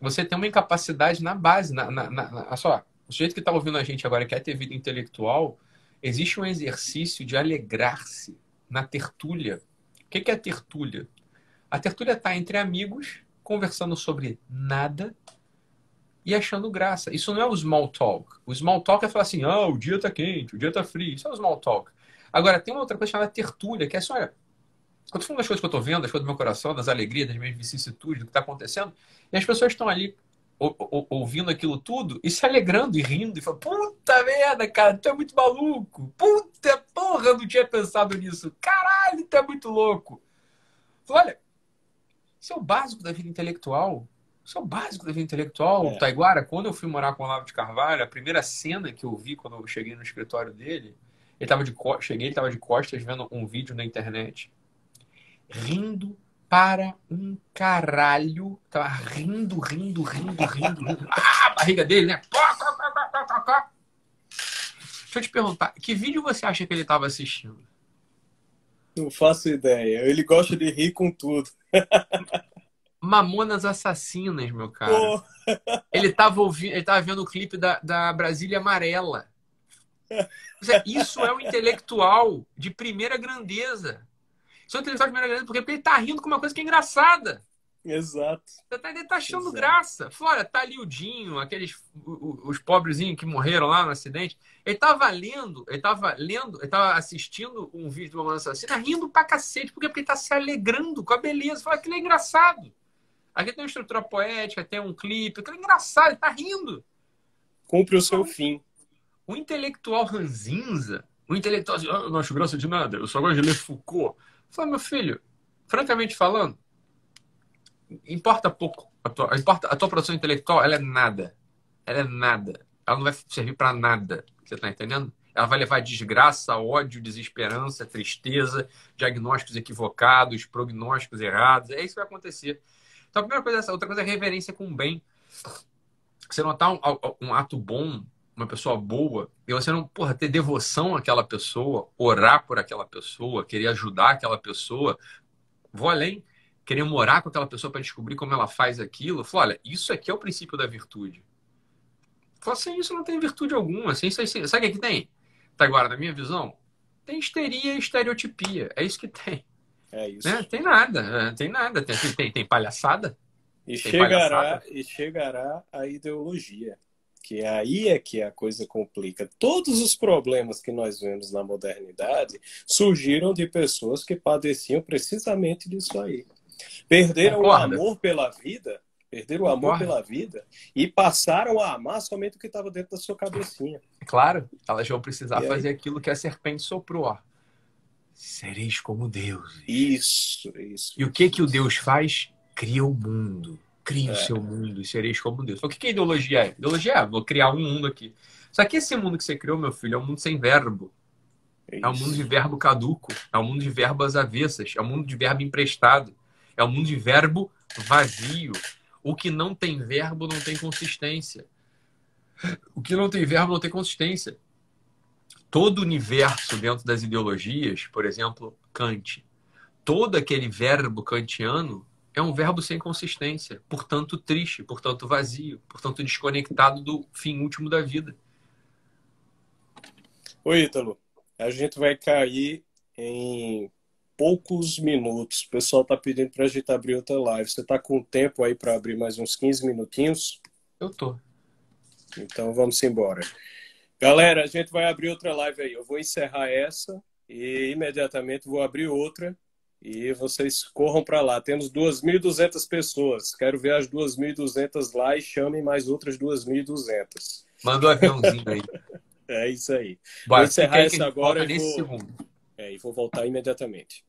você 0.00 0.24
tem 0.24 0.36
uma 0.36 0.46
incapacidade 0.46 1.22
na 1.22 1.34
base, 1.34 1.72
na, 1.72 1.90
na, 1.90 2.10
na, 2.10 2.30
na 2.30 2.56
só, 2.56 2.84
o 3.08 3.12
sujeito 3.12 3.34
que 3.34 3.40
está 3.40 3.52
ouvindo 3.52 3.78
a 3.78 3.84
gente 3.84 4.06
agora 4.06 4.26
quer 4.26 4.40
ter 4.40 4.56
vida 4.56 4.74
intelectual, 4.74 5.58
existe 6.02 6.40
um 6.40 6.46
exercício 6.46 7.24
de 7.24 7.36
alegrar-se 7.36 8.38
na 8.68 8.84
tertúlia. 8.84 9.60
O 10.04 10.08
que 10.08 10.30
é 10.30 10.34
a 10.34 10.38
tertúlia? 10.38 11.08
A 11.70 11.78
tertúlia 11.78 12.12
está 12.12 12.34
entre 12.36 12.56
amigos, 12.56 13.20
conversando 13.42 13.96
sobre 13.96 14.38
nada 14.48 15.14
e 16.24 16.34
achando 16.34 16.70
graça. 16.70 17.14
Isso 17.14 17.32
não 17.32 17.42
é 17.42 17.46
o 17.46 17.56
small 17.56 17.88
talk. 17.88 18.36
O 18.44 18.54
small 18.54 18.80
talk 18.82 19.04
é 19.04 19.08
falar 19.08 19.22
assim, 19.22 19.42
ah, 19.44 19.66
o 19.66 19.78
dia 19.78 19.96
está 19.96 20.10
quente, 20.10 20.54
o 20.54 20.58
dia 20.58 20.68
está 20.68 20.84
frio. 20.84 21.14
Isso 21.14 21.26
é 21.26 21.30
o 21.30 21.36
small 21.36 21.58
talk. 21.58 21.90
Agora, 22.32 22.60
tem 22.60 22.72
uma 22.72 22.80
outra 22.80 22.96
coisa 22.96 23.10
chamada 23.10 23.30
tertúlia, 23.30 23.86
que 23.86 23.96
é 23.96 23.98
assim, 23.98 24.12
olha, 24.12 24.34
eu 25.12 25.20
tô 25.20 25.26
falando 25.26 25.38
das 25.38 25.46
coisas 25.46 25.60
que 25.60 25.66
eu 25.66 25.70
tô 25.70 25.80
vendo, 25.80 26.02
das 26.02 26.10
coisas 26.10 26.24
do 26.24 26.28
meu 26.28 26.36
coração, 26.36 26.74
das 26.74 26.88
alegrias, 26.88 27.28
das 27.28 27.36
minhas 27.38 27.56
vicissitudes, 27.56 28.18
do 28.18 28.26
que 28.26 28.30
está 28.30 28.40
acontecendo, 28.40 28.92
e 29.32 29.36
as 29.36 29.44
pessoas 29.44 29.72
estão 29.72 29.88
ali 29.88 30.14
ouvindo 30.58 31.50
aquilo 31.50 31.78
tudo 31.78 32.18
e 32.22 32.30
se 32.30 32.44
alegrando 32.44 32.98
e 32.98 33.02
rindo 33.02 33.38
e 33.38 33.42
falando, 33.42 33.60
puta 33.60 34.24
merda, 34.24 34.68
cara, 34.68 34.96
tu 34.96 35.08
é 35.08 35.12
muito 35.12 35.34
maluco. 35.34 36.12
Puta 36.16 36.84
porra, 36.92 37.34
não 37.34 37.46
tinha 37.46 37.66
pensado 37.66 38.16
nisso. 38.18 38.54
Caralho, 38.60 39.24
tu 39.24 39.36
é 39.36 39.42
muito 39.42 39.68
louco. 39.68 40.20
Olha, 41.08 41.38
isso 42.40 42.52
é 42.52 42.56
o 42.56 42.60
básico 42.60 43.02
da 43.02 43.12
vida 43.12 43.28
intelectual. 43.28 44.06
Isso 44.44 44.58
é 44.58 44.60
o 44.60 44.64
básico 44.64 45.04
da 45.04 45.12
vida 45.12 45.24
intelectual. 45.24 45.86
É. 45.86 45.98
Taiguara, 45.98 46.44
quando 46.44 46.66
eu 46.66 46.72
fui 46.72 46.88
morar 46.88 47.14
com 47.14 47.22
o 47.22 47.26
Olavo 47.26 47.44
de 47.44 47.52
Carvalho, 47.52 48.02
a 48.02 48.06
primeira 48.06 48.42
cena 48.42 48.92
que 48.92 49.04
eu 49.04 49.14
vi 49.14 49.36
quando 49.36 49.56
eu 49.56 49.66
cheguei 49.66 49.94
no 49.94 50.02
escritório 50.02 50.52
dele, 50.52 50.96
ele 51.38 51.48
tava 51.48 51.62
de 51.62 51.74
cheguei, 52.00 52.26
ele 52.26 52.32
estava 52.32 52.50
de 52.50 52.58
costas 52.58 53.02
vendo 53.02 53.28
um 53.30 53.46
vídeo 53.46 53.74
na 53.74 53.84
internet 53.84 54.50
rindo 55.48 56.18
para 56.48 56.94
um 57.10 57.36
caralho. 57.52 58.58
Tava 58.70 58.88
rindo, 58.88 59.58
rindo, 59.58 60.02
rindo, 60.02 60.44
rindo, 60.44 60.84
rindo. 60.84 61.08
Ah, 61.10 61.46
a 61.46 61.50
barriga 61.50 61.84
dele, 61.84 62.06
né? 62.06 62.22
Deixa 64.28 65.18
eu 65.18 65.22
te 65.22 65.28
perguntar, 65.30 65.72
que 65.72 65.94
vídeo 65.94 66.22
você 66.22 66.46
acha 66.46 66.66
que 66.66 66.72
ele 66.72 66.82
estava 66.82 67.06
assistindo? 67.06 67.66
Não 68.96 69.10
faço 69.10 69.48
ideia. 69.48 70.00
Ele 70.00 70.22
gosta 70.22 70.56
de 70.56 70.70
rir 70.70 70.92
com 70.92 71.10
tudo. 71.10 71.50
Mamonas 73.00 73.64
Assassinas, 73.64 74.50
meu 74.50 74.70
cara. 74.70 74.92
Oh. 74.92 75.22
Ele 75.92 76.08
estava 76.08 76.40
ouvindo, 76.40 76.72
ele 76.72 76.82
tava 76.82 77.00
vendo 77.00 77.22
o 77.22 77.26
clipe 77.26 77.56
da, 77.56 77.78
da 77.82 78.12
Brasília 78.12 78.58
Amarela. 78.58 79.28
Isso 80.84 81.20
é 81.20 81.32
um 81.32 81.40
intelectual 81.40 82.44
de 82.56 82.70
primeira 82.70 83.16
grandeza. 83.16 84.06
Intelectual 84.68 85.08
de 85.08 85.12
primeira 85.12 85.26
grandeza 85.26 85.46
porque 85.46 85.70
ele 85.70 85.78
está 85.78 85.96
rindo 85.96 86.20
com 86.20 86.28
uma 86.28 86.38
coisa 86.38 86.54
que 86.54 86.60
é 86.60 86.64
engraçada. 86.64 87.44
Exato. 87.84 88.42
Tá, 88.68 88.90
ele 88.90 89.04
tá 89.04 89.16
achando 89.16 89.44
Exato. 89.44 89.56
graça. 89.56 90.10
Flora, 90.10 90.44
tá 90.44 90.60
ali 90.60 90.78
o 90.78 90.84
Dinho, 90.84 91.38
aqueles 91.38 91.82
os 92.04 92.58
pobrezinhos 92.58 93.16
que 93.16 93.24
morreram 93.24 93.66
lá 93.66 93.84
no 93.84 93.90
acidente. 93.90 94.36
Ele 94.64 94.76
tava 94.76 95.08
lendo, 95.10 95.64
ele 95.68 95.80
tava 95.80 96.14
lendo, 96.18 96.58
ele 96.60 96.68
tava 96.68 96.94
assistindo 96.94 97.70
um 97.72 97.88
vídeo 97.88 98.10
de 98.10 98.16
uma 98.18 98.34
assassina, 98.34 98.76
rindo 98.76 99.08
pra 99.08 99.24
cacete, 99.24 99.72
porque, 99.72 99.88
porque 99.88 100.00
ele 100.00 100.06
tá 100.06 100.16
se 100.16 100.34
alegrando 100.34 101.02
com 101.02 101.14
a 101.14 101.18
beleza. 101.18 101.62
Fala, 101.62 101.76
aquilo 101.76 101.94
é 101.94 101.98
engraçado. 101.98 102.72
Aqui 103.34 103.52
tem 103.52 103.62
uma 103.62 103.68
estrutura 103.68 104.02
poética, 104.02 104.64
tem 104.64 104.80
um 104.80 104.92
clipe, 104.92 105.40
aquilo 105.40 105.56
é 105.56 105.60
engraçado, 105.60 106.08
ele 106.08 106.16
tá 106.16 106.28
rindo. 106.28 106.84
Cumpre 107.66 107.96
o 107.96 108.02
seu 108.02 108.24
fim. 108.24 108.60
O 109.26 109.36
intelectual 109.36 110.04
ranzinza, 110.04 111.04
o 111.28 111.36
intelectual 111.36 111.76
assim, 111.76 111.88
ah, 111.88 112.08
não 112.08 112.18
acho 112.18 112.34
graça 112.34 112.58
de 112.58 112.66
nada, 112.66 112.96
eu 112.96 113.06
só 113.06 113.20
gosto 113.20 113.40
de 113.40 113.46
ler 113.46 113.54
Foucault. 113.54 114.18
Fala, 114.50 114.68
meu 114.68 114.78
filho, 114.78 115.20
francamente 115.66 116.16
falando, 116.16 116.58
importa 118.06 118.50
pouco. 118.50 118.90
A 119.04 119.08
tua, 119.08 119.36
importa, 119.36 119.68
a 119.68 119.76
tua 119.76 119.88
produção 119.88 120.14
intelectual, 120.14 120.62
ela 120.62 120.74
é 120.74 120.78
nada. 120.78 121.36
Ela 121.86 122.00
é 122.00 122.04
nada. 122.04 122.66
Ela 122.86 122.96
não 122.96 123.04
vai 123.04 123.14
servir 123.28 123.54
para 123.54 123.72
nada. 123.72 124.24
Você 124.44 124.54
está 124.54 124.68
entendendo? 124.68 125.12
Ela 125.34 125.46
vai 125.46 125.58
levar 125.58 125.80
desgraça, 125.80 126.56
ódio, 126.56 127.00
desesperança, 127.00 127.86
tristeza, 127.86 128.68
diagnósticos 128.96 129.56
equivocados, 129.56 130.44
prognósticos 130.46 131.20
errados. 131.20 131.70
É 131.70 131.80
isso 131.80 131.94
que 131.94 132.00
vai 132.00 132.04
acontecer. 132.04 132.60
Então, 133.08 133.20
a 133.20 133.22
primeira 133.24 133.42
coisa 133.42 133.58
é 133.58 133.60
essa. 133.60 133.72
Outra 133.72 133.86
coisa 133.86 134.02
é 134.02 134.04
reverência 134.04 134.52
com 134.52 134.66
o 134.66 134.74
bem. 134.74 135.02
Você 136.28 136.42
notar 136.42 136.72
um, 136.72 136.80
um 137.20 137.32
ato 137.32 137.56
bom, 137.56 138.04
uma 138.38 138.46
pessoa 138.46 138.76
boa, 138.76 139.30
e 139.46 139.52
você 139.52 139.70
não, 139.72 139.86
porra, 139.86 140.14
ter 140.14 140.28
devoção 140.28 140.96
àquela 140.96 141.24
pessoa, 141.24 141.88
orar 141.98 142.46
por 142.46 142.58
aquela 142.58 142.86
pessoa, 142.86 143.44
querer 143.44 143.68
ajudar 143.68 144.10
aquela 144.10 144.38
pessoa. 144.38 144.98
Vou 145.72 145.90
além 145.90 146.24
querer 146.64 146.84
morar 146.84 147.22
com 147.22 147.30
aquela 147.30 147.46
pessoa 147.46 147.70
para 147.70 147.80
descobrir 147.80 148.14
como 148.14 148.34
ela 148.34 148.46
faz 148.46 148.78
aquilo. 148.78 149.24
Falou, 149.24 149.48
olha, 149.48 149.60
isso 149.64 149.90
aqui 149.90 150.10
é 150.10 150.14
o 150.14 150.18
princípio 150.18 150.56
da 150.56 150.66
virtude. 150.66 151.24
Falou, 152.40 152.56
sem 152.56 152.78
isso 152.78 152.92
não 152.92 153.02
tem 153.02 153.18
virtude 153.18 153.54
alguma. 153.54 153.94
Sem 153.94 154.08
isso, 154.08 154.24
sem... 154.26 154.46
Sabe 154.46 154.66
o 154.66 154.72
que 154.72 154.78
tem? 154.78 155.08
Tá 155.56 155.64
agora, 155.64 155.88
na 155.88 155.96
minha 155.96 156.12
visão, 156.12 156.54
tem 157.06 157.18
histeria 157.18 157.74
e 157.74 157.78
estereotipia. 157.78 158.70
É 158.76 158.84
isso 158.84 159.00
que 159.00 159.08
tem. 159.08 159.44
É 159.90 160.10
isso. 160.10 160.28
Né? 160.28 160.42
Tem 160.42 160.62
nada, 160.62 161.00
é, 161.00 161.34
tem 161.34 161.48
nada. 161.48 161.82
Tem, 161.82 161.96
tem, 162.14 162.30
tem 162.32 162.46
palhaçada. 162.46 163.16
E 163.66 163.76
chegará, 163.76 164.28
palhaçada. 164.28 164.64
e 164.68 164.84
chegará 164.84 165.64
a 165.72 165.86
ideologia. 165.86 166.78
Que 167.22 167.44
aí 167.44 167.88
é 167.88 167.98
que 167.98 168.22
a 168.22 168.30
coisa 168.30 168.66
complica. 168.66 169.28
Todos 169.38 169.80
os 169.80 169.94
problemas 169.94 170.60
que 170.60 170.72
nós 170.72 171.00
vemos 171.00 171.32
na 171.32 171.42
modernidade 171.42 172.40
surgiram 172.66 173.34
de 173.34 173.46
pessoas 173.46 174.04
que 174.04 174.16
padeciam 174.16 174.80
precisamente 174.80 175.68
disso 175.68 176.00
aí. 176.00 176.24
Perderam 176.88 177.42
Concorda? 177.42 177.76
o 177.76 177.80
amor 177.80 177.96
pela 177.96 178.30
vida, 178.30 178.80
perderam 179.10 179.44
o 179.44 179.48
amor 179.48 179.78
pela 179.78 180.02
vida 180.02 180.44
e 180.74 180.86
passaram 180.86 181.60
a 181.60 181.74
amar 181.74 182.00
somente 182.00 182.36
o 182.36 182.40
que 182.40 182.46
estava 182.46 182.70
dentro 182.70 182.92
da 182.92 182.96
sua 182.96 183.16
cabecinha. 183.16 183.80
Claro, 184.06 184.48
elas 184.66 184.88
vão 184.88 185.00
precisar 185.00 185.42
fazer 185.42 185.68
aquilo 185.68 186.00
que 186.00 186.10
a 186.10 186.16
serpente 186.16 186.62
soprou. 186.62 187.04
Ó. 187.04 187.18
Sereis 188.14 188.80
como 188.80 189.08
Deus. 189.08 189.62
Isso, 189.66 190.52
isso. 190.58 190.94
E 190.96 191.04
o 191.04 191.12
que 191.12 191.30
que 191.30 191.42
o 191.42 191.46
Deus 191.46 191.76
faz? 191.76 192.30
Cria 192.54 192.84
o 192.84 192.92
mundo. 192.92 193.58
Cria 193.88 194.10
é. 194.10 194.12
o 194.12 194.16
seu 194.16 194.36
mundo 194.36 194.82
e 194.82 194.84
sereis 194.84 195.18
como 195.18 195.42
Deus. 195.42 195.62
O 195.62 195.68
que, 195.68 195.86
a 195.86 195.90
ideologia 195.90 196.44
é? 196.44 196.48
Ideologia 196.50 196.92
é, 196.92 197.06
vou 197.06 197.24
criar 197.24 197.50
um 197.52 197.58
mundo 197.58 197.86
aqui. 197.86 198.14
Só 198.52 198.62
que 198.66 198.76
esse 198.76 198.94
mundo 198.94 199.16
que 199.16 199.24
você 199.24 199.34
criou, 199.34 199.56
meu 199.56 199.72
filho, 199.72 199.94
é 199.94 199.98
um 199.98 200.04
mundo 200.04 200.20
sem 200.20 200.38
verbo. 200.38 200.92
É, 201.66 201.80
é 201.80 201.88
um 201.88 201.96
mundo 201.96 202.14
de 202.14 202.22
verbo 202.22 202.58
caduco. 202.58 203.14
É 203.32 203.38
um 203.38 203.44
mundo 203.44 203.62
de 203.62 203.70
verbas 203.70 204.14
avessas. 204.14 204.74
É 204.76 204.82
um 204.82 204.84
mundo 204.84 205.06
de 205.06 205.16
verbo 205.16 205.42
emprestado. 205.42 206.14
É 206.54 206.62
um 206.62 206.70
mundo 206.70 206.84
de 206.84 206.96
verbo 206.96 207.50
vazio. 207.86 208.52
O 209.02 209.14
que 209.14 209.30
não 209.30 209.54
tem 209.54 209.78
verbo 209.78 210.28
não 210.28 210.38
tem 210.38 210.54
consistência. 210.54 211.46
O 212.74 212.82
que 212.82 212.94
não 212.94 213.08
tem 213.08 213.24
verbo 213.24 213.54
não 213.54 213.60
tem 213.60 213.70
consistência. 213.70 214.36
Todo 215.50 215.78
o 215.78 215.82
universo 215.82 216.58
dentro 216.58 216.84
das 216.84 217.02
ideologias, 217.02 217.86
por 217.86 218.04
exemplo, 218.04 218.54
Kant, 218.70 219.24
todo 219.82 220.16
aquele 220.16 220.46
verbo 220.46 221.02
kantiano 221.02 221.86
é 222.18 222.22
um 222.22 222.34
verbo 222.34 222.60
sem 222.60 222.78
consistência, 222.78 223.62
portanto 223.68 224.18
triste, 224.18 224.62
portanto 224.62 225.06
vazio, 225.06 225.60
portanto 225.68 226.02
desconectado 226.02 226.80
do 226.82 227.06
fim 227.12 227.40
último 227.40 227.70
da 227.70 227.80
vida. 227.80 228.14
Oi, 230.44 230.62
Ítalo. 230.62 230.98
A 231.38 231.50
gente 231.50 231.78
vai 231.78 231.96
cair 231.96 232.64
em 232.96 233.70
poucos 234.16 234.80
minutos. 234.80 235.42
O 235.42 235.50
pessoal 235.50 235.82
está 235.82 235.96
pedindo 235.96 236.30
para 236.30 236.44
a 236.44 236.48
gente 236.48 236.70
abrir 236.72 236.96
outra 236.96 237.18
live. 237.20 237.48
Você 237.48 237.60
está 237.60 237.78
com 237.78 238.02
tempo 238.02 238.42
aí 238.42 238.54
para 238.54 238.74
abrir 238.74 238.96
mais 238.96 239.18
uns 239.18 239.36
15 239.36 239.64
minutinhos? 239.64 240.40
Eu 240.80 240.90
tô. 240.90 241.16
Então 242.16 242.52
vamos 242.52 242.82
embora. 242.82 243.20
Galera, 244.00 244.42
a 244.42 244.46
gente 244.46 244.72
vai 244.72 244.86
abrir 244.86 245.10
outra 245.10 245.32
live 245.32 245.62
aí. 245.62 245.72
Eu 245.72 245.84
vou 245.84 245.98
encerrar 245.98 246.48
essa 246.48 247.00
e 247.28 247.70
imediatamente 247.70 248.48
vou 248.48 248.60
abrir 248.60 248.88
outra 248.88 249.38
e 249.80 250.12
vocês 250.12 250.64
corram 250.64 251.04
para 251.04 251.20
lá. 251.20 251.40
Temos 251.40 251.70
2.200 251.70 252.68
pessoas. 252.68 253.34
Quero 253.34 253.58
ver 253.58 253.74
as 253.74 253.88
2.200 253.88 254.94
lá 254.94 255.16
e 255.16 255.20
chamem 255.20 255.62
mais 255.62 255.88
outras 255.88 256.18
2.200. 256.18 257.44
Manda 257.64 257.86
um 257.86 257.90
aviãozinho 257.90 258.44
aí. 258.46 258.62
é 259.28 259.48
isso 259.48 259.72
aí. 259.72 259.98
Vou 260.26 260.42
encerrar 260.42 260.80
essa 260.80 261.06
agora 261.06 261.44
e 261.50 261.58
vou... 261.58 261.98
É, 262.56 262.72
e 262.72 262.78
vou 262.78 262.92
voltar 262.92 263.24
imediatamente. 263.24 264.04